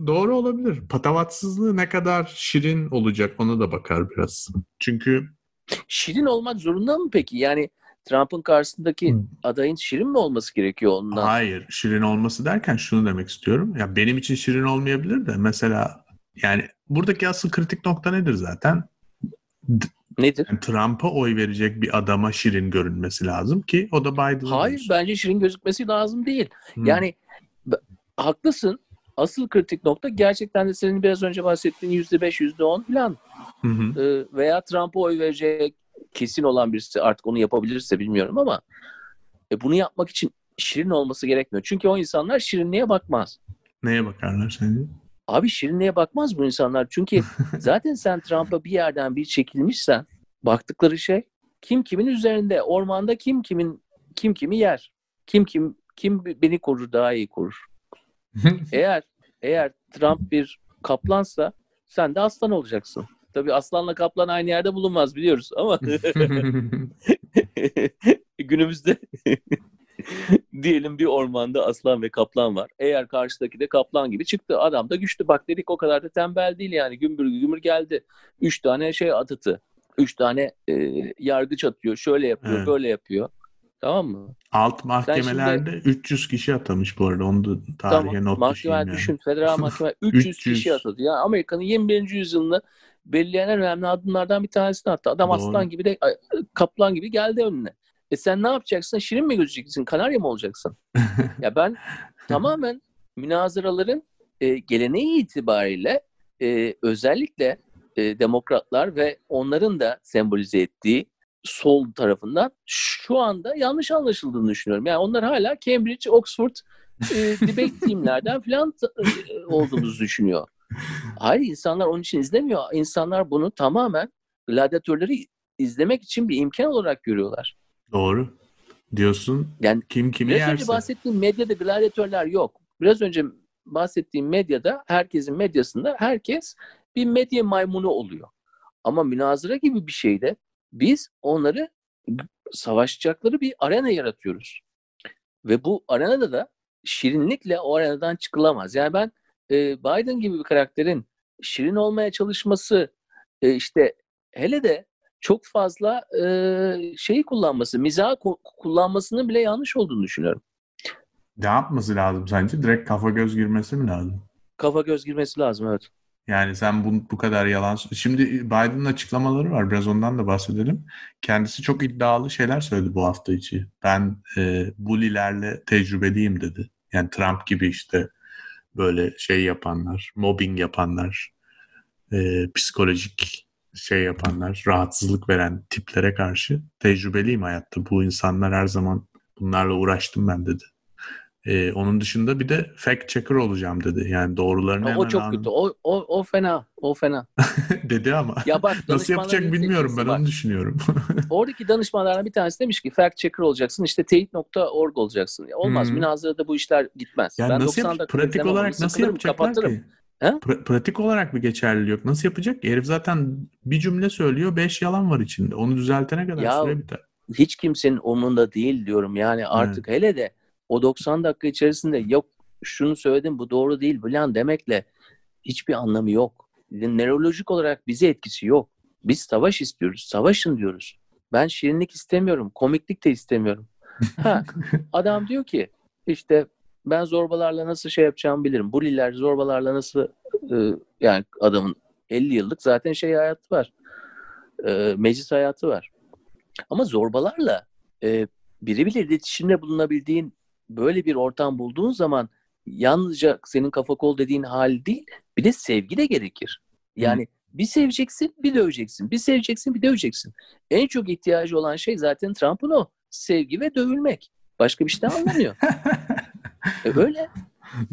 doğru 0.08 0.36
olabilir. 0.36 0.88
Patavatsızlığı 0.90 1.78
ne 1.78 1.90
kadar 1.90 2.34
şirin 2.36 2.90
olacak 2.90 3.36
ona 3.38 3.60
da 3.60 3.72
bakar 3.72 4.10
biraz. 4.10 4.50
Çünkü 4.80 5.30
şirin 5.88 6.26
olmak 6.26 6.60
zorunda 6.60 6.98
mı 6.98 7.10
peki? 7.12 7.38
Yani 7.38 7.70
Trump'ın 8.06 8.42
karşısındaki 8.42 9.14
hmm. 9.14 9.24
adayın 9.44 9.76
şirin 9.76 10.10
mi 10.10 10.18
olması 10.18 10.56
gerekiyor 10.56 10.92
ondan? 10.92 11.22
Hayır. 11.26 11.66
Şirin 11.70 12.02
olması 12.02 12.46
derken 12.46 12.76
şunu 12.76 13.06
demek 13.06 13.30
istiyorum. 13.30 13.76
Ya 13.78 13.96
benim 13.96 14.18
için 14.18 14.36
şirin 14.36 14.64
olmayabilir 14.64 15.26
de 15.26 15.38
mesela 15.38 16.06
yani 16.36 16.68
buradaki 16.90 17.28
asıl 17.28 17.50
kritik 17.50 17.86
nokta 17.86 18.12
nedir 18.12 18.34
zaten? 18.34 18.84
Nedir? 20.18 20.48
Yani 20.50 20.60
Trump'a 20.60 21.12
oy 21.12 21.36
verecek 21.36 21.82
bir 21.82 21.98
adama 21.98 22.32
şirin 22.32 22.72
görünmesi 22.72 23.26
lazım 23.26 23.62
ki 23.62 23.90
o 23.92 24.06
da 24.06 24.14
Biden'a 24.14 24.52
Hayır 24.52 24.76
olsun. 24.76 24.88
bence 24.90 25.16
şirin 25.16 25.40
gözükmesi 25.40 25.88
lazım 25.88 26.26
değil. 26.26 26.50
Hmm. 26.74 26.86
Yani 26.86 27.14
haklısın. 28.18 28.80
Asıl 29.18 29.48
kritik 29.48 29.84
nokta 29.84 30.10
gerçekten 30.10 30.70
de 30.70 30.74
senin 30.74 31.04
biraz 31.04 31.24
önce 31.24 31.44
bahsettiğin 31.44 31.94
yüzde 31.94 32.22
beş, 32.22 32.42
yüzde 32.42 32.64
on 32.64 32.84
falan. 32.84 33.18
Hı 33.62 33.68
hı. 33.68 34.02
Ee, 34.02 34.38
veya 34.38 34.62
Trump'a 34.62 35.00
oy 35.00 35.20
verecek 35.20 35.76
kesin 36.14 36.44
olan 36.44 36.74
birisi 36.74 37.02
artık 37.02 37.28
onu 37.28 37.38
yapabilirse 37.38 38.00
bilmiyorum 38.00 38.38
ama 38.38 38.62
e, 39.52 39.62
bunu 39.62 39.76
yapmak 39.76 40.10
için 40.10 40.32
şirin 40.58 40.90
olması 40.90 41.28
gerekmiyor. 41.28 41.64
Çünkü 41.64 41.88
o 41.88 41.98
insanlar 41.98 42.40
şirinliğe 42.40 42.90
bakmaz. 42.90 43.40
Neye 43.84 44.06
bakarlar 44.06 44.50
sence? 44.50 44.82
Abi 45.28 45.50
şirinliğe 45.50 45.96
bakmaz 45.96 46.38
bu 46.38 46.46
insanlar. 46.46 46.88
Çünkü 46.90 47.22
zaten 47.60 47.94
sen 47.94 48.20
Trump'a 48.20 48.64
bir 48.64 48.72
yerden 48.72 49.16
bir 49.16 49.26
çekilmişsen 49.26 50.06
baktıkları 50.44 50.98
şey 50.98 51.24
kim 51.62 51.84
kimin 51.84 52.08
üzerinde, 52.08 52.62
ormanda 52.62 53.18
kim 53.18 53.42
kimin 53.42 53.84
kim 54.16 54.34
kimi 54.34 54.58
yer. 54.58 54.92
Kim 55.28 55.46
kim 55.46 55.76
kim 55.96 56.26
beni 56.26 56.60
korur 56.60 56.92
daha 56.92 57.14
iyi 57.14 57.28
korur. 57.28 57.66
eğer 58.72 59.04
eğer 59.42 59.72
Trump 59.92 60.32
bir 60.32 60.60
kaplansa 60.84 61.54
sen 61.86 62.16
de 62.16 62.20
aslan 62.20 62.52
olacaksın. 62.52 63.06
Tabii 63.34 63.54
aslanla 63.54 63.96
kaplan 63.96 64.28
aynı 64.28 64.50
yerde 64.50 64.74
bulunmaz 64.74 65.16
biliyoruz 65.16 65.50
ama 65.58 65.80
günümüzde 68.38 68.98
diyelim 70.64 71.00
bir 71.00 71.06
ormanda 71.06 71.66
aslan 71.66 72.02
ve 72.02 72.10
kaplan 72.10 72.56
var. 72.56 72.72
Eğer 72.80 73.08
karşıdaki 73.08 73.60
de 73.60 73.68
kaplan 73.68 74.12
gibi 74.12 74.26
çıktı. 74.26 74.60
Adam 74.60 74.90
da 74.90 74.96
güçlü. 74.96 75.28
Bak 75.28 75.48
dedik 75.48 75.70
o 75.70 75.78
kadar 75.78 76.04
da 76.04 76.10
tembel 76.10 76.58
değil 76.58 76.72
yani. 76.72 77.00
Gümbür 77.00 77.26
gümbür 77.26 77.58
geldi. 77.58 78.04
Üç 78.42 78.60
tane 78.60 78.94
şey 78.94 79.12
atıtı. 79.12 79.62
Üç 79.98 80.16
tane 80.16 80.52
e, 80.70 80.74
yargıç 81.20 81.64
atıyor. 81.64 81.96
Şöyle 81.96 82.28
yapıyor, 82.28 82.58
evet. 82.58 82.68
böyle 82.68 82.88
yapıyor. 82.88 83.30
Tamam 83.82 84.08
mı? 84.08 84.36
Alt 84.52 84.86
mahkemelerde 84.86 85.72
şimdi, 85.72 85.90
300 85.90 86.28
kişi 86.28 86.54
atamış 86.54 87.00
bu 87.00 87.08
arada. 87.08 87.24
Onu 87.24 87.44
da 87.44 87.62
tarihe 87.80 88.12
tamam, 88.12 88.26
not 88.26 88.38
mahkeme 88.40 88.76
yani. 88.76 88.92
düşün. 88.92 89.20
Federal 89.26 89.58
mahkeme 89.58 89.94
300, 90.02 90.26
300 90.26 90.58
kişi 90.58 90.74
atadı. 90.74 91.02
Yani 91.02 91.18
Amerika'nın 91.18 91.62
21. 91.62 92.10
yüzyılını 92.10 92.62
belirleyen 93.14 93.50
en 93.50 93.60
önemli 93.60 93.88
adımlardan 93.88 94.44
bir 94.44 94.48
tanesini 94.48 94.94
attı. 94.94 95.10
Adam 95.10 95.30
Doğru. 95.30 95.36
aslan 95.36 95.70
gibi 95.70 95.86
de 95.86 95.98
kaplan 96.54 96.96
gibi 96.96 97.12
geldi 97.12 97.44
önüne. 97.44 97.74
E 98.12 98.18
sen 98.18 98.44
ne 98.44 98.48
yapacaksın? 98.48 98.98
Şirin 98.98 99.28
mi 99.28 99.38
gözeceksin? 99.38 99.86
Kanarya 99.86 100.20
mı 100.20 100.28
olacaksın? 100.28 100.78
ya 101.42 101.56
ben 101.56 101.76
tamamen 102.28 102.82
münazaraların 103.18 104.04
e, 104.42 104.58
geleneği 104.58 105.22
itibariyle 105.22 106.02
e, 106.42 106.76
özellikle 106.82 107.60
e, 107.96 108.20
demokratlar 108.20 108.96
ve 108.96 109.18
onların 109.30 109.80
da 109.80 110.00
sembolize 110.04 110.60
ettiği 110.60 111.06
sol 111.44 111.92
tarafından 111.92 112.52
şu 112.66 113.18
anda 113.18 113.56
yanlış 113.56 113.92
anlaşıldığını 113.92 114.50
düşünüyorum. 114.50 114.86
Yani 114.86 114.98
onlar 114.98 115.24
hala 115.24 115.58
Cambridge, 115.60 116.10
Oxford 116.10 116.56
e, 117.02 117.16
debate 117.48 117.80
teamlerden 117.80 118.42
falan 118.42 118.74
e, 119.30 119.46
olduğumuzu 119.46 120.00
düşünüyor. 120.00 120.48
Hayır 121.20 121.42
insanlar 121.42 121.86
onun 121.86 122.02
için 122.02 122.20
izlemiyor. 122.20 122.64
İnsanlar 122.74 123.32
bunu 123.32 123.52
tamamen 123.52 124.12
gladyatörleri 124.48 125.26
izlemek 125.58 126.04
için 126.04 126.30
bir 126.30 126.38
imkan 126.38 126.66
olarak 126.66 127.04
görüyorlar. 127.04 127.58
Doğru. 127.92 128.38
Diyorsun. 128.96 129.48
Yani 129.60 129.82
kim 129.90 130.12
kimi 130.12 130.30
biraz 130.30 130.40
yerse. 130.40 130.54
önce 130.54 130.68
bahsettiğim 130.68 131.20
medyada 131.20 131.54
gladyatörler 131.54 132.26
yok. 132.26 132.62
Biraz 132.82 133.02
önce 133.02 133.26
bahsettiğim 133.66 134.30
medyada 134.30 134.84
herkesin 134.88 135.38
medyasında 135.38 135.96
herkes 136.00 136.56
bir 136.96 137.06
medya 137.06 137.44
maymunu 137.44 137.88
oluyor. 137.88 138.28
Ama 138.84 139.04
münazara 139.04 139.56
gibi 139.56 139.88
bir 139.88 139.92
şeyde 139.92 140.36
biz 140.74 141.10
onları 141.22 141.70
savaşacakları 142.52 143.42
bir 143.42 143.54
arena 143.60 143.90
yaratıyoruz. 143.90 144.60
Ve 145.46 145.64
bu 145.64 145.84
arenada 145.88 146.32
da 146.32 146.50
şirinlikle 146.84 147.60
o 147.60 147.76
arenadan 147.76 148.16
çıkılamaz. 148.16 148.76
Yani 148.76 148.94
ben 148.94 149.12
e, 149.52 149.80
Biden 149.80 150.20
gibi 150.20 150.40
bir 150.40 150.44
karakterin 150.44 151.06
şirin 151.42 151.76
olmaya 151.76 152.12
çalışması 152.12 152.94
e, 153.42 153.54
işte 153.54 153.94
hele 154.32 154.64
de 154.64 154.86
çok 155.22 155.46
fazla 155.46 156.02
e, 156.22 156.26
şeyi 156.98 157.24
kullanması, 157.24 157.80
mizah 157.80 158.16
kullanmasının 158.58 159.30
bile 159.30 159.40
yanlış 159.40 159.78
olduğunu 159.78 160.04
düşünüyorum. 160.04 160.42
Ne 161.38 161.48
yapması 161.48 161.96
lazım 161.96 162.28
sence? 162.28 162.64
Direkt 162.64 162.88
kafa 162.88 163.10
göz 163.10 163.36
girmesi 163.36 163.76
mi 163.76 163.88
lazım? 163.88 164.22
Kafa 164.58 164.82
göz 164.82 165.06
girmesi 165.06 165.40
lazım 165.40 165.68
evet. 165.68 165.88
Yani 166.28 166.56
sen 166.56 166.86
bu, 166.86 167.12
bu 167.12 167.18
kadar 167.18 167.46
yalan... 167.46 167.76
Şimdi 167.76 168.46
Biden'ın 168.46 168.86
açıklamaları 168.86 169.52
var. 169.52 169.72
Biraz 169.72 169.88
ondan 169.88 170.18
da 170.18 170.28
bahsedelim. 170.28 170.86
Kendisi 171.22 171.62
çok 171.62 171.84
iddialı 171.84 172.30
şeyler 172.30 172.62
söyledi 172.62 172.96
bu 172.96 173.06
hafta 173.06 173.34
içi. 173.34 173.66
Ben 173.84 174.18
e, 174.38 174.66
bulilerle 174.78 175.64
tecrübeliyim 175.66 176.42
dedi. 176.42 176.70
Yani 176.94 177.10
Trump 177.10 177.48
gibi 177.48 177.68
işte 177.68 178.10
böyle 178.76 179.14
şey 179.18 179.44
yapanlar, 179.44 180.12
mobbing 180.16 180.60
yapanlar, 180.60 181.30
e, 182.14 182.48
psikolojik 182.56 183.48
şey 183.76 184.04
yapanlar, 184.04 184.64
rahatsızlık 184.68 185.30
veren 185.30 185.64
tiplere 185.70 186.14
karşı 186.14 186.62
tecrübeliyim 186.80 187.42
hayatta. 187.42 187.86
Bu 187.90 188.04
insanlar 188.04 188.54
her 188.54 188.68
zaman 188.68 189.08
bunlarla 189.40 189.74
uğraştım 189.74 190.28
ben 190.28 190.46
dedi. 190.46 190.64
Ee, 191.46 191.72
onun 191.72 192.02
dışında 192.02 192.40
bir 192.40 192.50
de 192.50 192.72
fact 192.76 193.10
checker 193.10 193.36
olacağım 193.36 193.84
dedi. 193.84 194.10
Yani 194.10 194.38
doğrularını 194.38 194.86
o, 194.86 194.90
hemen 194.90 195.00
O 195.00 195.08
çok 195.08 195.22
anladım. 195.22 195.40
kötü. 195.40 195.50
O, 195.50 195.74
o, 195.84 196.20
o 196.20 196.24
fena. 196.24 196.66
O 196.78 196.94
fena. 196.94 197.28
dedi 197.84 198.16
ama. 198.16 198.36
Ya 198.46 198.64
bak, 198.64 198.78
Nasıl 198.90 199.14
yapacak 199.14 199.54
bilmiyorum 199.54 199.96
ben 199.98 200.08
var. 200.08 200.20
onu 200.20 200.26
düşünüyorum. 200.26 200.78
Oradaki 201.30 201.68
danışmanlardan 201.68 202.26
bir 202.26 202.32
tanesi 202.32 202.60
demiş 202.60 202.82
ki 202.82 202.90
fact 202.90 203.18
checker 203.18 203.44
olacaksın. 203.44 203.84
İşte 203.84 204.04
teyit.org 204.04 204.98
olacaksın. 204.98 205.48
Ya 205.48 205.58
olmaz. 205.58 205.88
Hmm. 205.88 205.96
Münazarada 205.96 206.48
bu 206.48 206.56
işler 206.56 206.88
gitmez. 206.96 207.40
Yani 207.40 207.50
ben 207.50 207.60
nasıl 207.60 207.82
yap- 207.82 208.10
pratik 208.10 208.46
olarak 208.46 208.80
nasıl 208.80 209.04
yapacaklar 209.04 209.48
kapatırım. 209.48 209.76
ki? 209.76 209.84
Pra- 210.22 210.64
pratik 210.64 211.00
olarak 211.00 211.36
bir 211.36 211.42
geçerli 211.42 211.90
yok. 211.90 212.06
Nasıl 212.06 212.28
yapacak? 212.30 212.64
Herif 212.64 212.86
zaten 212.86 213.38
bir 213.66 213.80
cümle 213.80 214.10
söylüyor, 214.10 214.56
beş 214.56 214.82
yalan 214.82 215.12
var 215.12 215.20
içinde. 215.20 215.56
Onu 215.56 215.78
düzeltene 215.78 216.28
kadar 216.28 216.42
ya, 216.44 216.64
süre 216.64 216.78
biter. 216.78 217.00
Hiç 217.34 217.56
kimsenin 217.56 218.00
umurunda 218.04 218.52
değil 218.54 218.86
diyorum. 218.86 219.16
Yani 219.16 219.48
artık 219.48 219.90
evet. 219.90 219.98
hele 219.98 220.16
de 220.16 220.32
o 220.70 220.82
90 220.82 221.24
dakika 221.24 221.48
içerisinde 221.48 221.98
yok 221.98 222.26
şunu 222.64 222.96
söyledim 222.96 223.40
bu 223.40 223.50
doğru 223.50 223.82
değil 223.82 224.02
falan 224.02 224.36
demekle 224.36 224.86
hiçbir 225.44 225.74
anlamı 225.74 226.12
yok. 226.12 226.50
Nörolojik 226.72 227.52
olarak 227.52 227.88
bize 227.88 228.08
etkisi 228.08 228.46
yok. 228.46 228.70
Biz 229.04 229.20
savaş 229.22 229.62
istiyoruz. 229.62 230.06
Savaşın 230.10 230.58
diyoruz. 230.58 231.00
Ben 231.34 231.48
şirinlik 231.48 231.92
istemiyorum. 231.92 232.52
Komiklik 232.56 233.06
de 233.06 233.12
istemiyorum. 233.12 233.68
Ha, 234.18 234.44
adam 234.94 235.28
diyor 235.28 235.44
ki 235.44 235.70
işte 236.08 236.46
ben 236.86 237.06
zorbalarla 237.06 237.66
nasıl 237.66 237.90
şey 237.90 238.06
yapacağımı 238.06 238.44
bilirim. 238.44 238.72
Buliler 238.72 239.14
zorbalarla 239.14 239.74
nasıl 239.74 240.08
e, 240.52 240.76
yani 241.02 241.26
adamın 241.42 241.76
50 242.10 242.36
yıllık 242.36 242.62
zaten 242.62 242.94
şey 242.94 243.14
hayatı 243.14 243.56
var. 243.56 243.74
E, 244.66 244.96
meclis 244.98 245.32
hayatı 245.32 245.68
var. 245.68 245.92
Ama 246.70 246.84
zorbalarla 246.84 247.66
e, 248.04 248.28
birebir 248.62 248.96
iletişimde 248.96 249.62
bulunabildiğin 249.62 250.34
böyle 250.70 251.06
bir 251.06 251.16
ortam 251.16 251.60
bulduğun 251.60 251.92
zaman 251.92 252.30
yalnızca 252.66 253.40
senin 253.46 253.72
kafa 253.72 253.96
kol 253.96 254.18
dediğin 254.18 254.44
hal 254.44 254.86
değil 254.86 255.06
bir 255.38 255.44
de 255.44 255.52
sevgi 255.52 255.98
de 255.98 256.06
gerekir. 256.06 256.62
Yani 256.96 257.22
Hı. 257.22 257.28
bir 257.54 257.66
seveceksin 257.66 258.36
bir 258.44 258.56
döveceksin. 258.56 259.12
Bir 259.12 259.18
seveceksin 259.18 259.74
bir 259.74 259.82
döveceksin. 259.82 260.34
En 260.72 260.88
çok 260.88 261.10
ihtiyacı 261.10 261.58
olan 261.58 261.76
şey 261.76 261.98
zaten 261.98 262.34
Trump'ın 262.34 262.70
o. 262.70 262.90
Sevgi 263.10 263.60
ve 263.60 263.76
dövülmek. 263.76 264.32
Başka 264.60 264.86
bir 264.86 264.92
şey 264.92 265.10
anlamıyor. 265.10 265.56
e 266.86 266.92
öyle. 266.96 267.30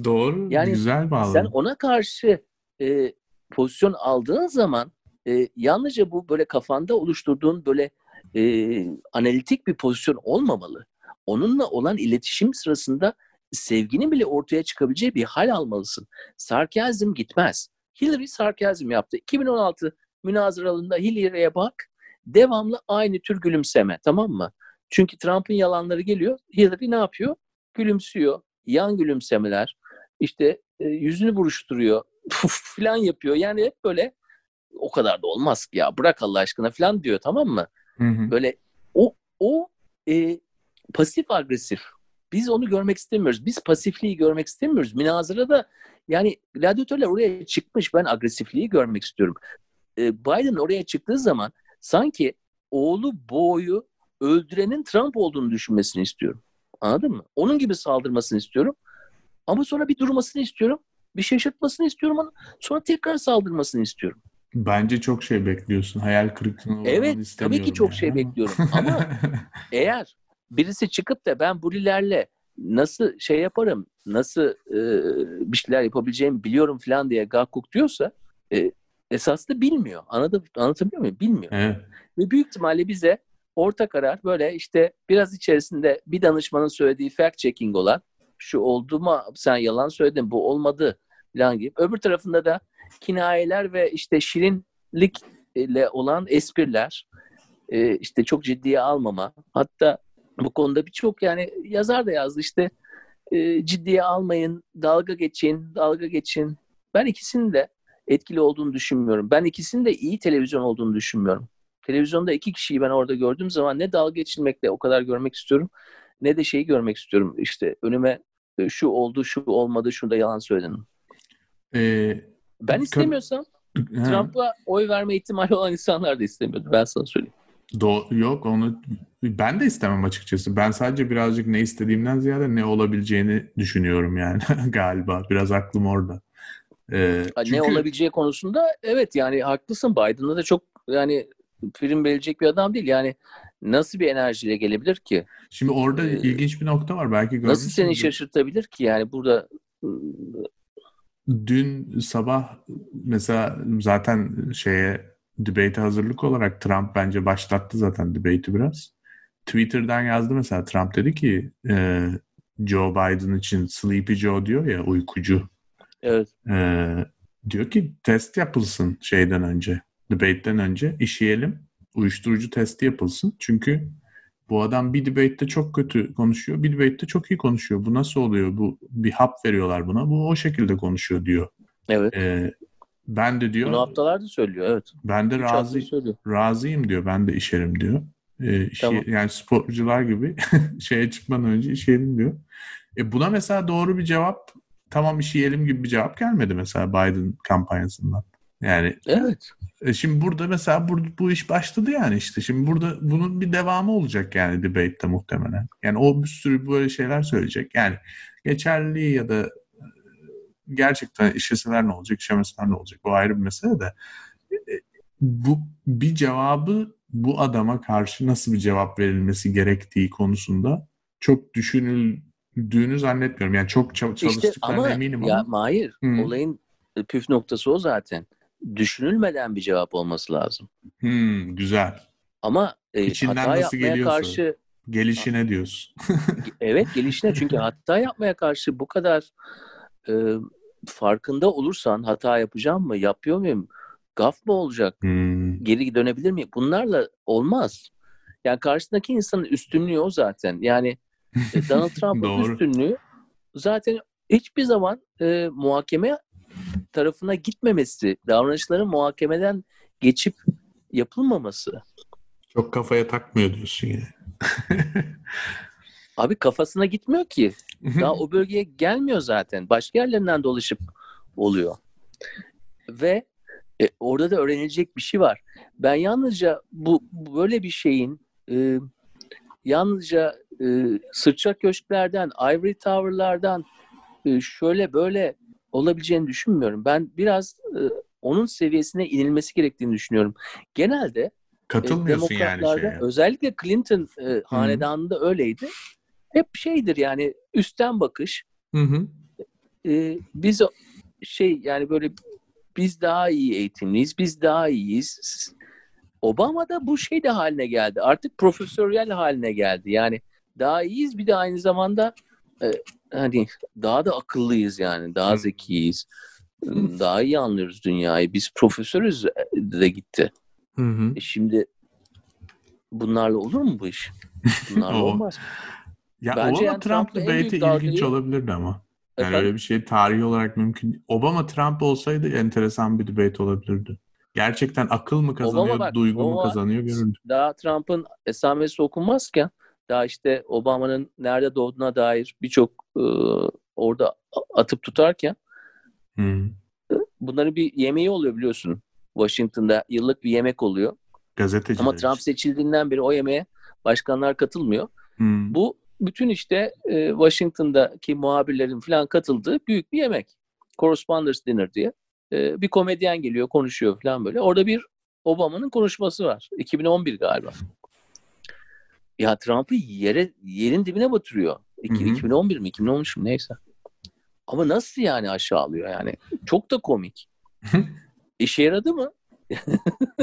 Doğru. 0.05 0.49
Yani 0.51 0.71
güzel 0.71 1.11
bağlı. 1.11 1.33
Sen 1.33 1.45
ona 1.45 1.75
karşı 1.75 2.43
e, 2.81 3.13
pozisyon 3.51 3.93
aldığın 3.93 4.47
zaman 4.47 4.93
e, 5.29 5.49
yalnızca 5.57 6.11
bu 6.11 6.29
böyle 6.29 6.45
kafanda 6.45 6.95
oluşturduğun 6.95 7.67
böyle 7.67 7.91
e, 8.35 8.43
analitik 9.13 9.67
bir 9.67 9.75
pozisyon 9.75 10.21
olmamalı. 10.23 10.87
Onunla 11.27 11.67
olan 11.67 11.97
iletişim 11.97 12.55
sırasında 12.55 13.15
sevginin 13.53 14.11
bile 14.13 14.27
ortaya 14.27 14.63
çıkabileceği 14.63 15.15
bir 15.15 15.25
hal 15.25 15.55
almalısın. 15.55 16.07
Sarkazm 16.37 17.15
gitmez. 17.15 17.69
Hillary 18.01 18.27
sarkazm 18.27 18.91
yaptı. 18.91 19.17
2016 19.17 19.97
münazaralarında 20.25 20.97
Hillary'e 20.97 21.55
bak 21.55 21.75
devamlı 22.27 22.81
aynı 22.89 23.21
tür 23.21 23.41
gülümseme 23.41 23.99
tamam 24.05 24.31
mı? 24.31 24.53
Çünkü 24.91 25.19
Trump'ın 25.19 25.55
yalanları 25.55 26.01
geliyor. 26.01 26.39
Hillary 26.57 26.91
ne 26.91 26.97
yapıyor? 26.97 27.37
Gülümsüyor. 27.75 28.41
Yan 28.67 28.97
gülümsemeler. 28.97 29.77
İşte 30.21 30.61
e, 30.81 30.85
yüzünü 30.89 31.37
buruşturuyor. 31.37 32.03
falan 32.77 32.97
yapıyor. 32.97 33.35
Yani 33.37 33.65
hep 33.65 33.85
böyle 33.85 34.15
o 34.79 34.91
kadar 34.91 35.23
da 35.23 35.27
olmaz 35.27 35.67
ki 35.67 35.79
ya 35.79 35.99
bırak 35.99 36.23
Allah 36.23 36.39
aşkına 36.39 36.71
falan 36.71 37.03
diyor 37.03 37.19
tamam 37.19 37.49
mı? 37.49 37.67
Hı 37.99 38.05
hı. 38.05 38.31
Böyle 38.31 38.57
o 38.95 39.15
o 39.41 39.69
e, 40.09 40.41
pasif 40.95 41.31
agresif. 41.31 41.81
Biz 42.33 42.49
onu 42.49 42.69
görmek 42.69 42.99
istemiyoruz. 42.99 43.47
Biz 43.47 43.59
pasifliği 43.65 44.17
görmek 44.17 44.47
istemiyoruz. 44.47 44.95
Münazarada 44.95 45.69
yani 46.09 46.37
gladyatörler 46.55 47.07
oraya 47.07 47.47
çıkmış. 47.47 47.95
Ben 47.95 48.05
agresifliği 48.05 48.69
görmek 48.69 49.05
istiyorum. 49.05 49.35
E, 49.99 50.25
Biden 50.25 50.55
oraya 50.55 50.83
çıktığı 50.83 51.19
zaman 51.19 51.53
sanki 51.81 52.35
oğlu 52.71 53.13
boyu 53.31 53.87
öldürenin 54.21 54.83
Trump 54.83 55.17
olduğunu 55.17 55.51
düşünmesini 55.51 56.03
istiyorum. 56.03 56.43
Anladın 56.81 57.13
mı? 57.13 57.25
Onun 57.37 57.59
gibi 57.59 57.75
saldırmasını 57.75 58.39
istiyorum. 58.39 58.75
Ama 59.47 59.65
sonra 59.65 59.89
bir 59.89 59.99
durmasını 59.99 60.43
istiyorum. 60.43 60.79
Bir 61.17 61.23
şaşırtmasını 61.23 61.87
istiyorum. 61.87 62.19
Ama 62.19 62.33
sonra 62.61 62.81
tekrar 62.81 63.17
saldırmasını 63.17 63.83
istiyorum. 63.83 64.21
Bence 64.55 65.01
çok 65.01 65.25
şey 65.25 65.47
bekliyorsun. 65.47 66.01
Hayal 66.01 66.29
kırıklığına 66.29 66.89
Evet 66.89 67.35
tabii 67.39 67.63
ki 67.63 67.73
çok 67.75 67.89
yani. 67.89 67.99
şey 67.99 68.15
bekliyorum. 68.15 68.55
Ama 68.73 69.07
eğer 69.73 70.17
birisi 70.51 70.89
çıkıp 70.91 71.27
da 71.27 71.39
ben 71.39 71.63
bulilerle 71.63 72.27
nasıl 72.59 73.19
şey 73.19 73.41
yaparım, 73.41 73.87
nasıl 74.07 74.49
e, 74.49 74.81
bir 75.53 75.57
şeyler 75.57 75.83
yapabileceğimi 75.83 76.45
biliyorum 76.45 76.79
falan 76.79 77.11
diye 77.11 77.25
Gakuk 77.25 77.73
diyorsa 77.73 78.13
e, 78.53 78.73
esaslı 79.11 79.61
bilmiyor. 79.61 80.03
Anladım, 80.09 80.45
anlatabiliyor 80.57 81.01
muyum? 81.01 81.17
Bilmiyor. 81.21 81.53
Evet. 81.53 81.77
Ve 82.19 82.31
büyük 82.31 82.47
ihtimalle 82.47 82.89
bize 82.89 83.19
orta 83.57 83.89
karar 83.89 84.25
böyle 84.25 84.55
işte 84.55 84.93
biraz 85.09 85.35
içerisinde 85.35 86.01
bir 86.07 86.23
danışmanın 86.23 86.69
söylediği 86.69 87.11
fact 87.11 87.39
checking 87.39 87.77
olan 87.77 88.03
şu 88.39 88.59
oldu 88.59 89.01
mu 89.01 89.21
sen 89.35 89.57
yalan 89.57 89.89
söyledin 89.89 90.31
bu 90.31 90.51
olmadı 90.51 90.99
falan 91.37 91.59
gibi. 91.59 91.73
Öbür 91.77 91.99
tarafında 91.99 92.45
da 92.45 92.61
kinayeler 93.01 93.73
ve 93.73 93.91
işte 93.91 94.21
şirinlikle 94.21 95.89
olan 95.89 96.27
espriler 96.29 97.09
e, 97.69 97.97
işte 97.97 98.25
çok 98.25 98.45
ciddiye 98.45 98.81
almama 98.81 99.33
hatta 99.53 99.99
bu 100.39 100.51
konuda 100.51 100.87
birçok 100.87 101.23
yani 101.23 101.51
yazar 101.65 102.07
da 102.07 102.13
yazdı 102.13 102.41
işte 102.41 102.71
e, 103.33 103.67
ciddiye 103.67 104.03
almayın, 104.03 104.63
dalga 104.83 105.15
geçin, 105.15 105.75
dalga 105.75 106.07
geçin. 106.07 106.57
Ben 106.95 107.07
ikisinin 107.07 107.53
de 107.53 107.69
etkili 108.07 108.41
olduğunu 108.41 108.73
düşünmüyorum. 108.73 109.31
Ben 109.31 109.45
ikisinin 109.45 109.85
de 109.85 109.95
iyi 109.95 110.19
televizyon 110.19 110.63
olduğunu 110.63 110.95
düşünmüyorum. 110.95 111.49
Televizyonda 111.87 112.33
iki 112.33 112.53
kişiyi 112.53 112.81
ben 112.81 112.91
orada 112.91 113.15
gördüğüm 113.15 113.51
zaman 113.51 113.79
ne 113.79 113.93
dalga 113.93 114.15
geçilmekle 114.15 114.71
o 114.71 114.79
kadar 114.79 115.03
görmek 115.03 115.35
istiyorum 115.35 115.71
ne 116.21 116.37
de 116.37 116.45
şeyi 116.45 116.67
görmek 116.67 116.97
istiyorum. 116.97 117.35
İşte 117.39 117.77
önüme 117.83 118.23
e, 118.59 118.69
şu 118.69 118.89
oldu, 118.89 119.25
şu 119.25 119.45
olmadı, 119.47 119.93
şurada 119.93 120.17
yalan 120.17 120.39
söyledim. 120.39 120.87
Ee, 121.75 122.21
ben 122.63 122.81
istemiyorsam 122.81 123.45
Trump'a 123.77 124.53
oy 124.67 124.89
verme 124.89 125.17
ihtimali 125.17 125.55
olan 125.55 125.73
insanlar 125.73 126.19
da 126.19 126.25
istemiyordu. 126.25 126.69
Ben 126.73 126.85
sana 126.85 127.07
söyleyeyim. 127.07 127.35
Do 127.81 128.07
yok 128.11 128.47
onu 128.47 128.83
ben 129.23 129.61
de 129.61 129.67
istemem 129.67 130.05
açıkçası. 130.05 130.57
Ben 130.57 130.71
sadece 130.71 131.11
birazcık 131.11 131.47
ne 131.47 131.61
istediğimden 131.61 132.19
ziyade 132.19 132.55
ne 132.55 132.65
olabileceğini 132.65 133.47
düşünüyorum 133.59 134.17
yani 134.17 134.43
galiba. 134.69 135.23
Biraz 135.31 135.53
aklım 135.53 135.87
orada. 135.87 136.21
Ee, 136.93 137.23
çünkü... 137.37 137.53
Ne 137.53 137.63
olabileceği 137.63 138.11
konusunda 138.11 138.67
evet 138.83 139.17
yani 139.17 139.43
haklısın. 139.43 139.93
Biden'da 139.93 140.37
da 140.37 140.43
çok 140.43 140.63
yani 140.89 141.29
film 141.77 142.05
verecek 142.05 142.41
bir 142.41 142.47
adam 142.47 142.75
değil. 142.75 142.87
Yani 142.87 143.15
nasıl 143.63 143.99
bir 143.99 144.07
enerjiyle 144.07 144.57
gelebilir 144.57 144.97
ki? 144.97 145.25
Şimdi 145.51 145.73
orada 145.73 146.05
ee, 146.05 146.17
ilginç 146.17 146.61
bir 146.61 146.67
nokta 146.67 146.97
var. 146.97 147.13
Belki 147.13 147.43
Nasıl 147.43 147.71
seni 147.71 147.97
şaşırtabilir 147.97 148.65
ki? 148.65 148.85
Yani 148.85 149.13
burada 149.13 149.49
dün 151.29 151.99
sabah 151.99 152.59
mesela 153.05 153.59
zaten 153.81 154.51
şeye 154.53 155.16
debate 155.39 155.81
hazırlık 155.81 156.25
olarak 156.25 156.61
Trump 156.61 156.95
bence 156.95 157.27
başlattı 157.27 157.79
zaten 157.79 158.15
debate'i 158.15 158.55
biraz. 158.55 158.93
Twitter'dan 159.47 160.03
yazdı 160.03 160.35
mesela 160.35 160.65
Trump 160.65 160.95
dedi 160.95 161.15
ki 161.15 161.51
e, 161.69 162.07
Joe 162.67 162.91
Biden 162.91 163.35
için 163.35 163.67
Sleepy 163.67 164.13
Joe 164.13 164.47
diyor 164.47 164.67
ya 164.67 164.83
uykucu. 164.83 165.49
Evet. 166.03 166.29
E, 166.51 166.57
diyor 167.51 167.71
ki 167.71 167.95
test 168.03 168.37
yapılsın 168.37 168.99
şeyden 169.01 169.43
önce. 169.43 169.81
Debate'den 170.11 170.59
önce 170.59 170.97
işeyelim. 171.01 171.59
Uyuşturucu 171.95 172.51
testi 172.51 172.85
yapılsın. 172.85 173.37
Çünkü 173.39 173.89
bu 174.49 174.63
adam 174.63 174.95
bir 174.95 175.07
debate'de 175.07 175.47
çok 175.47 175.75
kötü 175.75 176.15
konuşuyor. 176.15 176.63
Bir 176.63 176.73
debate'de 176.73 177.07
çok 177.07 177.31
iyi 177.31 177.39
konuşuyor. 177.39 177.85
Bu 177.85 177.95
nasıl 177.95 178.21
oluyor? 178.21 178.57
Bu 178.57 178.79
bir 178.91 179.11
hap 179.11 179.35
veriyorlar 179.47 179.87
buna. 179.87 180.11
Bu 180.11 180.29
o 180.29 180.37
şekilde 180.37 180.77
konuşuyor 180.77 181.25
diyor. 181.25 181.49
Evet. 181.89 182.17
E, 182.17 182.55
ben 183.09 183.41
de 183.41 183.53
diyor. 183.53 183.69
Bunu 183.69 183.81
haftalardır 183.81 184.27
söylüyor 184.27 184.67
evet. 184.71 184.93
Ben 185.05 185.31
de 185.31 185.39
razı, 185.39 185.81
razıyım 186.27 186.89
diyor. 186.89 187.07
Ben 187.07 187.29
de 187.29 187.33
işerim 187.33 187.81
diyor. 187.81 188.03
E, 188.41 188.67
işe, 188.67 188.87
tamam. 188.87 189.03
Yani 189.07 189.29
sporcular 189.29 190.03
gibi 190.03 190.37
şeye 190.81 191.11
çıkmadan 191.11 191.45
önce 191.45 191.73
işeyelim 191.73 192.19
diyor. 192.19 192.35
E 192.99 193.13
buna 193.13 193.31
mesela 193.31 193.69
doğru 193.69 193.99
bir 193.99 194.05
cevap 194.05 194.53
tamam 194.91 195.21
işeyelim 195.21 195.67
gibi 195.67 195.85
bir 195.85 195.89
cevap 195.89 196.19
gelmedi 196.19 196.55
mesela 196.55 196.89
Biden 196.89 197.35
kampanyasından. 197.45 198.25
Yani 198.61 198.97
evet. 199.07 199.51
E 199.83 199.93
şimdi 199.93 200.21
burada 200.21 200.47
mesela 200.47 200.89
bu, 200.89 200.99
bu 201.19 201.31
iş 201.31 201.51
başladı 201.51 201.91
yani 201.91 202.17
işte. 202.17 202.41
Şimdi 202.41 202.67
burada 202.67 202.99
bunun 203.01 203.41
bir 203.41 203.53
devamı 203.53 203.93
olacak 203.93 204.35
yani 204.35 204.63
debate'te 204.63 205.07
muhtemelen. 205.07 205.69
Yani 205.83 205.99
o 205.99 206.23
bir 206.23 206.29
sürü 206.29 206.69
böyle 206.69 206.89
şeyler 206.89 207.23
söyleyecek. 207.23 207.75
Yani 207.75 207.97
geçerli 208.45 209.11
ya 209.11 209.29
da 209.29 209.51
gerçekten 210.75 211.33
işeseler 211.33 211.87
ne 211.87 211.93
olacak, 211.93 212.21
işemeseler 212.21 212.71
ne 212.71 212.75
olacak? 212.75 213.01
O 213.05 213.11
ayrı 213.11 213.37
bir 213.37 213.43
mesele 213.43 213.81
de. 213.81 213.95
E, 214.53 214.81
bu 215.21 215.59
bir 215.87 216.15
cevabı 216.15 216.97
bu 217.09 217.41
adama 217.41 217.81
karşı 217.81 218.27
nasıl 218.27 218.53
bir 218.53 218.59
cevap 218.59 218.99
verilmesi 218.99 219.53
gerektiği 219.53 220.11
konusunda 220.11 220.89
çok 221.21 221.55
düşünüldüğünü 221.55 222.99
zannetmiyorum. 222.99 223.55
Yani 223.55 223.69
çok 223.69 223.95
çalıştıklarına 223.95 224.51
işte 224.51 224.61
ama, 224.63 224.91
eminim 224.91 225.25
ama. 225.25 225.33
Ya, 225.33 225.47
hayır. 225.53 225.97
Hmm. 226.01 226.25
Olayın 226.25 226.59
püf 227.09 227.29
noktası 227.29 227.71
o 227.73 227.79
zaten. 227.79 228.27
Düşünülmeden 228.77 229.55
bir 229.55 229.61
cevap 229.61 229.95
olması 229.95 230.33
lazım. 230.33 230.69
Hmm, 231.01 231.57
güzel. 231.57 232.01
Ama 232.43 232.75
e, 232.95 233.05
İçinden 233.05 233.37
hata 233.37 233.61
nasıl 233.61 233.77
geliyorsa, 233.77 234.17
karşı 234.17 234.57
gelişine 234.91 235.49
diyorsun. 235.49 235.95
evet 236.61 236.87
gelişine 236.95 237.35
çünkü 237.35 237.57
hata 237.57 237.99
yapmaya 237.99 238.35
karşı 238.35 238.79
bu 238.79 238.87
kadar 238.87 239.25
e, 240.09 240.13
farkında 240.87 241.53
olursan 241.53 242.03
hata 242.03 242.39
yapacağım 242.39 242.87
mı, 242.87 242.97
yapıyor 242.97 243.39
muyum, 243.39 243.69
gaf 244.17 244.47
mı 244.47 244.53
olacak, 244.53 244.97
hmm. 245.01 245.65
geri 245.65 245.95
dönebilir 245.95 246.31
miyim? 246.31 246.49
Bunlarla 246.55 247.09
olmaz. 247.27 247.89
Yani 248.45 248.61
karşısındaki 248.61 249.13
insanın 249.13 249.45
üstünlüğü 249.45 249.99
o 249.99 250.11
zaten. 250.11 250.59
Yani 250.61 250.99
e, 251.55 251.69
Donald 251.69 251.91
Trump'ın 251.91 252.53
üstünlüğü 252.53 252.97
zaten 253.55 253.99
hiçbir 254.31 254.63
zaman 254.63 255.03
e, 255.21 255.49
muhakeme 255.53 256.19
tarafına 256.93 257.35
gitmemesi, 257.35 258.17
davranışların 258.27 258.89
muhakemeden 258.89 259.65
geçip 260.01 260.37
yapılmaması. 260.93 261.83
Çok 262.49 262.73
kafaya 262.73 263.09
takmıyor 263.09 263.55
diyorsun 263.55 263.89
yani. 263.89 264.07
Abi 266.17 266.35
kafasına 266.35 266.87
gitmiyor 266.87 267.25
ki. 267.25 267.53
Daha 267.85 268.13
o 268.13 268.33
bölgeye 268.33 268.63
gelmiyor 268.63 269.21
zaten. 269.21 269.69
Başka 269.69 269.99
yerlerinden 269.99 270.43
dolaşıp 270.43 270.79
oluyor. 271.37 271.77
Ve 272.89 273.25
e, 273.83 273.89
orada 274.01 274.31
da 274.31 274.37
öğrenilecek 274.37 274.97
bir 274.97 275.03
şey 275.03 275.21
var. 275.21 275.41
Ben 275.79 275.95
yalnızca 275.95 276.63
bu, 276.73 277.03
böyle 277.13 277.63
bir 277.63 277.71
şeyin 277.71 278.21
e, 278.51 278.79
yalnızca 279.65 280.35
e, 280.61 280.85
sırçak 281.13 281.61
köşklerden, 281.61 282.31
ivory 282.41 282.75
tower'lardan 282.75 283.65
e, 284.25 284.41
şöyle 284.41 284.93
böyle 284.93 285.35
olabileceğini 285.73 286.27
düşünmüyorum. 286.27 286.85
Ben 286.85 287.11
biraz 287.17 287.57
e, 287.77 287.81
onun 288.23 288.47
seviyesine 288.47 289.09
inilmesi 289.09 289.55
gerektiğini 289.55 289.93
düşünüyorum. 289.93 290.35
Genelde 290.75 291.21
e, 291.21 291.31
Katılmıyorsun 291.69 292.35
e, 292.35 292.39
yani 292.39 292.81
şeye. 292.81 292.99
Özellikle 293.01 293.55
Clinton 293.63 294.09
e, 294.21 294.43
hanedanında 294.45 295.21
öyleydi 295.21 295.69
hep 296.37 296.57
şeydir 296.57 296.97
yani 296.97 297.35
üstten 297.55 298.01
bakış. 298.01 298.45
Hı 298.75 298.83
hı. 298.83 299.07
Ee, 299.87 300.19
biz 300.35 300.61
şey 301.23 301.61
yani 301.63 301.91
böyle 301.91 302.13
biz 302.77 303.01
daha 303.01 303.31
iyi 303.31 303.55
eğitimliyiz, 303.55 304.19
biz 304.19 304.41
daha 304.41 304.69
iyiyiz. 304.69 305.21
Obama 306.23 306.69
da 306.69 306.87
bu 306.87 306.99
şey 306.99 307.23
de 307.23 307.31
haline 307.31 307.67
geldi. 307.67 308.01
Artık 308.01 308.39
profesyonel 308.39 309.11
haline 309.11 309.53
geldi. 309.53 309.91
Yani 309.91 310.21
daha 310.59 310.83
iyiyiz 310.83 311.19
bir 311.19 311.27
de 311.27 311.35
aynı 311.35 311.59
zamanda 311.59 312.15
e, 312.63 312.71
hani 313.13 313.47
daha 313.83 314.05
da 314.05 314.17
akıllıyız 314.17 314.79
yani. 314.79 315.15
Daha 315.15 315.37
zekiyiz. 315.37 316.07
Daha 316.99 317.23
iyi 317.23 317.39
anlıyoruz 317.39 317.85
dünyayı. 317.85 318.33
Biz 318.33 318.51
profesörüz 318.55 319.25
de 319.55 319.89
gitti. 319.89 320.33
Hı 320.77 320.83
hı. 320.83 321.13
E 321.17 321.21
şimdi 321.21 321.67
bunlarla 322.93 323.37
olur 323.37 323.61
mu 323.61 323.79
bu 323.79 323.89
iş? 323.89 324.11
Bunlarla 324.71 325.03
olmaz. 325.03 325.39
Ya 326.27 326.37
Bence 326.37 326.51
Obama 326.51 326.67
yani 326.67 326.81
Trump 326.81 327.15
debate'i 327.15 327.77
ilginç 327.77 328.03
olabilirdi 328.03 328.53
ama. 328.53 328.83
Yani 329.19 329.29
Efendim? 329.29 329.39
öyle 329.39 329.55
bir 329.55 329.61
şey 329.61 329.85
tarihi 329.85 330.25
olarak 330.25 330.57
mümkün. 330.57 331.05
Obama 331.09 331.47
Trump 331.47 331.83
olsaydı 331.83 332.29
enteresan 332.29 332.99
bir 332.99 333.07
debate 333.07 333.43
olabilirdi. 333.43 333.99
Gerçekten 334.35 334.87
akıl 334.91 335.21
mı 335.21 335.35
kazanıyor, 335.35 335.79
bak, 335.79 335.95
duygu 335.95 336.31
mu 336.31 336.43
kazanıyor 336.43 336.83
görürdü. 336.83 337.19
Daha 337.29 337.53
Trump'ın 337.53 338.07
esamesi 338.27 338.83
okunmazken 338.83 339.51
daha 339.89 340.05
işte 340.05 340.43
Obama'nın 340.49 341.11
nerede 341.19 341.55
doğduğuna 341.55 341.95
dair 341.95 342.35
birçok 342.43 342.71
e, 342.97 343.03
orada 343.77 344.15
atıp 344.55 344.83
tutarken 344.83 345.37
hmm. 346.15 346.51
bunların 347.21 347.57
bir 347.57 347.73
yemeği 347.75 348.11
oluyor 348.11 348.37
biliyorsun. 348.37 348.83
Washington'da 349.15 349.85
yıllık 349.89 350.25
bir 350.25 350.31
yemek 350.31 350.63
oluyor. 350.63 350.97
Gazeteciler 351.37 351.81
Ama 351.81 351.97
Trump 351.97 352.21
seçildiğinden 352.21 352.91
beri 352.91 353.03
o 353.03 353.13
yemeğe 353.13 353.47
başkanlar 353.85 354.37
katılmıyor. 354.37 354.89
Hmm. 355.17 355.55
Bu 355.55 355.77
bütün 356.01 356.29
işte 356.29 356.73
e, 356.85 357.09
Washington'daki 357.11 358.15
muhabirlerin 358.15 358.81
falan 358.81 359.07
katıldığı 359.07 359.59
büyük 359.69 359.93
bir 359.93 359.99
yemek. 359.99 360.29
Correspondence 360.79 361.39
Dinner 361.47 361.75
diye. 361.75 361.93
E, 362.33 362.61
bir 362.61 362.69
komedyen 362.69 363.23
geliyor 363.23 363.49
konuşuyor 363.49 364.01
falan 364.03 364.25
böyle. 364.25 364.41
Orada 364.41 364.67
bir 364.67 364.87
Obama'nın 365.25 365.71
konuşması 365.71 366.25
var. 366.25 366.49
2011 366.59 367.19
galiba. 367.19 367.51
Ya 369.19 369.37
Trump'ı 369.39 369.75
yere 369.75 370.33
yerin 370.43 370.87
dibine 370.87 371.13
batırıyor. 371.13 371.61
İki, 371.83 372.05
2011 372.05 372.59
mi 372.59 372.69
2013 372.69 373.17
mi 373.17 373.25
neyse. 373.25 373.55
Ama 374.47 374.69
nasıl 374.69 375.03
yani 375.03 375.31
aşağılıyor 375.31 375.89
yani? 375.89 376.15
Çok 376.47 376.71
da 376.71 376.79
komik. 376.79 377.29
İşe 378.39 378.63
yaradı 378.63 378.95
mı? 378.95 379.13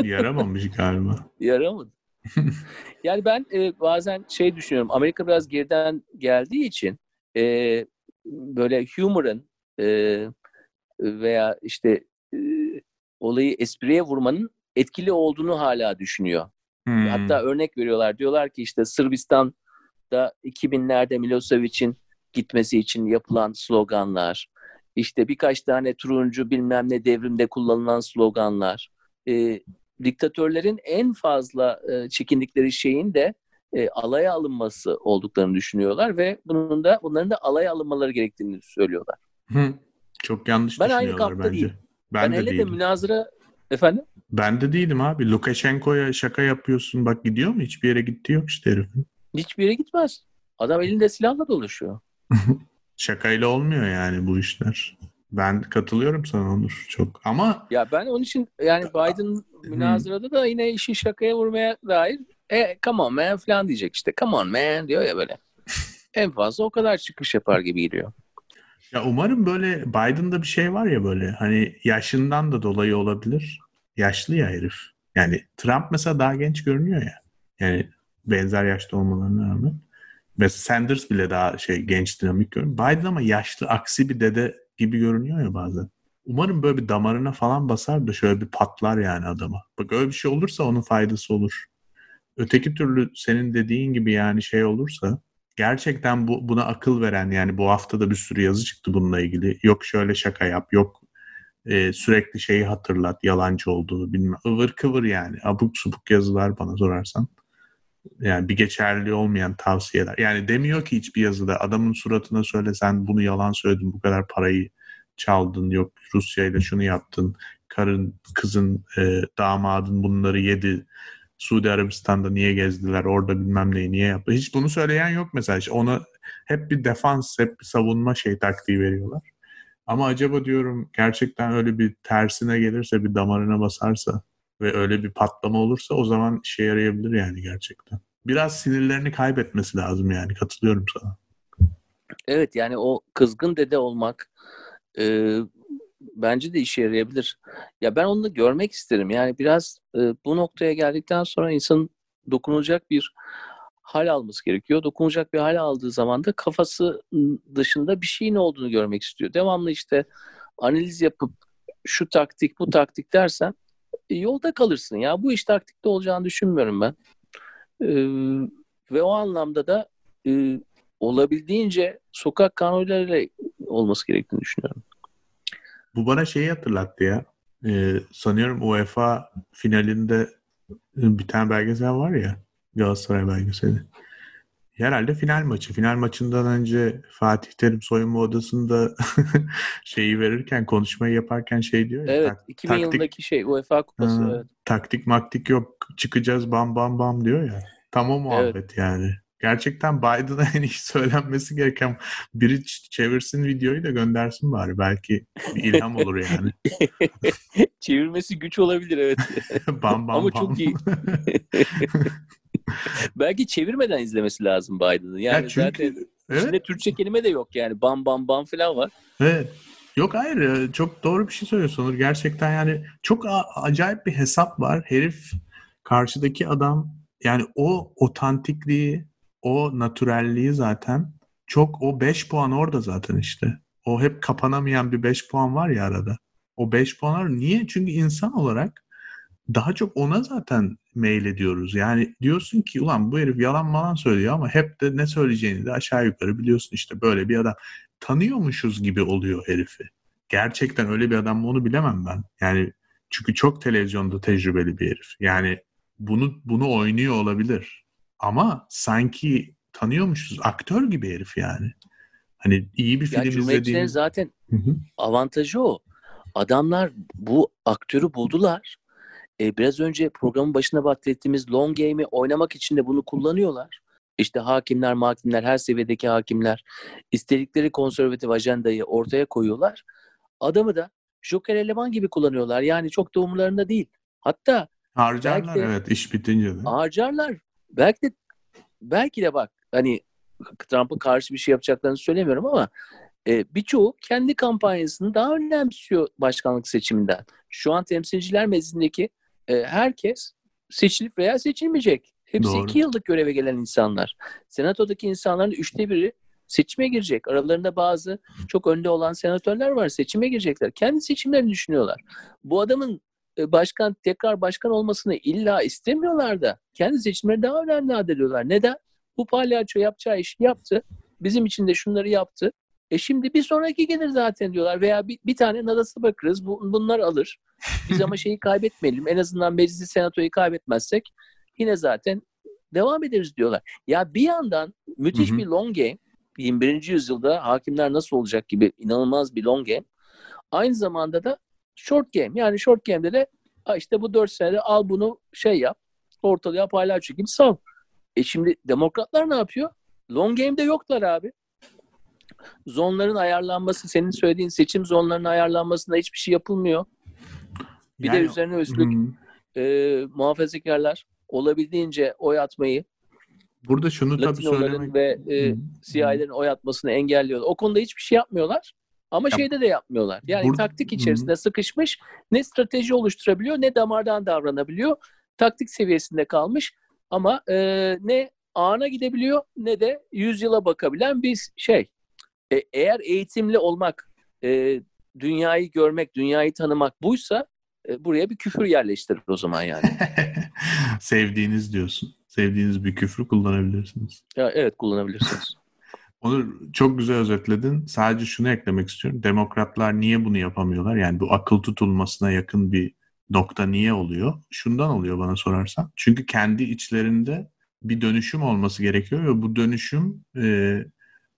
Yaramamış 0.04 0.72
galiba. 0.72 1.16
Yaramadı. 1.40 1.92
yani 3.04 3.26
ben 3.26 3.46
e, 3.54 3.80
bazen 3.80 4.26
şey 4.30 4.56
düşünüyorum. 4.56 4.92
Amerika 4.92 5.28
biraz 5.28 5.48
geriden 5.48 6.04
geldiği 6.18 6.66
için 6.66 7.00
e, 7.38 7.86
böyle 8.26 8.86
humor'ın 8.96 9.50
e, 9.80 9.86
veya 11.00 11.58
işte 11.62 12.04
e, 12.34 12.38
olayı 13.20 13.56
espriye 13.60 14.02
vurmanın 14.02 14.50
etkili 14.76 15.12
olduğunu 15.12 15.60
hala 15.60 16.00
düşünüyor. 16.00 16.50
Hmm. 16.88 17.08
Hatta 17.08 17.42
örnek 17.42 17.78
veriyorlar. 17.78 18.18
Diyorlar 18.18 18.50
ki 18.50 18.62
işte 18.62 18.86
Sırbistan'da 18.86 20.34
2000'lerde 20.44 21.20
Milosevic'in 21.20 21.98
gitmesi 22.34 22.80
için 22.80 23.06
yapılan 23.06 23.54
sloganlar, 23.56 24.48
işte 24.96 25.28
birkaç 25.28 25.62
tane 25.62 25.94
turuncu 25.94 26.50
bilmem 26.50 26.90
ne 26.90 27.06
devrimde 27.06 27.48
kullanılan 27.48 28.00
sloganlar, 28.00 28.90
e, 29.28 29.60
diktatörlerin 30.06 30.80
en 30.84 31.14
fazla 31.14 31.80
e, 31.92 32.10
çekindikleri 32.10 32.72
şeyin 32.72 33.14
de 33.14 33.34
e, 33.74 33.90
alaya 33.90 34.34
alınması 34.34 34.96
olduklarını 34.96 35.56
düşünüyorlar 35.56 36.18
ve 36.18 36.40
bunun 36.46 36.84
da 36.84 37.00
bunların 37.04 37.30
da 37.30 37.38
alaya 37.42 37.72
alınmaları 37.72 38.12
gerektiğini 38.12 38.60
söylüyorlar. 38.64 39.16
Hı. 39.52 39.74
Çok 40.24 40.48
yanlış 40.48 40.80
ben 40.80 40.90
düşünüyorlar 40.90 41.32
aynı 41.32 41.40
bence. 41.40 41.52
Değilim. 41.52 41.74
Ben, 42.14 42.24
ben 42.24 42.32
de 42.32 42.38
hele 42.38 42.52
değilim. 42.52 42.68
de 42.68 42.72
münazara 42.72 43.30
efendim? 43.72 44.04
Ben 44.32 44.62
de 44.62 44.74
değilim 44.74 45.02
abi. 45.02 45.32
Lukashenko'ya 45.32 46.14
şaka 46.14 46.42
yapıyorsun. 46.42 47.06
Bak 47.06 47.24
gidiyor 47.24 47.52
mu? 47.52 47.62
Hiçbir 47.62 47.90
yere 47.90 48.02
gitti 48.02 48.32
yok 48.32 48.50
işte 48.50 48.72
herifin. 48.72 49.06
Hiçbir 49.38 49.64
yere 49.64 49.74
gitmez. 49.74 50.24
Adam 50.58 50.82
elinde 50.82 51.10
silahla 51.10 51.48
dolaşıyor. 51.48 52.00
Şakayla 52.98 53.48
olmuyor 53.48 53.88
yani 53.88 54.28
bu 54.28 54.40
işler. 54.40 54.98
Ben 55.34 55.62
katılıyorum 55.62 56.26
sana 56.26 56.54
Onur 56.54 56.86
çok 56.90 57.22
ama 57.26 57.68
ya 57.72 57.88
ben 57.92 58.06
onun 58.06 58.24
için 58.24 58.48
yani 58.62 58.84
Biden 58.84 59.44
münazarada 59.64 60.32
da 60.32 60.46
yine 60.46 60.70
işi 60.72 60.96
şakaya 60.96 61.36
vurmaya 61.36 61.78
dair 61.88 62.20
e 62.50 62.78
come 62.84 63.02
on 63.02 63.14
man 63.14 63.38
falan 63.38 63.68
diyecek 63.68 63.96
işte 63.96 64.14
come 64.20 64.36
on 64.36 64.48
man 64.48 64.88
diyor 64.88 65.02
ya 65.02 65.18
böyle. 65.18 65.38
en 66.14 66.32
fazla 66.32 66.64
o 66.64 66.70
kadar 66.70 66.98
çıkış 66.98 67.34
yapar 67.34 67.60
gibi 67.60 67.82
geliyor. 67.82 68.12
Ya 68.92 69.04
umarım 69.04 69.46
böyle 69.46 69.86
Biden'da 69.86 70.42
bir 70.42 70.48
şey 70.48 70.74
var 70.74 70.86
ya 70.86 71.04
böyle 71.04 71.32
hani 71.32 71.76
yaşından 71.84 72.52
da 72.52 72.62
dolayı 72.62 72.98
olabilir. 72.98 73.60
Yaşlı 73.98 74.36
ya 74.36 74.48
herif. 74.48 74.76
Yani 75.16 75.44
Trump 75.58 75.92
mesela 75.92 76.20
daha 76.20 76.36
genç 76.36 76.64
görünüyor 76.64 77.02
ya. 77.02 77.22
Yani 77.60 77.90
benzer 78.26 78.66
yaşta 78.66 78.98
olmalarına 78.98 79.50
rağmen. 79.50 79.80
Mesela 80.38 80.60
Sanders 80.60 81.10
bile 81.10 81.30
daha 81.30 81.58
şey 81.58 81.82
genç 81.82 82.22
dinamik 82.22 82.52
görünüyor. 82.52 82.78
Biden 82.78 83.06
ama 83.06 83.22
yaşlı 83.22 83.68
aksi 83.68 84.10
bir 84.10 84.20
dede 84.20 84.63
gibi 84.78 85.00
görünüyor 85.00 85.42
ya 85.42 85.54
bazen. 85.54 85.90
Umarım 86.26 86.64
böyle 86.64 86.78
bir 86.78 86.90
damarına 86.90 87.32
falan 87.32 87.70
basar 87.70 88.08
da 88.08 88.14
şöyle 88.14 88.42
bir 88.42 88.46
patlar 88.46 88.98
yani 88.98 89.26
adama. 89.26 89.62
Bak 89.80 89.92
öyle 89.94 90.08
bir 90.08 90.14
şey 90.14 90.32
olursa 90.32 90.64
onun 90.64 90.82
faydası 90.82 91.34
olur. 91.34 91.66
Öteki 92.38 92.74
türlü 92.74 93.10
senin 93.16 93.54
dediğin 93.54 93.94
gibi 93.94 94.12
yani 94.12 94.44
şey 94.44 94.66
olursa 94.66 95.22
gerçekten 95.56 96.28
bu 96.28 96.50
buna 96.50 96.66
akıl 96.66 97.02
veren 97.02 97.32
yani 97.32 97.58
bu 97.58 97.70
hafta 97.70 98.00
da 98.00 98.10
bir 98.10 98.16
sürü 98.16 98.42
yazı 98.42 98.66
çıktı 98.66 98.94
bununla 98.94 99.22
ilgili. 99.22 99.60
Yok 99.64 99.86
şöyle 99.86 100.16
şaka 100.16 100.46
yap, 100.46 100.74
yok 100.74 101.02
e, 101.66 101.94
sürekli 101.94 102.40
şeyi 102.40 102.66
hatırlat, 102.66 103.24
yalancı 103.24 103.72
olduğunu 103.72 104.14
bilmem. 104.14 104.40
ıvır 104.48 104.70
kıvır 104.70 105.04
yani. 105.04 105.38
Abuk 105.44 105.78
subuk 105.78 106.12
yazılar 106.12 106.60
bana 106.60 106.78
sorarsan. 106.78 107.28
Yani 108.20 108.50
bir 108.50 108.58
geçerli 108.58 109.14
olmayan 109.14 109.56
tavsiyeler. 109.58 110.18
Yani 110.18 110.48
demiyor 110.48 110.86
ki 110.86 110.98
hiçbir 110.98 111.22
yazıda 111.22 111.62
adamın 111.62 111.94
suratına 111.94 112.44
söyle 112.44 112.74
sen 112.74 113.08
bunu 113.08 113.22
yalan 113.22 113.52
söyledin, 113.52 113.94
bu 113.94 114.00
kadar 114.02 114.28
parayı 114.28 114.70
çaldın, 115.18 115.70
yok 115.70 115.94
Rusya 116.16 116.46
ile 116.46 116.62
şunu 116.62 116.84
yaptın, 116.84 117.36
karın, 117.68 118.20
kızın, 118.36 118.86
e, 118.98 119.22
damadın 119.38 120.04
bunları 120.04 120.40
yedi 120.40 120.86
Suudi 121.38 121.72
Arabistan'da 121.72 122.30
niye 122.30 122.54
gezdiler, 122.54 123.04
orada 123.04 123.40
bilmem 123.40 123.76
neyi 123.76 123.92
niye 123.92 124.08
yaptı. 124.08 124.32
Hiç 124.32 124.54
bunu 124.54 124.70
söyleyen 124.70 125.10
yok 125.10 125.30
mesela. 125.34 125.58
İşte 125.58 125.72
ona 125.72 126.02
hep 126.46 126.72
bir 126.72 126.84
defans, 126.84 127.40
hep 127.40 127.60
bir 127.60 127.66
savunma 127.66 128.16
şey 128.16 128.40
taktiği 128.40 128.80
veriyorlar. 128.80 129.22
Ama 129.88 130.08
acaba 130.08 130.46
diyorum 130.46 130.90
gerçekten 130.98 131.54
öyle 131.54 131.78
bir 131.78 131.96
tersine 132.04 132.60
gelirse, 132.60 133.04
bir 133.04 133.16
damarına 133.16 133.60
basarsa 133.60 134.22
ve 134.64 134.78
öyle 134.78 135.04
bir 135.04 135.12
patlama 135.12 135.60
olursa 135.60 135.96
o 135.96 136.06
zaman 136.06 136.42
işe 136.44 136.64
yarayabilir 136.64 137.18
yani 137.18 137.42
gerçekten. 137.42 138.00
Biraz 138.26 138.60
sinirlerini 138.60 139.12
kaybetmesi 139.12 139.78
lazım 139.78 140.12
yani. 140.12 140.34
Katılıyorum 140.34 140.86
sana. 140.94 141.18
Evet 142.28 142.56
yani 142.56 142.78
o 142.78 143.02
kızgın 143.14 143.56
dede 143.56 143.78
olmak 143.78 144.32
e, 145.00 145.38
bence 146.16 146.54
de 146.54 146.60
işe 146.60 146.82
yarayabilir. 146.82 147.40
Ya 147.82 147.96
ben 147.96 148.06
onu 148.06 148.24
da 148.24 148.28
görmek 148.28 148.72
isterim. 148.72 149.10
Yani 149.10 149.38
biraz 149.40 149.78
e, 149.96 150.00
bu 150.26 150.38
noktaya 150.38 150.74
geldikten 150.74 151.24
sonra 151.24 151.52
insan 151.52 151.90
dokunulacak 152.32 152.90
bir 152.90 153.14
hal 153.82 154.14
alması 154.14 154.46
gerekiyor. 154.46 154.84
Dokunulacak 154.84 155.34
bir 155.34 155.40
hal 155.40 155.56
aldığı 155.56 155.92
zaman 155.92 156.24
da 156.24 156.32
kafası 156.32 157.02
dışında 157.56 158.02
bir 158.02 158.06
şeyin 158.06 158.36
olduğunu 158.36 158.70
görmek 158.70 159.04
istiyor. 159.04 159.34
Devamlı 159.34 159.72
işte 159.72 160.06
analiz 160.58 161.02
yapıp 161.02 161.32
şu 161.86 162.10
taktik 162.10 162.60
bu 162.60 162.70
taktik 162.70 163.14
dersen 163.14 163.54
yolda 164.10 164.52
kalırsın 164.52 164.98
ya. 164.98 165.24
Bu 165.24 165.32
iş 165.32 165.44
taktikte 165.44 165.90
olacağını 165.90 166.26
düşünmüyorum 166.26 166.82
ben. 166.82 166.96
E, 167.82 167.90
ve 168.92 169.02
o 169.02 169.12
anlamda 169.12 169.68
da 169.68 169.90
e, 170.28 170.60
olabildiğince 171.00 172.00
sokak 172.12 172.56
kanunlarıyla 172.56 173.28
olması 173.68 174.08
gerektiğini 174.08 174.42
düşünüyorum. 174.42 174.84
Bu 175.96 176.06
bana 176.06 176.26
şeyi 176.26 176.50
hatırlattı 176.50 177.04
ya. 177.04 177.26
Ee, 177.66 178.00
sanıyorum 178.12 178.70
UEFA 178.70 179.32
finalinde 179.52 180.30
bir 180.96 181.28
tane 181.28 181.50
belgesel 181.50 181.94
var 181.94 182.12
ya. 182.12 182.38
Galatasaray 182.76 183.28
belgeseli. 183.28 183.82
Herhalde 184.74 185.16
final 185.16 185.44
maçı. 185.44 185.74
Final 185.74 185.96
maçından 185.96 186.46
önce 186.46 187.02
Fatih 187.12 187.52
Terim 187.52 187.82
soyunma 187.82 188.20
odasında 188.20 188.96
şeyi 189.84 190.20
verirken, 190.20 190.66
konuşmayı 190.66 191.14
yaparken 191.14 191.62
şey 191.62 191.90
diyor 191.90 192.08
ya. 192.08 192.14
Evet, 192.14 192.30
tak, 192.30 192.44
2000 192.48 192.68
taktik, 192.70 192.94
yılındaki 192.94 193.24
şey 193.24 193.44
UEFA 193.44 193.84
kupası. 193.84 194.22
Ha, 194.22 194.32
evet. 194.36 194.46
Taktik 194.66 195.08
maktik 195.08 195.50
yok, 195.50 195.88
çıkacağız 195.98 196.52
bam 196.52 196.76
bam 196.76 197.00
bam 197.00 197.26
diyor 197.26 197.44
ya. 197.44 197.60
Tam 197.92 198.12
o 198.12 198.20
muhabbet 198.20 198.56
evet. 198.56 198.78
yani 198.78 199.12
gerçekten 199.44 199.98
Biden'a 199.98 200.46
en 200.56 200.62
iyi 200.62 200.70
söylenmesi 200.70 201.56
gereken 201.56 201.98
biri 202.34 202.64
çevirsin 202.66 203.44
videoyu 203.44 203.84
da 203.84 203.90
göndersin 203.92 204.52
bari. 204.52 204.78
Belki 204.78 205.26
bir 205.56 205.64
ilham 205.64 205.96
olur 206.02 206.16
yani. 206.16 206.52
Çevirmesi 207.80 208.40
güç 208.40 208.60
olabilir 208.60 208.98
evet. 208.98 209.20
bam 209.68 210.08
bam 210.08 210.16
Ama 210.16 210.34
bam. 210.34 210.42
çok 210.42 210.60
iyi. 210.60 210.74
Belki 213.16 213.48
çevirmeden 213.48 214.00
izlemesi 214.00 214.44
lazım 214.44 214.80
Biden'ı. 214.80 215.22
Yani 215.22 215.44
ya 215.44 215.50
çünkü, 215.50 215.62
zaten 215.62 216.08
evet. 216.30 216.42
içinde 216.42 216.60
Türkçe 216.60 216.94
kelime 216.94 217.24
de 217.24 217.30
yok 217.30 217.56
yani. 217.56 217.82
Bam 217.82 218.06
bam 218.06 218.28
bam 218.28 218.46
falan 218.46 218.76
var. 218.76 218.92
Evet. 219.20 219.50
Yok 219.96 220.14
hayır 220.14 220.72
çok 220.72 221.04
doğru 221.04 221.28
bir 221.28 221.34
şey 221.34 221.48
söylüyorsun 221.48 221.84
Onur. 221.84 221.94
Gerçekten 221.94 222.52
yani 222.52 222.86
çok 223.04 223.26
acayip 223.56 224.06
bir 224.06 224.12
hesap 224.12 224.60
var. 224.60 224.84
Herif 224.86 225.32
karşıdaki 225.84 226.48
adam 226.48 226.96
yani 227.24 227.46
o 227.56 227.94
otantikliği 227.96 229.08
o 229.42 229.80
natürelliği 229.80 230.54
zaten 230.54 231.14
çok 231.48 231.82
o 231.82 232.00
5 232.00 232.30
puan 232.30 232.52
orada 232.52 232.82
zaten 232.82 233.18
işte. 233.18 233.48
O 233.86 234.02
hep 234.02 234.24
kapanamayan 234.24 234.92
bir 234.92 235.04
5 235.04 235.28
puan 235.28 235.56
var 235.56 235.70
ya 235.70 235.86
arada. 235.86 236.18
O 236.58 236.72
5 236.72 237.00
puanlar 237.00 237.30
niye? 237.30 237.68
Çünkü 237.68 237.92
insan 237.92 238.34
olarak 238.34 238.86
daha 239.54 239.74
çok 239.74 239.98
ona 239.98 240.24
zaten 240.24 240.78
mail 240.96 241.26
ediyoruz. 241.26 241.76
Yani 241.76 242.16
diyorsun 242.22 242.62
ki 242.62 242.82
ulan 242.82 243.12
bu 243.12 243.20
herif 243.20 243.40
yalan 243.40 243.66
malan 243.66 243.96
söylüyor 243.96 244.34
ama 244.34 244.50
hep 244.50 244.82
de 244.82 244.98
ne 244.98 245.08
söyleyeceğini 245.08 245.66
de 245.66 245.72
aşağı 245.72 246.06
yukarı 246.06 246.40
biliyorsun 246.40 246.70
işte 246.72 247.02
böyle 247.02 247.30
bir 247.30 247.38
adam. 247.38 247.54
Tanıyormuşuz 248.00 248.84
gibi 248.84 249.02
oluyor 249.02 249.44
herifi. 249.48 249.84
Gerçekten 250.30 250.90
öyle 250.90 251.12
bir 251.12 251.16
adam 251.16 251.40
mı 251.40 251.48
onu 251.48 251.66
bilemem 251.66 252.06
ben. 252.06 252.24
Yani 252.42 252.72
çünkü 253.10 253.34
çok 253.34 253.62
televizyonda 253.62 254.22
tecrübeli 254.22 254.78
bir 254.78 254.86
herif. 254.86 255.08
Yani 255.20 255.60
bunu 256.00 256.42
bunu 256.46 256.72
oynuyor 256.72 257.16
olabilir. 257.16 257.86
Ama 258.20 258.68
sanki 258.70 259.56
tanıyormuşuz. 259.74 260.40
Aktör 260.42 260.90
gibi 260.90 261.14
herif 261.14 261.38
yani. 261.38 261.72
Hani 262.38 262.70
iyi 262.76 263.02
bir 263.02 263.06
film 263.06 263.40
izlediğimiz... 263.40 263.92
zaten 263.92 264.32
Hı-hı. 264.50 264.76
avantajı 264.98 265.62
o. 265.62 265.80
Adamlar 266.36 266.92
bu 267.16 267.50
aktörü 267.66 268.14
buldular. 268.14 268.76
Ee, 269.44 269.58
biraz 269.58 269.80
önce 269.80 270.10
programın 270.10 270.54
başına 270.54 270.84
bahsettiğimiz 270.84 271.52
long 271.52 271.78
game'i 271.78 272.06
oynamak 272.06 272.56
için 272.56 272.78
de 272.78 272.86
bunu 272.86 273.02
kullanıyorlar. 273.04 273.80
İşte 274.18 274.40
hakimler, 274.40 274.94
mahkimler, 274.94 275.44
her 275.44 275.58
seviyedeki 275.58 276.08
hakimler 276.08 276.64
istedikleri 277.12 277.72
konservatif 277.72 278.30
ajandayı 278.30 278.84
ortaya 278.84 279.26
koyuyorlar. 279.26 279.84
Adamı 280.40 280.76
da 280.76 280.90
Joker 281.22 281.56
eleman 281.56 281.92
gibi 281.92 282.10
kullanıyorlar. 282.10 282.62
Yani 282.62 282.90
çok 282.90 283.16
da 283.16 283.20
umurlarında 283.20 283.70
değil. 283.70 283.86
Hatta 284.22 284.68
harcarlar 284.94 285.56
de, 285.56 285.60
evet 285.60 285.88
iş 285.88 286.14
bitince 286.14 286.56
de. 286.56 286.62
Harcarlar 286.62 287.34
belki 287.70 288.02
de 288.02 288.12
belki 288.82 289.22
de 289.22 289.34
bak 289.34 289.52
hani 289.72 290.02
Trump'a 290.70 291.00
karşı 291.00 291.34
bir 291.34 291.40
şey 291.40 291.52
yapacaklarını 291.52 291.98
söylemiyorum 291.98 292.46
ama 292.46 292.70
e, 293.28 293.56
birçoğu 293.56 293.96
kendi 294.02 294.36
kampanyasını 294.36 295.14
daha 295.14 295.36
önemsiyor 295.36 296.08
başkanlık 296.18 296.68
seçiminden. 296.68 297.26
Şu 297.50 297.74
an 297.74 297.84
temsilciler 297.84 298.46
meclisindeki 298.46 299.10
e, 299.48 299.64
herkes 299.64 300.32
seçilip 300.70 301.18
veya 301.18 301.40
seçilmeyecek. 301.40 302.14
Hepsi 302.26 302.54
Doğru. 302.54 302.64
iki 302.64 302.80
yıllık 302.80 303.06
göreve 303.06 303.34
gelen 303.34 303.56
insanlar. 303.58 304.16
Senatodaki 304.50 305.08
insanların 305.08 305.52
üçte 305.52 305.90
biri 305.90 306.14
seçime 306.48 306.88
girecek. 306.88 307.28
Aralarında 307.28 307.76
bazı 307.76 308.20
çok 308.48 308.68
önde 308.68 308.90
olan 308.90 309.14
senatörler 309.14 309.70
var. 309.70 309.90
Seçime 309.90 310.28
girecekler. 310.28 310.72
Kendi 310.72 311.02
seçimlerini 311.02 311.50
düşünüyorlar. 311.50 312.02
Bu 312.44 312.62
adamın 312.62 313.02
e, 313.38 313.52
başkan 313.52 313.96
tekrar 314.04 314.42
başkan 314.42 314.72
olmasını 314.72 315.16
illa 315.16 315.62
istemiyorlar 315.62 316.42
da 316.42 316.60
kendi 316.74 317.00
seçimleri 317.00 317.42
daha 317.42 317.62
önemli 317.62 317.96
adediyorlar. 317.96 318.50
Neden? 318.50 318.76
Bu 319.18 319.26
palyaço 319.26 319.80
yapacağı 319.80 320.20
işi 320.20 320.44
yaptı. 320.44 320.84
Bizim 321.22 321.46
için 321.46 321.68
de 321.68 321.74
şunları 321.74 322.10
yaptı. 322.10 322.52
E 322.94 322.98
şimdi 322.98 323.34
bir 323.34 323.44
sonraki 323.44 323.88
gelir 323.88 324.10
zaten 324.10 324.54
diyorlar 324.54 324.82
veya 324.82 325.08
bir, 325.08 325.20
bir 325.26 325.36
tane 325.36 325.66
nadası 325.66 326.04
bakarız 326.04 326.46
bu, 326.46 326.74
bunlar 326.74 327.00
alır. 327.00 327.40
Biz 327.90 328.02
ama 328.02 328.18
şeyi 328.18 328.40
kaybetmeyelim. 328.40 329.08
En 329.08 329.18
azından 329.18 329.54
meclisi 329.54 329.88
senatoyu 329.88 330.32
kaybetmezsek 330.32 331.14
yine 331.58 331.76
zaten 331.76 332.22
devam 332.74 333.04
ederiz 333.04 333.38
diyorlar. 333.38 333.62
Ya 333.88 334.14
bir 334.14 334.22
yandan 334.22 334.74
müthiş 334.98 335.32
bir 335.32 335.46
long 335.46 335.76
game 335.76 335.98
21. 336.38 336.84
yüzyılda 336.84 337.46
hakimler 337.46 337.94
nasıl 337.94 338.18
olacak 338.18 338.48
gibi 338.48 338.72
inanılmaz 338.78 339.36
bir 339.36 339.44
long 339.44 339.68
game. 339.68 339.84
Aynı 340.52 340.76
zamanda 340.76 341.24
da 341.24 341.38
short 341.76 342.14
game. 342.14 342.32
Yani 342.36 342.60
short 342.60 342.86
game'de 342.86 343.14
de 343.14 343.28
işte 343.78 344.02
bu 344.02 344.14
4 344.14 344.32
senede 344.32 344.60
al 344.60 344.90
bunu 344.90 345.20
şey 345.34 345.60
yap 345.60 345.78
ortalığa 346.22 346.68
paylaş 346.68 347.08
gibi 347.08 347.28
sal. 347.28 347.56
E 348.16 348.24
şimdi 348.24 348.56
demokratlar 348.68 349.30
ne 349.30 349.36
yapıyor? 349.36 349.70
Long 350.12 350.38
game'de 350.38 350.64
yoklar 350.64 351.02
abi. 351.02 351.32
Zonların 352.68 353.16
ayarlanması, 353.16 353.88
senin 353.88 354.12
söylediğin 354.12 354.50
seçim 354.50 354.86
zonlarının 354.86 355.30
ayarlanmasında 355.30 355.96
hiçbir 355.96 356.18
şey 356.18 356.32
yapılmıyor. 356.32 356.86
Bir 358.00 358.08
yani, 358.08 358.20
de 358.20 358.22
üzerine 358.22 358.56
üstlük 358.56 358.94
hmm. 358.94 359.14
e, 359.56 360.06
muhafazakarlar 360.16 361.06
olabildiğince 361.28 362.14
oy 362.20 362.40
atmayı 362.40 362.84
Burada 363.68 363.90
şunu 363.90 364.22
tabii 364.22 364.44
söylemek... 364.44 364.94
ve 364.94 365.20
e, 365.30 365.56
CIA'lerin 365.82 366.30
oy 366.30 366.50
atmasını 366.50 366.92
engelliyorlar. 366.92 367.48
O 367.48 367.56
konuda 367.56 367.80
hiçbir 367.80 368.02
şey 368.02 368.16
yapmıyorlar. 368.16 368.74
Ama 369.12 369.30
ya, 369.32 369.38
şeyde 369.38 369.62
de 369.62 369.68
yapmıyorlar. 369.68 370.22
Yani 370.28 370.48
burada, 370.48 370.58
taktik 370.58 370.94
içerisinde 370.94 371.32
hı. 371.32 371.38
sıkışmış 371.38 372.00
ne 372.32 372.44
strateji 372.44 372.94
oluşturabiliyor 372.94 373.62
ne 373.62 373.76
damardan 373.76 374.26
davranabiliyor. 374.26 374.96
Taktik 375.38 375.70
seviyesinde 375.70 376.26
kalmış 376.26 376.74
ama 377.10 377.42
e, 377.50 377.56
ne 378.02 378.32
ana 378.56 378.88
gidebiliyor 378.88 379.42
ne 379.58 379.80
de 379.80 380.04
yüzyıla 380.12 380.66
bakabilen 380.66 381.24
bir 381.24 381.50
şey. 381.58 381.90
E, 382.54 382.64
eğer 382.74 383.00
eğitimli 383.00 383.58
olmak, 383.58 384.12
e, 384.44 384.82
dünyayı 385.20 385.72
görmek, 385.72 386.16
dünyayı 386.16 386.54
tanımak 386.54 387.02
buysa 387.02 387.48
e, 387.90 388.06
buraya 388.06 388.30
bir 388.30 388.36
küfür 388.36 388.66
yerleştirir 388.66 389.22
o 389.28 389.38
zaman 389.38 389.62
yani. 389.62 389.86
Sevdiğiniz 391.00 391.74
diyorsun. 391.74 392.16
Sevdiğiniz 392.28 392.84
bir 392.84 392.96
küfrü 392.96 393.28
kullanabilirsiniz. 393.28 394.24
Ya, 394.38 394.52
evet 394.52 394.78
kullanabilirsiniz. 394.78 395.54
Onu 396.22 396.54
çok 396.74 396.98
güzel 396.98 397.16
özetledin. 397.16 397.86
Sadece 397.86 398.26
şunu 398.26 398.50
eklemek 398.50 398.90
istiyorum. 398.90 399.24
Demokratlar 399.24 400.00
niye 400.00 400.26
bunu 400.26 400.38
yapamıyorlar? 400.38 400.96
Yani 400.96 401.20
bu 401.20 401.34
akıl 401.34 401.62
tutulmasına 401.62 402.32
yakın 402.32 402.72
bir 402.72 402.94
nokta 403.30 403.66
niye 403.66 403.94
oluyor? 403.94 404.34
Şundan 404.50 404.90
oluyor 404.90 405.18
bana 405.20 405.36
sorarsan. 405.36 405.92
Çünkü 405.96 406.26
kendi 406.26 406.64
içlerinde 406.64 407.50
bir 407.84 408.02
dönüşüm 408.02 408.44
olması 408.44 408.84
gerekiyor 408.84 409.24
ve 409.24 409.42
bu 409.42 409.56
dönüşüm 409.56 410.26
e, 410.38 410.86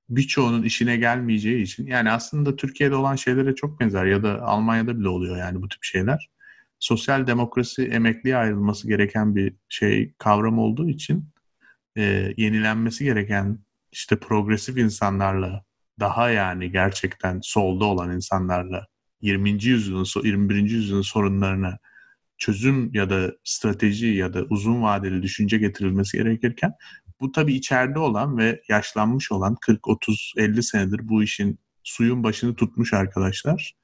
birçoğunun 0.10 0.64
işine 0.64 0.98
gelmeyeceği 0.98 1.64
için 1.64 1.88
yani 1.88 2.12
aslında 2.12 2.56
Türkiye'de 2.56 2.96
olan 2.96 3.16
şeylere 3.16 3.56
çok 3.56 3.80
benzer 3.80 4.06
ya 4.06 4.24
da 4.24 4.42
Almanya'da 4.42 5.00
bile 5.00 5.10
oluyor 5.10 5.38
yani 5.38 5.62
bu 5.62 5.70
tip 5.70 5.84
şeyler 5.84 6.30
sosyal 6.80 7.28
demokrasi 7.28 7.86
emekliye 7.86 8.38
ayrılması 8.38 8.88
gereken 8.88 9.36
bir 9.36 9.54
şey 9.70 10.14
kavram 10.18 10.60
olduğu 10.60 10.90
için 10.90 11.30
e, 11.98 12.34
yenilenmesi 12.38 13.04
gereken 13.04 13.60
işte 13.92 14.20
progresif 14.20 14.78
insanlarla 14.78 15.64
daha 16.00 16.30
yani 16.30 16.72
gerçekten 16.72 17.40
solda 17.44 17.86
olan 17.86 18.12
insanlarla 18.12 18.88
20. 19.22 19.50
yüzyılın 19.50 20.06
21. 20.24 20.56
yüzyılın 20.56 21.02
sorunlarına 21.02 21.78
çözüm 22.38 22.94
ya 22.94 23.10
da 23.10 23.34
strateji 23.44 24.08
ya 24.08 24.34
da 24.34 24.44
uzun 24.44 24.82
vadeli 24.82 25.24
düşünce 25.24 25.58
getirilmesi 25.58 26.18
gerekirken 26.18 26.74
bu 27.20 27.32
tabii 27.32 27.54
içeride 27.54 28.00
olan 28.00 28.38
ve 28.38 28.62
yaşlanmış 28.70 29.32
olan 29.32 29.56
40 29.62 29.88
30 29.88 30.34
50 30.38 30.64
senedir 30.64 31.10
bu 31.10 31.24
işin 31.24 31.60
suyun 31.84 32.24
başını 32.24 32.56
tutmuş 32.56 32.94
arkadaşlar 32.94 33.76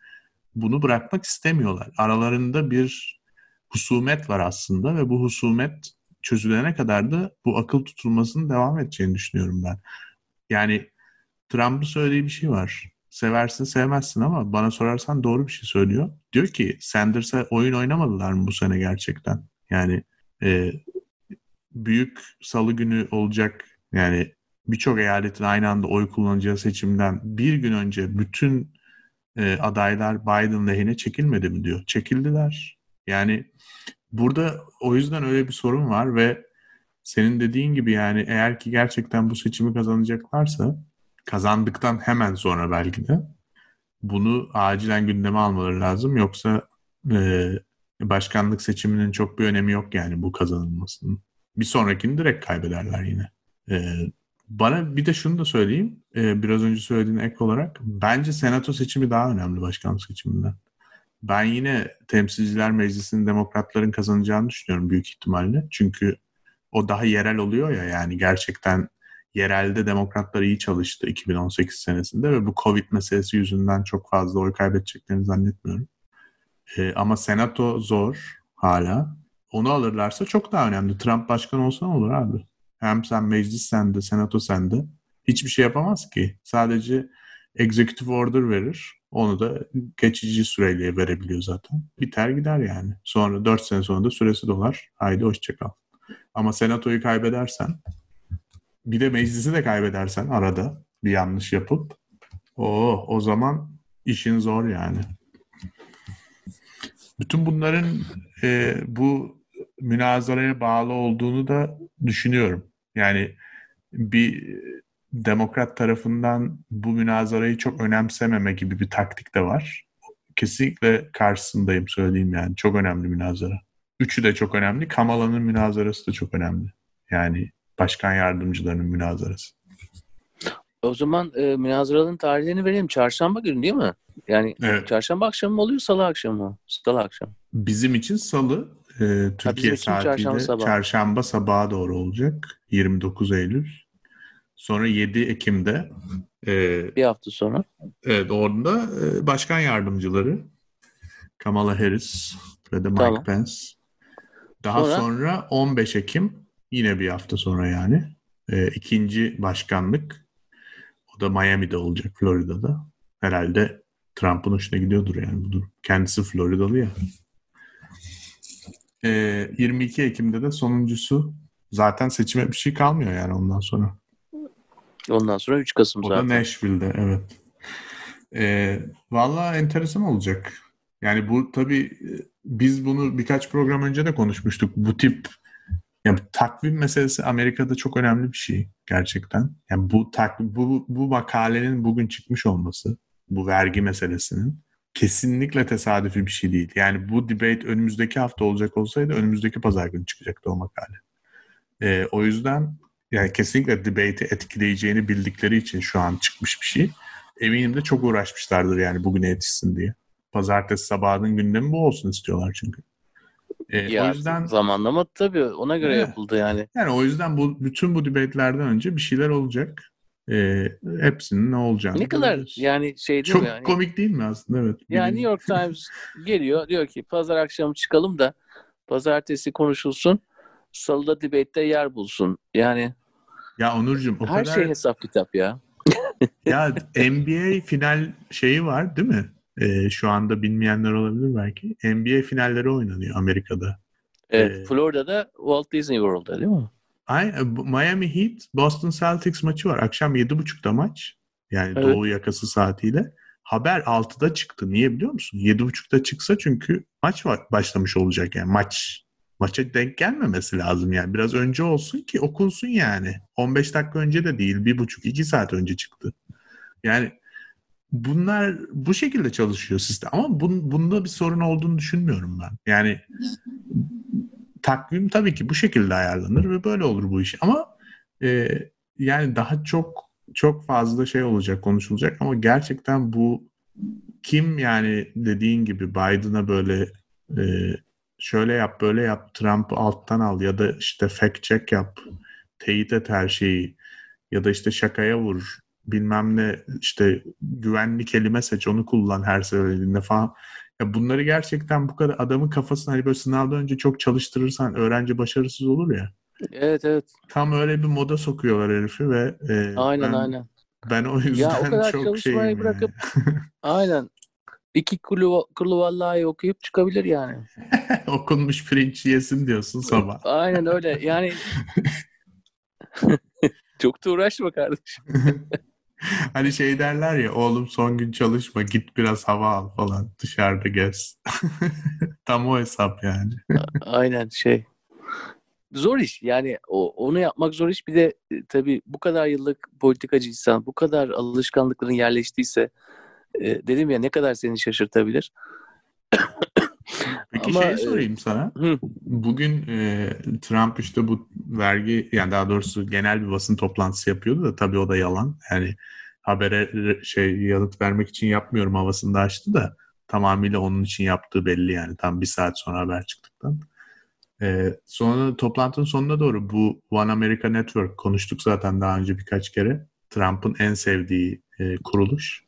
bunu 0.55 0.81
bırakmak 0.81 1.25
istemiyorlar. 1.25 1.89
Aralarında 1.97 2.71
bir 2.71 3.21
husumet 3.69 4.29
var 4.29 4.39
aslında 4.39 4.95
ve 4.95 5.09
bu 5.09 5.21
husumet 5.21 5.91
çözülene 6.21 6.75
kadar 6.75 7.11
da 7.11 7.31
bu 7.45 7.57
akıl 7.57 7.85
tutulmasının 7.85 8.49
devam 8.49 8.79
edeceğini 8.79 9.15
düşünüyorum 9.15 9.63
ben. 9.63 9.79
Yani 10.49 10.89
Trump'ın 11.49 11.85
söylediği 11.85 12.23
bir 12.23 12.29
şey 12.29 12.49
var. 12.49 12.91
Seversin 13.09 13.63
sevmezsin 13.63 14.21
ama 14.21 14.53
bana 14.53 14.71
sorarsan 14.71 15.23
doğru 15.23 15.47
bir 15.47 15.51
şey 15.51 15.67
söylüyor. 15.67 16.09
Diyor 16.33 16.47
ki 16.47 16.77
Sanders'a 16.81 17.47
oyun 17.49 17.73
oynamadılar 17.73 18.31
mı 18.31 18.47
bu 18.47 18.51
sene 18.51 18.77
gerçekten? 18.77 19.43
Yani 19.69 20.03
e, 20.43 20.71
büyük 21.71 22.19
salı 22.41 22.73
günü 22.73 23.07
olacak 23.11 23.65
yani 23.91 24.31
birçok 24.67 24.99
eyaletin 24.99 25.43
aynı 25.43 25.69
anda 25.69 25.87
oy 25.87 26.09
kullanacağı 26.09 26.57
seçimden 26.57 27.19
bir 27.23 27.53
gün 27.53 27.73
önce 27.73 28.17
bütün 28.17 28.73
e, 29.37 29.57
adaylar 29.57 30.21
Biden 30.23 30.67
lehine 30.67 30.97
çekilmedi 30.97 31.49
mi 31.49 31.63
diyor. 31.63 31.83
Çekildiler. 31.85 32.79
Yani 33.07 33.51
burada 34.11 34.61
o 34.81 34.95
yüzden 34.95 35.23
öyle 35.23 35.47
bir 35.47 35.53
sorun 35.53 35.89
var 35.89 36.15
ve 36.15 36.45
senin 37.03 37.39
dediğin 37.39 37.73
gibi 37.73 37.91
yani 37.91 38.25
eğer 38.27 38.59
ki 38.59 38.71
gerçekten 38.71 39.29
bu 39.29 39.35
seçimi 39.35 39.73
kazanacaklarsa 39.73 40.75
kazandıktan 41.25 41.99
hemen 41.99 42.35
sonra 42.35 42.71
belki 42.71 43.07
de 43.07 43.19
bunu 44.03 44.49
acilen 44.53 45.07
gündeme 45.07 45.39
almaları 45.39 45.81
lazım. 45.81 46.17
Yoksa 46.17 46.67
e, 47.11 47.51
başkanlık 48.01 48.61
seçiminin 48.61 49.11
çok 49.11 49.39
bir 49.39 49.45
önemi 49.45 49.71
yok 49.71 49.95
yani 49.95 50.21
bu 50.21 50.31
kazanılmasının. 50.31 51.21
Bir 51.57 51.65
sonrakini 51.65 52.17
direkt 52.17 52.45
kaybederler 52.45 53.03
yine. 53.03 53.29
E, 53.71 53.95
bana 54.47 54.95
bir 54.95 55.05
de 55.05 55.13
şunu 55.13 55.37
da 55.37 55.45
söyleyeyim. 55.45 56.03
E, 56.15 56.43
biraz 56.43 56.63
önce 56.63 56.81
söylediğin 56.81 57.17
ek 57.17 57.35
olarak. 57.39 57.77
Bence 57.81 58.33
senato 58.33 58.73
seçimi 58.73 59.09
daha 59.09 59.31
önemli 59.31 59.61
başkanlık 59.61 60.01
seçiminden. 60.03 60.53
Ben 61.23 61.43
yine 61.43 61.87
temsilciler 62.07 62.71
meclisinin 62.71 63.27
demokratların 63.27 63.91
kazanacağını 63.91 64.49
düşünüyorum 64.49 64.89
büyük 64.89 65.09
ihtimalle. 65.09 65.67
Çünkü 65.71 66.17
o 66.71 66.87
daha 66.89 67.05
yerel 67.05 67.37
oluyor 67.37 67.71
ya 67.71 67.83
yani 67.83 68.17
gerçekten 68.17 68.89
yerelde 69.33 69.85
demokratlar 69.85 70.41
iyi 70.41 70.59
çalıştı 70.59 71.07
2018 71.07 71.75
senesinde 71.75 72.31
ve 72.31 72.45
bu 72.45 72.53
Covid 72.63 72.83
meselesi 72.91 73.37
yüzünden 73.37 73.83
çok 73.83 74.09
fazla 74.09 74.39
oy 74.39 74.53
kaybedeceklerini 74.53 75.25
zannetmiyorum. 75.25 75.87
Ee, 76.77 76.93
ama 76.95 77.17
senato 77.17 77.79
zor 77.79 78.39
hala. 78.55 79.20
Onu 79.51 79.71
alırlarsa 79.71 80.25
çok 80.25 80.51
daha 80.51 80.67
önemli. 80.67 80.97
Trump 80.97 81.29
başkan 81.29 81.59
olsa 81.59 81.87
ne 81.87 81.93
olur 81.93 82.11
abi? 82.11 82.45
Hem 82.79 83.05
sen 83.05 83.23
meclis 83.23 83.65
sende, 83.65 84.01
senato 84.01 84.39
sende. 84.39 84.75
Hiçbir 85.27 85.49
şey 85.49 85.63
yapamaz 85.63 86.09
ki. 86.09 86.39
Sadece 86.43 87.09
executive 87.55 88.13
order 88.13 88.49
verir. 88.49 89.01
Onu 89.11 89.39
da 89.39 89.59
geçici 89.97 90.45
süreyle 90.45 90.97
verebiliyor 90.97 91.41
zaten. 91.41 91.83
Biter 91.99 92.29
gider 92.29 92.59
yani. 92.59 92.93
Sonra 93.03 93.45
4 93.45 93.61
sene 93.61 93.83
sonra 93.83 94.03
da 94.03 94.11
süresi 94.11 94.47
dolar. 94.47 94.89
Haydi 94.95 95.23
hoşçakal. 95.23 95.69
Ama 96.33 96.53
senatoyu 96.53 97.01
kaybedersen 97.01 97.79
bir 98.85 98.99
de 98.99 99.09
meclisi 99.09 99.53
de 99.53 99.63
kaybedersen 99.63 100.27
arada 100.27 100.85
bir 101.03 101.11
yanlış 101.11 101.53
yapıp 101.53 101.97
o 102.55 102.93
o 103.07 103.21
zaman 103.21 103.71
işin 104.05 104.39
zor 104.39 104.67
yani. 104.67 105.01
Bütün 107.19 107.45
bunların 107.45 107.85
e, 108.43 108.77
bu 108.87 109.40
münazaraya 109.81 110.59
bağlı 110.59 110.93
olduğunu 110.93 111.47
da 111.47 111.77
düşünüyorum. 112.05 112.67
Yani 112.95 113.35
bir 113.93 114.59
demokrat 115.13 115.77
tarafından 115.77 116.59
bu 116.71 116.89
münazarayı 116.89 117.57
çok 117.57 117.81
önemsememe 117.81 118.53
gibi 118.53 118.79
bir 118.79 118.89
taktik 118.89 119.35
de 119.35 119.41
var. 119.41 119.85
Kesinlikle 120.35 121.09
karşısındayım 121.13 121.87
söyleyeyim 121.87 122.33
yani. 122.33 122.55
Çok 122.55 122.75
önemli 122.75 123.07
münazara. 123.07 123.61
Üçü 123.99 124.23
de 124.23 124.35
çok 124.35 124.55
önemli. 124.55 124.87
Kamala'nın 124.87 125.41
münazarası 125.41 126.07
da 126.07 126.11
çok 126.11 126.33
önemli. 126.33 126.69
Yani 127.11 127.49
başkan 127.79 128.13
yardımcılarının 128.13 128.85
münazarası. 128.85 129.55
O 130.81 130.93
zaman 130.93 131.31
e, 131.35 131.55
münazaraların 131.55 132.17
tarihlerini 132.17 132.65
verelim. 132.65 132.87
Çarşamba 132.87 133.39
günü 133.39 133.63
değil 133.63 133.73
mi? 133.73 133.93
Yani 134.27 134.55
evet. 134.63 134.87
çarşamba 134.87 135.27
akşamı 135.27 135.55
mı 135.55 135.61
oluyor, 135.61 135.79
salı 135.79 136.05
akşamı 136.05 136.43
mı? 136.43 136.57
Salı 136.67 136.99
akşamı. 136.99 137.33
Bizim 137.53 137.95
için 137.95 138.15
salı, 138.15 138.69
e, 139.01 139.37
Türkiye 139.37 139.77
saatiyle 139.77 140.15
çarşamba, 140.15 140.39
sabah. 140.39 140.65
çarşamba 140.65 141.23
sabaha 141.23 141.71
doğru 141.71 141.97
olacak. 141.97 142.61
29 142.71 143.31
Eylül. 143.31 143.67
Sonra 144.55 144.87
7 144.87 145.19
Ekim'de 145.19 145.91
e, 146.47 146.95
bir 146.95 147.03
hafta 147.03 147.31
sonra. 147.31 147.63
Evet 148.03 148.31
orada 148.31 148.89
e, 149.01 149.27
başkan 149.27 149.59
yardımcıları 149.59 150.39
Kamala 151.37 151.79
Harris 151.79 152.35
ve 152.73 152.83
de 152.83 152.89
Mike 152.89 153.03
tamam. 153.03 153.23
Pence. 153.23 153.51
Daha 154.63 154.85
sonra, 154.85 154.97
sonra 154.97 155.47
15 155.49 155.95
Ekim 155.95 156.47
yine 156.71 156.99
bir 156.99 157.09
hafta 157.09 157.37
sonra 157.37 157.67
yani 157.67 158.03
e, 158.51 158.67
ikinci 158.67 159.35
başkanlık 159.39 160.25
o 161.15 161.19
da 161.19 161.29
Miami'de 161.29 161.77
olacak 161.77 162.13
Florida'da. 162.19 162.91
Herhalde 163.19 163.83
Trump'ın 164.15 164.51
hoşuna 164.51 164.79
gidiyordur 164.79 165.15
yani 165.15 165.45
bu 165.45 165.51
durum. 165.51 165.71
Kendisi 165.83 166.23
Floridalı 166.23 166.79
ya. 166.79 166.87
E, 169.05 169.09
22 169.57 170.03
Ekim'de 170.03 170.41
de 170.41 170.51
sonuncusu. 170.51 171.33
Zaten 171.71 172.09
seçime 172.09 172.47
bir 172.47 172.57
şey 172.57 172.73
kalmıyor 172.73 173.13
yani 173.13 173.33
ondan 173.33 173.59
sonra. 173.59 173.97
Ondan 175.09 175.37
sonra 175.37 175.59
3 175.59 175.73
Kasım 175.73 176.05
o 176.05 176.07
zaten. 176.07 176.25
O 176.25 176.29
da 176.29 176.39
Nashville'de 176.39 176.91
evet. 176.95 177.37
E, 178.35 178.79
Valla 179.11 179.55
enteresan 179.55 180.03
olacak. 180.03 180.53
Yani 181.01 181.29
bu 181.29 181.51
tabii 181.51 181.91
biz 182.45 182.85
bunu 182.85 183.17
birkaç 183.17 183.49
program 183.49 183.83
önce 183.83 184.05
de 184.05 184.15
konuşmuştuk. 184.15 184.71
Bu 184.75 184.97
tip 184.97 185.27
yani 186.05 186.19
takvim 186.33 186.77
meselesi 186.77 187.23
Amerika'da 187.23 187.75
çok 187.75 187.97
önemli 187.97 188.31
bir 188.31 188.37
şey 188.37 188.69
gerçekten. 188.85 189.49
Yani 189.69 189.89
bu 189.89 190.11
tak 190.11 190.39
bu 190.39 190.85
bu 190.89 191.07
makalenin 191.07 191.83
bugün 191.83 192.07
çıkmış 192.07 192.45
olması, 192.45 192.97
bu 193.29 193.47
vergi 193.47 193.81
meselesinin 193.81 194.63
kesinlikle 194.93 195.65
tesadüfi 195.65 196.25
bir 196.25 196.31
şey 196.31 196.51
değil. 196.51 196.71
Yani 196.75 197.09
bu 197.09 197.29
debate 197.29 197.67
önümüzdeki 197.67 198.19
hafta 198.19 198.45
olacak 198.45 198.77
olsaydı 198.77 199.13
önümüzdeki 199.13 199.61
pazar 199.61 199.87
günü 199.87 200.05
çıkacaktı 200.05 200.51
o 200.51 200.55
makale. 200.55 200.97
Ee, 201.81 202.07
o 202.11 202.23
yüzden 202.23 202.75
yani 203.11 203.33
kesinlikle 203.33 203.85
debate'i 203.85 204.27
etkileyeceğini 204.31 205.09
bildikleri 205.09 205.57
için 205.57 205.79
şu 205.79 205.99
an 205.99 206.17
çıkmış 206.21 206.61
bir 206.61 206.65
şey. 206.65 206.91
Eminim 207.39 207.75
de 207.75 207.81
çok 207.81 208.03
uğraşmışlardır 208.03 208.77
yani 208.77 209.03
bugüne 209.03 209.29
yetişsin 209.29 209.75
diye. 209.75 209.93
Pazartesi 210.31 210.85
sabahının 210.85 211.37
gündemi 211.37 211.71
bu 211.71 211.85
olsun 211.85 212.09
istiyorlar 212.09 212.51
çünkü. 212.59 212.81
Ee, 213.69 213.77
ya, 213.77 214.05
o 214.05 214.07
yüzden 214.07 214.45
zamanlama 214.45 215.05
tabii 215.15 215.43
ona 215.43 215.77
göre 215.77 215.95
evet. 215.95 216.07
yapıldı 216.07 216.37
yani. 216.37 216.67
Yani 216.75 216.89
o 216.89 217.03
yüzden 217.03 217.37
bu 217.37 217.63
bütün 217.63 217.95
bu 217.95 218.05
debate'lerden 218.05 218.67
önce 218.67 218.95
bir 218.95 219.01
şeyler 219.01 219.29
olacak. 219.29 219.91
Ee, 220.31 220.67
hepsinin 221.01 221.51
ne 221.51 221.55
olacağını. 221.55 221.99
Ne 221.99 222.07
kadar 222.07 222.35
görürüz. 222.35 222.57
yani 222.57 222.95
şey 222.97 223.15
değil 223.15 223.33
Çok 223.33 223.41
mi? 223.41 223.47
Yani, 223.47 223.63
komik 223.63 223.97
değil 223.97 224.11
mi 224.11 224.23
aslında? 224.23 224.59
Evet. 224.59 224.79
Yani 224.89 225.15
New 225.15 225.29
York 225.29 225.41
Times 225.45 225.87
geliyor 226.25 226.67
diyor 226.67 226.87
ki 226.87 227.03
pazar 227.03 227.37
akşamı 227.37 227.73
çıkalım 227.73 228.17
da 228.17 228.33
pazartesi 228.87 229.51
konuşulsun. 229.51 230.19
Salıda 230.71 231.21
debate'de 231.21 231.61
yer 231.61 231.95
bulsun. 231.95 232.37
Yani 232.53 232.93
ya 233.57 233.75
Onurcuğum 233.77 234.17
o 234.19 234.27
her 234.27 234.43
kadar... 234.43 234.55
şey 234.55 234.67
hesap 234.67 235.01
kitap 235.01 235.35
ya. 235.35 235.59
ya 236.45 236.75
NBA 236.95 237.65
final 237.65 238.11
şeyi 238.31 238.65
var 238.65 238.95
değil 238.95 239.07
mi? 239.07 239.31
Ee, 239.61 239.89
şu 239.89 240.09
anda 240.09 240.41
bilmeyenler 240.41 240.91
olabilir 240.91 241.35
belki. 241.35 241.75
NBA 241.83 242.21
finalleri 242.21 242.69
oynanıyor 242.69 243.15
Amerika'da. 243.15 243.79
Evet, 244.29 244.57
ee, 244.57 244.65
Florida'da 244.65 245.31
Walt 245.35 245.71
Disney 245.71 245.97
World'da 245.97 246.35
değil 246.35 246.51
mi? 246.51 246.69
Aynen. 247.11 247.47
Miami 247.47 248.15
Heat 248.15 248.41
Boston 248.53 248.89
Celtics 248.89 249.43
maçı 249.43 249.69
var. 249.69 249.77
Akşam 249.77 250.15
7.30'da 250.15 250.73
maç. 250.73 251.17
Yani 251.51 251.73
evet. 251.75 251.83
doğu 251.83 252.07
yakası 252.07 252.47
saatiyle. 252.47 253.11
Haber 253.43 253.79
6'da 253.79 254.33
çıktı. 254.33 254.71
Niye 254.71 254.91
biliyor 254.91 255.11
musun? 255.11 255.37
7.30'da 255.37 256.03
çıksa 256.03 256.37
çünkü 256.37 256.83
maç 257.03 257.25
başlamış 257.51 257.97
olacak 257.97 258.35
yani. 258.35 258.51
Maç 258.51 259.03
maça 259.39 259.73
denk 259.73 259.97
gelmemesi 259.97 260.57
lazım 260.57 260.93
yani. 260.93 261.13
Biraz 261.13 261.33
önce 261.33 261.63
olsun 261.63 261.99
ki 261.99 262.19
okunsun 262.19 262.67
yani. 262.67 263.15
15 263.35 263.73
dakika 263.73 263.99
önce 263.99 264.25
de 264.25 264.37
değil. 264.37 264.55
1.5-2 264.55 265.23
saat 265.23 265.53
önce 265.53 265.75
çıktı. 265.75 266.13
Yani 266.83 267.11
bunlar 267.91 268.59
bu 268.71 268.93
şekilde 268.93 269.31
çalışıyor 269.31 269.79
sistem. 269.79 270.09
Ama 270.13 270.39
bun, 270.39 270.71
bunda 270.71 271.03
bir 271.03 271.09
sorun 271.09 271.39
olduğunu 271.39 271.77
düşünmüyorum 271.77 272.39
ben. 272.41 272.71
Yani 272.71 273.01
takvim 274.63 275.09
tabii 275.09 275.35
ki 275.35 275.49
bu 275.49 275.55
şekilde 275.55 275.93
ayarlanır 275.93 276.49
ve 276.49 276.63
böyle 276.63 276.83
olur 276.83 277.11
bu 277.11 277.21
iş. 277.21 277.35
Ama 277.41 277.65
e, 278.23 278.49
yani 278.97 279.35
daha 279.35 279.63
çok 279.63 280.11
çok 280.33 280.65
fazla 280.65 281.05
şey 281.05 281.23
olacak, 281.23 281.63
konuşulacak 281.63 282.21
ama 282.21 282.35
gerçekten 282.35 283.13
bu 283.13 283.51
kim 284.23 284.59
yani 284.59 285.11
dediğin 285.15 285.65
gibi 285.65 285.91
Biden'a 285.91 286.47
böyle 286.47 286.87
e, 287.37 287.43
şöyle 288.19 288.53
yap, 288.53 288.81
böyle 288.81 289.01
yap, 289.01 289.33
Trump'ı 289.33 289.75
alttan 289.75 290.19
al 290.19 290.41
ya 290.41 290.57
da 290.57 290.71
işte 290.71 291.07
fact 291.07 291.43
check 291.43 291.71
yap, 291.71 291.99
teyit 292.59 292.93
et 292.93 293.09
her 293.09 293.27
şeyi 293.27 293.77
ya 294.31 294.43
da 294.43 294.49
işte 294.51 294.71
şakaya 294.71 295.19
vur, 295.19 295.57
bilmem 295.87 296.37
ne 296.37 296.59
işte 296.81 297.23
güvenli 297.41 298.05
kelime 298.05 298.41
seç 298.41 298.67
onu 298.67 298.85
kullan 298.85 299.23
her 299.23 299.41
söylediğinde 299.41 300.01
falan. 300.01 300.33
Ya 300.81 300.93
bunları 300.93 301.23
gerçekten 301.23 301.89
bu 301.89 301.95
kadar 301.95 302.15
adamın 302.19 302.49
kafasına 302.49 302.93
hani 302.93 303.05
böyle 303.05 303.15
sınavdan 303.15 303.57
önce 303.57 303.77
çok 303.77 303.99
çalıştırırsan 303.99 304.75
öğrenci 304.75 305.17
başarısız 305.17 305.67
olur 305.67 305.95
ya. 305.95 306.11
Evet 306.51 306.85
evet. 306.85 307.05
Tam 307.29 307.53
öyle 307.53 307.79
bir 307.79 307.87
moda 307.87 308.17
sokuyorlar 308.17 308.71
herifi 308.71 309.09
ve 309.09 309.35
e, 309.49 309.77
aynen 309.77 310.13
ben, 310.13 310.17
aynen. 310.17 310.45
Ben 310.89 311.05
o 311.05 311.19
yüzden 311.19 311.49
ya, 311.49 311.59
o 311.59 311.63
kadar 311.63 311.91
çok 311.91 312.17
şeyim 312.17 312.59
bırakıp 312.59 312.91
aynen 313.63 314.09
iki 314.73 314.97
kulu, 314.97 315.47
kulu 315.55 315.79
vallahi 315.79 316.27
okuyup 316.27 316.63
çıkabilir 316.63 317.05
yani. 317.05 317.37
Okunmuş 318.07 318.69
pirinç 318.69 319.05
yesin 319.05 319.47
diyorsun 319.47 319.81
sabah. 319.81 320.19
aynen 320.23 320.65
öyle 320.65 320.99
yani 321.01 321.33
çok 323.79 324.05
da 324.05 324.11
uğraşma 324.11 324.51
kardeşim. 324.51 325.05
hani 326.33 326.53
şey 326.53 326.79
derler 326.79 327.19
ya 327.19 327.33
oğlum 327.33 327.67
son 327.67 327.97
gün 327.97 328.11
çalışma 328.11 328.61
git 328.61 328.97
biraz 328.97 329.27
hava 329.27 329.49
al 329.49 329.69
falan 329.69 330.11
dışarıda 330.23 330.69
gez. 330.69 331.17
Tam 332.25 332.47
o 332.47 332.59
hesap 332.59 333.03
yani. 333.03 333.33
Aynen 333.81 334.29
şey. 334.29 334.65
Zor 335.73 335.99
iş 335.99 336.23
yani 336.23 336.57
o, 336.67 336.89
onu 336.89 337.19
yapmak 337.19 337.55
zor 337.55 337.69
iş 337.69 337.87
bir 337.87 337.95
de 337.95 338.13
e, 338.31 338.45
tabii 338.49 338.81
bu 338.85 338.99
kadar 338.99 339.27
yıllık 339.27 339.67
politikacıysan 339.79 340.65
bu 340.65 340.73
kadar 340.73 341.09
alışkanlıkların 341.09 341.91
yerleştiyse 341.91 342.69
e, 343.41 343.67
dedim 343.67 343.89
ya 343.89 343.99
ne 343.99 344.09
kadar 344.09 344.33
seni 344.33 344.59
şaşırtabilir. 344.59 345.31
Peki 347.31 347.51
Ama, 347.51 347.61
şey 347.61 347.77
sorayım 347.77 348.17
sana. 348.17 348.51
Hı. 348.57 348.79
Bugün 349.01 349.67
e, 349.67 350.09
Trump 350.41 350.79
işte 350.79 351.07
bu 351.07 351.29
vergi 351.35 352.09
yani 352.11 352.31
daha 352.31 352.49
doğrusu 352.49 352.87
genel 352.87 353.21
bir 353.21 353.31
basın 353.31 353.55
toplantısı 353.55 354.09
yapıyordu 354.09 354.43
da 354.43 354.55
tabii 354.55 354.77
o 354.77 354.89
da 354.89 354.97
yalan. 354.97 355.39
Yani 355.51 355.75
habere 356.21 356.71
şey 357.03 357.41
yanıt 357.41 357.81
vermek 357.81 358.09
için 358.09 358.27
yapmıyorum 358.27 358.75
havasında 358.75 359.19
açtı 359.19 359.53
da 359.53 359.75
tamamıyla 360.07 360.59
onun 360.59 360.83
için 360.83 361.03
yaptığı 361.03 361.45
belli 361.45 361.71
yani 361.71 361.97
tam 361.97 362.21
bir 362.21 362.25
saat 362.25 362.59
sonra 362.59 362.79
haber 362.79 363.05
çıktıktan. 363.05 363.59
Ee, 364.41 364.75
sonra 364.85 365.35
toplantının 365.35 365.85
sonuna 365.85 366.19
doğru 366.19 366.49
bu 366.49 366.81
One 366.89 367.11
America 367.11 367.49
Network 367.49 367.97
konuştuk 367.97 368.41
zaten 368.41 368.81
daha 368.81 368.97
önce 368.97 369.17
birkaç 369.17 369.51
kere. 369.51 369.85
Trump'ın 370.09 370.55
en 370.59 370.73
sevdiği 370.73 371.41
e, 371.59 371.75
kuruluş. 371.83 372.43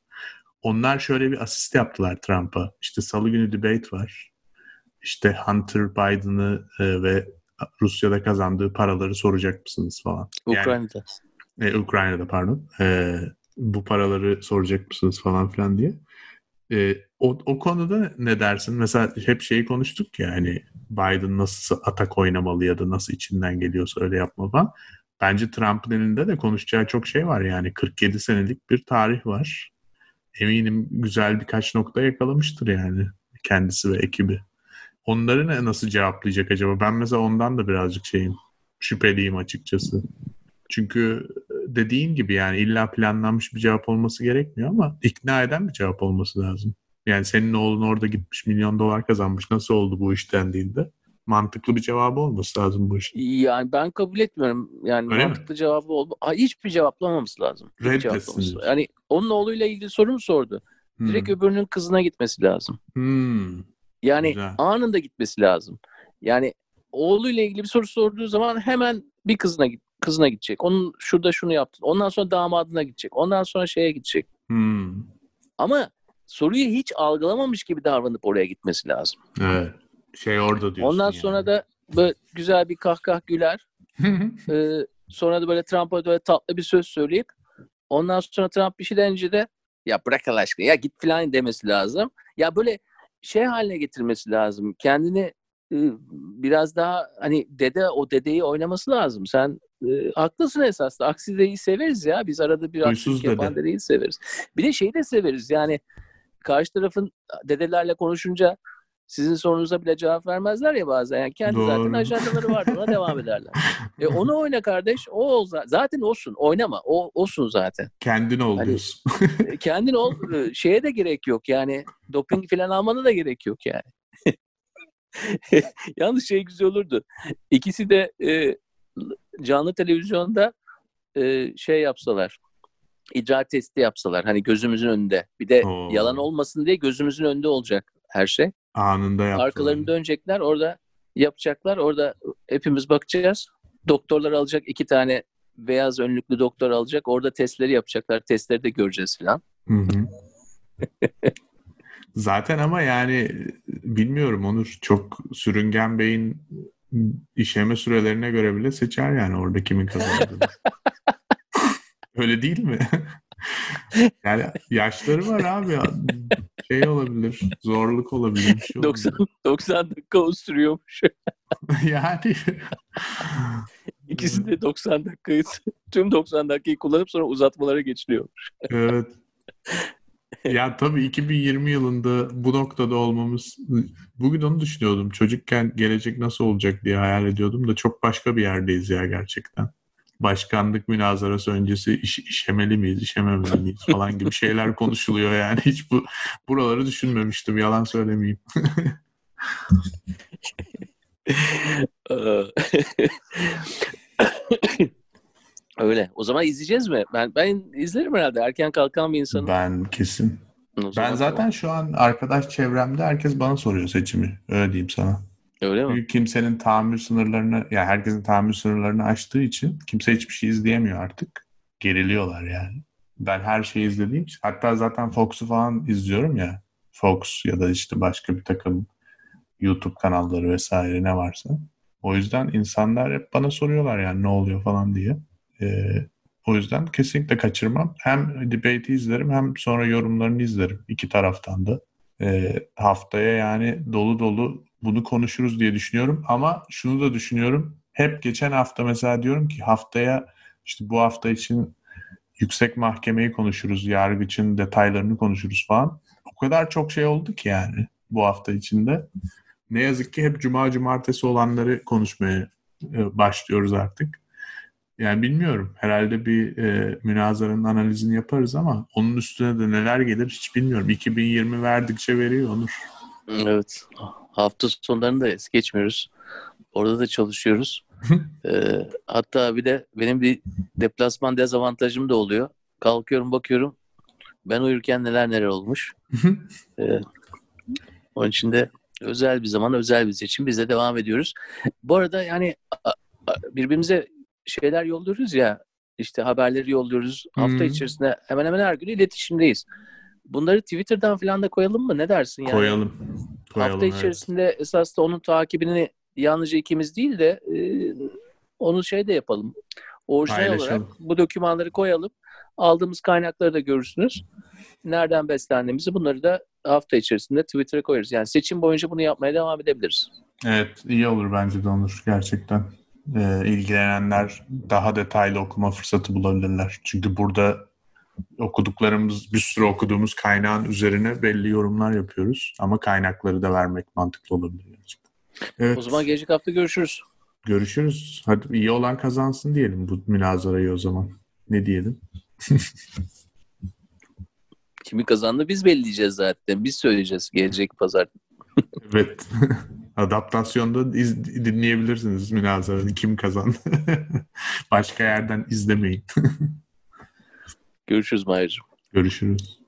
Onlar 0.62 1.00
şöyle 1.00 1.32
bir 1.32 1.42
asist 1.44 1.76
yaptılar 1.76 2.18
Trump'a. 2.22 2.72
İşte 2.82 3.02
salı 3.02 3.30
günü 3.30 3.52
debate 3.52 3.92
var. 3.92 4.33
İşte 5.04 5.38
Hunter 5.46 5.92
Biden'ı 5.92 6.68
e, 6.80 7.04
ve 7.04 7.28
Rusya'da 7.82 8.24
kazandığı 8.24 8.74
paraları 8.74 9.16
soracak 9.16 9.66
mısınız 9.66 10.02
falan. 10.04 10.30
Ukrayna'da. 10.46 11.04
Yani, 11.58 11.72
e, 11.72 11.78
Ukrayna'da 11.78 12.28
pardon. 12.28 12.70
E, 12.80 13.16
bu 13.58 13.84
paraları 13.84 14.44
soracak 14.44 14.88
mısınız 14.88 15.22
falan 15.22 15.50
filan 15.50 15.78
diye. 15.78 15.94
E, 16.72 16.98
o, 17.20 17.40
o 17.46 17.60
konuda 17.60 18.14
ne 18.18 18.40
dersin? 18.40 18.76
Mesela 18.76 19.14
hep 19.26 19.42
şeyi 19.42 19.66
konuştuk 19.66 20.20
ya 20.20 20.32
hani 20.32 20.64
Biden 20.90 21.38
nasıl 21.38 21.80
atak 21.84 22.18
oynamalı 22.18 22.66
ya 22.66 22.80
da 22.80 22.90
nasıl 22.90 23.14
içinden 23.14 23.60
geliyorsa 23.60 24.02
öyle 24.02 24.18
yapma 24.18 24.50
falan. 24.50 24.72
Bence 25.22 25.52
Trump'ın 25.52 25.92
elinde 25.92 26.28
de 26.28 26.38
konuşacağı 26.38 26.88
çok 26.88 27.08
şey 27.08 27.28
var 27.28 27.42
yani 27.42 27.74
47 27.74 28.20
senelik 28.20 28.70
bir 28.70 28.86
tarih 28.86 29.26
var. 29.26 29.72
Eminim 30.40 30.88
güzel 30.92 31.40
birkaç 31.40 31.76
nokta 31.76 32.02
yakalamıştır 32.02 32.68
yani 32.68 33.08
kendisi 33.44 33.92
ve 33.92 33.98
ekibi. 33.98 34.42
Onları 35.06 35.48
ne 35.48 35.66
nasıl 35.66 35.88
cevaplayacak 35.88 36.52
acaba? 36.52 36.80
Ben 36.80 36.94
mesela 36.94 37.22
ondan 37.22 37.58
da 37.58 37.68
birazcık 37.68 38.06
şeyim 38.06 38.36
şüpheliyim 38.80 39.36
açıkçası. 39.38 40.04
Çünkü 40.70 41.28
dediğin 41.68 42.16
gibi 42.16 42.34
yani 42.34 42.58
illa 42.58 42.92
planlanmış 42.92 43.54
bir 43.54 43.60
cevap 43.60 43.90
olması 43.90 44.24
gerekmiyor 44.24 44.70
ama 44.70 44.98
ikna 45.04 45.44
eden 45.44 45.68
bir 45.68 45.74
cevap 45.74 46.04
olması 46.04 46.40
lazım. 46.40 46.76
Yani 47.06 47.26
senin 47.26 47.54
oğlun 47.54 47.82
orada 47.82 48.08
gitmiş 48.08 48.48
milyon 48.48 48.80
dolar 48.80 49.06
kazanmış 49.08 49.52
nasıl 49.52 49.74
oldu 49.74 50.00
bu 50.00 50.14
iş 50.14 50.34
dendiğinde 50.34 50.92
mantıklı 51.26 51.76
bir 51.76 51.82
cevabı 51.82 52.20
olması 52.20 52.60
lazım 52.60 52.90
bu 52.90 52.98
işin. 52.98 53.20
Yani 53.20 53.72
ben 53.72 53.92
kabul 53.92 54.20
etmiyorum. 54.20 54.72
Yani 54.84 55.14
Öyle 55.14 55.26
mantıklı 55.26 55.54
mi? 55.54 55.58
cevabı 55.58 55.94
oldu. 55.94 56.16
Hiçbir 56.34 56.70
cevaplamaması 56.70 57.42
lazım. 57.42 57.72
Reddetsin. 57.84 58.60
Yani 58.68 58.88
onun 59.10 59.30
oğluyla 59.30 59.66
ilgili 59.66 59.90
soru 59.90 60.12
mu 60.12 60.20
sordu? 60.20 60.62
Hmm. 60.98 61.08
Direkt 61.08 61.30
öbürünün 61.30 61.66
kızına 61.66 62.02
gitmesi 62.02 62.42
lazım. 62.42 62.80
Hmm. 62.94 63.73
Yani 64.04 64.34
Güzel. 64.34 64.56
anında 64.58 65.00
gitmesi 65.00 65.42
lazım. 65.42 65.80
Yani 66.22 66.54
oğluyla 66.92 67.44
ilgili 67.44 67.64
bir 67.64 67.68
soru 67.68 67.88
sorduğu 67.88 68.28
zaman 68.28 68.60
hemen 68.60 69.04
bir 69.26 69.38
kızına 69.38 69.68
git 69.68 69.82
kızına 70.02 70.28
gidecek. 70.28 70.64
Onun 70.64 70.94
şurada 71.00 71.32
şunu 71.32 71.54
yaptın. 71.54 71.84
Ondan 71.84 72.10
sonra 72.10 72.32
damadına 72.32 72.84
gidecek. 72.84 73.18
Ondan 73.18 73.44
sonra 73.44 73.68
şeye 73.68 73.92
gidecek. 73.92 74.28
Hmm. 74.48 74.94
Ama 75.58 75.90
soruyu 76.28 76.66
hiç 76.66 76.92
algılamamış 76.96 77.64
gibi 77.64 77.84
davranıp 77.84 78.26
oraya 78.26 78.46
gitmesi 78.46 78.90
lazım. 78.90 79.22
Evet. 79.42 79.72
Şey 80.16 80.40
orada 80.40 80.76
diyorsun. 80.76 80.94
Ondan 80.94 81.12
yani. 81.12 81.22
sonra 81.22 81.46
da 81.46 81.64
böyle 81.96 82.14
güzel 82.34 82.70
bir 82.70 82.76
kahkah 82.76 83.22
güler. 83.26 83.68
ee, 84.50 84.80
sonra 85.08 85.42
da 85.42 85.48
böyle 85.48 85.64
Trump'a 85.64 86.06
böyle 86.06 86.20
tatlı 86.20 86.58
bir 86.58 86.64
söz 86.64 86.88
söyleyip 86.88 87.28
ondan 87.90 88.20
sonra 88.20 88.50
Trump 88.50 88.80
bir 88.80 88.84
şey 88.84 88.98
denince 88.98 89.32
de 89.32 89.48
ya 89.86 90.00
bırak 90.06 90.28
Allah 90.28 90.40
aşkına 90.40 90.66
ya 90.66 90.76
git 90.76 90.94
falan 91.02 91.34
demesi 91.34 91.68
lazım. 91.68 92.12
Ya 92.38 92.56
böyle 92.56 92.80
şey 93.24 93.44
haline 93.44 93.78
getirmesi 93.78 94.32
lazım. 94.32 94.76
Kendini 94.80 95.34
biraz 96.12 96.76
daha 96.76 97.08
hani 97.20 97.48
dede 97.50 97.90
o 97.90 98.12
dedeyi 98.12 98.44
oynaması 98.44 98.92
lazım. 98.92 99.26
Sen 99.26 99.60
e, 99.88 100.12
haklısın 100.16 100.62
esasında. 100.62 101.08
Aksi 101.08 101.34
dedeyi 101.34 101.58
severiz 101.58 102.06
ya. 102.06 102.28
Biz 102.28 102.42
arada 102.42 102.74
bir 102.74 102.90
aksilik 102.90 103.24
yapan 103.24 103.56
dedeyi 103.56 103.80
severiz. 103.80 104.20
Bir 104.58 104.64
de 104.64 104.74
şeyi 104.74 104.94
de 104.94 105.04
severiz. 105.04 105.50
Yani 105.50 105.80
karşı 106.44 106.74
tarafın 106.74 107.12
dedelerle 107.44 107.94
konuşunca 107.94 108.58
sizin 109.14 109.36
sorunuza 109.36 109.82
bile 109.82 109.98
cevap 109.98 110.28
vermezler 110.28 110.74
ya 110.74 110.88
bazen. 110.88 111.20
Yani 111.20 111.34
kendi 111.34 111.56
Doğru. 111.56 111.66
zaten 111.66 111.94
ajandaları 111.94 112.50
var. 112.54 112.68
Ona 112.68 112.88
devam 112.88 113.20
ederler. 113.20 113.54
E 114.00 114.08
onu 114.08 114.38
oyna 114.38 114.62
kardeş. 114.62 115.10
O 115.12 115.32
ol 115.34 115.48
zaten 115.66 116.02
olsun. 116.02 116.34
Oynama. 116.38 116.82
O 116.86 117.12
olsun 117.14 117.48
zaten. 117.48 117.90
Kendin 118.00 118.40
ol 118.40 118.58
hani, 118.58 118.68
diyorsun. 118.68 119.12
kendin 119.60 119.94
ol. 119.94 120.14
Şeye 120.54 120.84
de 120.84 120.92
gerek 120.92 121.28
yok. 121.28 121.50
Yani 121.50 121.86
doping 122.14 122.50
falan 122.50 122.70
almana 122.70 123.04
da 123.04 123.12
gerek 123.12 123.46
yok 123.46 123.66
yani. 123.66 123.82
Yalnız 125.98 126.28
şey 126.28 126.44
güzel 126.44 126.68
olurdu. 126.68 127.04
İkisi 127.52 127.90
de 127.90 128.12
e, 128.24 128.58
canlı 129.42 129.74
televizyonda 129.74 130.54
e, 131.18 131.54
şey 131.58 131.82
yapsalar. 131.82 132.38
İdrar 133.14 133.44
testi 133.44 133.80
yapsalar. 133.80 134.26
Hani 134.26 134.44
gözümüzün 134.44 134.90
önünde. 134.90 135.28
Bir 135.40 135.48
de 135.48 135.64
Oo. 135.66 135.90
yalan 135.92 136.18
olmasın 136.18 136.66
diye 136.66 136.76
gözümüzün 136.76 137.26
önünde 137.26 137.48
olacak 137.48 137.94
her 138.10 138.28
şey. 138.28 138.52
Anında 138.74 139.26
yaptılar. 139.26 139.48
Arkalarını 139.48 139.88
dönecekler. 139.88 140.40
Orada 140.40 140.78
yapacaklar. 141.16 141.78
Orada 141.78 142.14
hepimiz 142.50 142.90
bakacağız. 142.90 143.48
Doktorlar 143.88 144.32
alacak 144.32 144.64
iki 144.68 144.86
tane 144.86 145.24
beyaz 145.58 146.00
önlüklü 146.00 146.40
doktor 146.40 146.72
alacak. 146.72 147.08
Orada 147.08 147.34
testleri 147.34 147.72
yapacaklar. 147.72 148.20
Testleri 148.20 148.64
de 148.64 148.70
göreceğiz 148.70 149.18
falan. 149.20 149.42
Hı 149.68 149.74
hı. 149.74 150.08
Zaten 152.16 152.60
ama 152.60 152.82
yani 152.82 153.48
bilmiyorum 153.68 154.46
Onur 154.46 154.78
çok 154.82 155.18
sürüngen 155.34 156.00
beyin 156.00 156.42
işleme 157.36 157.76
sürelerine 157.76 158.32
göre 158.32 158.56
bile 158.56 158.72
seçer 158.72 159.14
yani 159.14 159.38
orada 159.38 159.64
kimin 159.64 159.86
kazandığını. 159.86 160.40
Öyle 162.16 162.42
değil 162.42 162.60
mi? 162.60 162.80
Yani 164.24 164.46
yaşları 164.70 165.28
var 165.28 165.44
abi. 165.44 165.80
Şey 166.68 166.88
olabilir. 166.88 167.42
Zorluk 167.62 168.14
olabilir. 168.14 168.60
Şey 168.74 168.84
90, 168.84 169.14
90 169.46 169.90
dakika 169.90 170.20
o 170.20 170.32
sürüyormuş. 170.32 171.02
yani. 171.86 172.36
İkisi 174.08 174.46
de 174.46 174.62
90 174.62 175.06
dakikayı 175.06 175.44
tüm 175.92 176.12
90 176.12 176.50
dakikayı 176.50 176.78
kullanıp 176.78 177.10
sonra 177.10 177.24
uzatmalara 177.24 177.82
geçiliyormuş. 177.82 178.50
evet. 178.70 179.08
ya 180.44 180.78
tabii 180.78 181.04
2020 181.06 181.72
yılında 181.72 182.28
bu 182.44 182.54
noktada 182.54 182.96
olmamız 182.96 183.58
bugün 184.20 184.42
onu 184.42 184.60
düşünüyordum. 184.60 185.10
Çocukken 185.10 185.72
gelecek 185.76 186.18
nasıl 186.18 186.46
olacak 186.46 186.84
diye 186.84 186.98
hayal 186.98 187.26
ediyordum 187.26 187.68
da 187.68 187.76
çok 187.76 188.04
başka 188.04 188.36
bir 188.36 188.42
yerdeyiz 188.42 188.90
ya 188.90 189.06
gerçekten 189.06 189.70
başkanlık 190.20 190.88
münazarası 190.88 191.52
öncesi 191.52 191.94
iş, 191.94 192.20
işemeli 192.20 192.78
miyiz, 192.78 193.04
işememeli 193.04 193.60
miyiz 193.60 193.86
falan 193.92 194.20
gibi 194.20 194.32
şeyler 194.32 194.76
konuşuluyor 194.76 195.34
yani. 195.34 195.60
Hiç 195.60 195.92
bu 195.92 196.06
buraları 196.50 196.86
düşünmemiştim. 196.86 197.58
Yalan 197.58 197.84
söylemeyeyim. 197.84 198.40
Öyle. 205.78 206.12
O 206.16 206.24
zaman 206.24 206.46
izleyeceğiz 206.46 206.88
mi? 206.88 207.04
Ben 207.14 207.36
ben 207.36 207.64
izlerim 207.76 208.16
herhalde. 208.16 208.40
Erken 208.40 208.72
kalkan 208.72 209.14
bir 209.14 209.20
insanım. 209.20 209.48
Ben 209.48 209.84
kesin. 209.84 210.40
Ben 210.98 211.16
zaten 211.16 211.50
şu 211.50 211.72
an 211.72 211.94
arkadaş 211.94 212.50
çevremde 212.50 213.04
herkes 213.04 213.40
bana 213.40 213.58
soruyor 213.58 213.88
seçimi. 213.88 214.40
Öyle 214.50 214.74
diyeyim 214.74 214.90
sana. 214.90 215.22
Öyle 215.64 215.86
mi? 215.86 216.08
Kimsenin 216.08 216.58
tahammül 216.58 216.98
sınırlarını, 216.98 217.56
ya 217.56 217.66
yani 217.72 217.86
herkesin 217.86 218.24
tahammül 218.24 218.54
sınırlarını 218.54 219.04
aştığı 219.04 219.42
için 219.42 219.80
kimse 219.88 220.14
hiçbir 220.16 220.34
şey 220.34 220.50
izleyemiyor 220.50 221.04
artık. 221.04 221.48
Geriliyorlar 221.80 222.44
yani. 222.44 222.84
Ben 223.20 223.40
her 223.40 223.64
şeyi 223.64 223.88
izlediğim 223.88 224.24
için. 224.24 224.40
Hatta 224.42 224.76
zaten 224.76 225.12
Fox'u 225.12 225.48
falan 225.48 225.86
izliyorum 225.88 226.38
ya. 226.38 226.62
Fox 226.92 227.46
ya 227.46 227.60
da 227.60 227.70
işte 227.70 228.02
başka 228.02 228.38
bir 228.38 228.44
takım 228.44 228.88
YouTube 229.60 229.94
kanalları 230.02 230.50
vesaire 230.50 231.04
ne 231.04 231.16
varsa. 231.16 231.50
O 232.02 232.16
yüzden 232.16 232.50
insanlar 232.54 233.14
hep 233.14 233.34
bana 233.34 233.52
soruyorlar 233.52 234.00
yani 234.00 234.24
ne 234.24 234.28
oluyor 234.28 234.64
falan 234.64 234.96
diye. 234.96 235.18
Ee, 235.62 236.08
o 236.48 236.56
yüzden 236.56 236.86
kesinlikle 236.86 237.38
kaçırmam. 237.38 237.96
Hem 238.00 238.52
debate'i 238.52 238.96
izlerim 238.96 239.32
hem 239.32 239.54
sonra 239.58 239.86
yorumlarını 239.86 240.42
izlerim 240.42 240.86
iki 240.88 241.10
taraftan 241.10 241.66
da. 241.66 241.80
Ee, 242.22 242.56
haftaya 242.76 243.36
yani 243.38 243.80
dolu 243.94 244.20
dolu 244.20 244.66
bunu 244.84 245.04
konuşuruz 245.04 245.60
diye 245.60 245.74
düşünüyorum. 245.74 246.24
Ama 246.28 246.64
şunu 246.70 247.02
da 247.02 247.14
düşünüyorum. 247.14 247.78
Hep 247.94 248.24
geçen 248.24 248.52
hafta 248.52 248.84
mesela 248.84 249.24
diyorum 249.24 249.48
ki 249.48 249.62
haftaya 249.64 250.26
işte 250.66 250.90
bu 250.90 251.00
hafta 251.00 251.30
için 251.30 251.76
yüksek 252.40 252.78
mahkemeyi 252.78 253.32
konuşuruz, 253.32 253.86
yargıçın 253.86 254.58
detaylarını 254.58 255.18
konuşuruz 255.18 255.66
falan. 255.68 256.00
O 256.34 256.36
kadar 256.40 256.70
çok 256.70 256.92
şey 256.92 257.06
oldu 257.06 257.34
ki 257.36 257.50
yani 257.50 257.88
bu 258.12 258.26
hafta 258.26 258.52
içinde. 258.52 259.08
Ne 259.70 259.82
yazık 259.82 260.14
ki 260.14 260.24
hep 260.24 260.42
cuma 260.42 260.72
cumartesi 260.72 261.28
olanları 261.28 261.84
konuşmaya 261.86 262.48
e, 262.84 263.18
başlıyoruz 263.18 263.74
artık. 263.74 264.20
Yani 264.98 265.22
bilmiyorum. 265.22 265.74
Herhalde 265.76 266.26
bir 266.26 266.58
e, 266.58 267.00
münazaranın 267.04 267.64
analizini 267.64 268.16
yaparız 268.16 268.56
ama 268.56 268.88
onun 268.96 269.18
üstüne 269.18 269.60
de 269.60 269.72
neler 269.72 270.00
gelir 270.00 270.30
hiç 270.30 270.56
bilmiyorum. 270.56 270.90
2020 270.90 271.62
verdikçe 271.62 272.18
veriyor 272.18 272.50
Onur. 272.50 272.70
Evet 273.28 273.86
hafta 274.32 274.68
sonlarını 274.82 275.22
da 275.22 275.28
es 275.28 275.50
geçmiyoruz. 275.50 276.10
Orada 276.74 277.00
da 277.00 277.08
çalışıyoruz. 277.08 277.86
ee, 278.46 278.88
hatta 279.08 279.56
bir 279.56 279.66
de 279.66 279.88
benim 279.96 280.22
bir 280.22 280.42
deplasman 280.76 281.38
dezavantajım 281.38 282.10
da 282.10 282.16
oluyor. 282.16 282.50
Kalkıyorum 282.80 283.32
bakıyorum 283.32 283.76
ben 284.46 284.62
uyurken 284.62 285.04
neler 285.04 285.30
neler 285.30 285.46
olmuş. 285.46 285.94
ee, 286.80 287.00
onun 288.16 288.30
için 288.30 288.52
de 288.52 288.70
özel 289.02 289.42
bir 289.42 289.48
zaman, 289.48 289.74
özel 289.74 290.08
bir 290.08 290.14
seçim. 290.14 290.46
Biz 290.46 290.58
de 290.58 290.70
devam 290.70 290.98
ediyoruz. 290.98 291.34
Bu 291.84 291.96
arada 291.96 292.24
yani 292.24 292.56
birbirimize 293.52 294.08
şeyler 294.46 294.84
yolluyoruz 294.84 295.34
ya 295.34 295.64
işte 295.98 296.22
haberleri 296.22 296.72
yolluyoruz. 296.72 297.26
Hafta 297.34 297.64
içerisinde 297.64 298.20
hemen 298.28 298.46
hemen 298.46 298.60
her 298.60 298.74
gün 298.74 298.88
iletişimdeyiz. 298.88 299.66
Bunları 300.26 300.62
Twitter'dan 300.62 301.18
falan 301.18 301.44
da 301.44 301.50
koyalım 301.50 301.82
mı? 301.82 301.98
Ne 301.98 302.10
dersin 302.10 302.44
yani? 302.44 302.52
Koyalım. 302.52 302.94
koyalım 303.54 303.72
Hafta 303.72 303.86
evet. 303.86 303.98
içerisinde 303.98 304.56
esas 304.60 304.98
da 304.98 305.02
onun 305.02 305.20
takibini 305.20 305.90
yalnızca 306.16 306.58
ikimiz 306.58 306.96
değil 306.98 307.20
de 307.20 307.40
e, 307.56 307.58
onu 308.60 308.84
şey 308.84 309.08
de 309.08 309.14
yapalım. 309.14 309.54
Orijinal 310.08 310.58
olarak 310.58 310.82
bu 311.00 311.18
dokümanları 311.18 311.72
koyalım. 311.72 312.12
Aldığımız 312.58 313.02
kaynakları 313.02 313.54
da 313.54 313.60
görürsünüz. 313.60 314.26
Nereden 314.84 315.28
beslendiğimizi 315.28 315.94
bunları 315.94 316.24
da 316.24 316.44
hafta 316.64 316.98
içerisinde 316.98 317.44
Twitter'a 317.44 317.82
koyarız. 317.82 318.12
Yani 318.12 318.28
seçim 318.28 318.62
boyunca 318.62 318.90
bunu 318.90 319.02
yapmaya 319.02 319.34
devam 319.34 319.62
edebiliriz. 319.62 320.08
Evet 320.46 320.84
iyi 320.88 321.08
olur 321.08 321.32
bence 321.32 321.64
de 321.64 321.70
Onur 321.70 322.04
gerçekten. 322.06 322.64
Ee, 323.16 323.42
ilgilenenler 323.46 324.46
daha 324.70 324.96
detaylı 324.96 325.40
okuma 325.40 325.72
fırsatı 325.72 326.16
bulabilirler. 326.16 326.80
Çünkü 326.84 327.18
burada 327.18 327.58
okuduklarımız, 328.38 329.34
bir 329.34 329.40
sürü 329.40 329.66
okuduğumuz 329.66 330.14
kaynağın 330.14 330.66
üzerine 330.66 331.22
belli 331.22 331.50
yorumlar 331.50 331.92
yapıyoruz. 331.92 332.56
Ama 332.60 332.80
kaynakları 332.80 333.42
da 333.42 333.54
vermek 333.54 333.96
mantıklı 333.96 334.52
gerçekten. 334.52 335.12
Evet. 335.60 335.78
O 335.78 335.82
zaman 335.82 336.06
gelecek 336.06 336.30
hafta 336.30 336.52
görüşürüz. 336.52 337.02
Görüşürüz. 337.46 338.24
Hadi 338.26 338.58
iyi 338.58 338.72
olan 338.72 338.98
kazansın 338.98 339.56
diyelim 339.56 339.88
bu 339.88 340.04
münazarayı 340.08 340.72
o 340.72 340.78
zaman. 340.78 341.10
Ne 341.50 341.66
diyelim? 341.66 342.00
Kimi 344.84 345.06
kazandı 345.06 345.48
biz 345.48 345.66
belirleyeceğiz 345.66 346.16
zaten. 346.16 346.64
Biz 346.64 346.76
söyleyeceğiz 346.76 347.30
gelecek 347.34 347.78
pazar. 347.78 348.08
evet. 348.94 349.28
Adaptasyonda 349.96 350.98
iz, 350.98 351.26
dinleyebilirsiniz 351.46 352.32
münazaranın 352.32 352.94
kim 352.94 353.16
kazandı. 353.16 353.58
Başka 354.72 355.04
yerden 355.04 355.46
izlemeyin. 355.50 356.04
Görüşürüz 357.88 358.28
Mahir'cim. 358.28 358.64
Görüşürüz. 358.92 359.63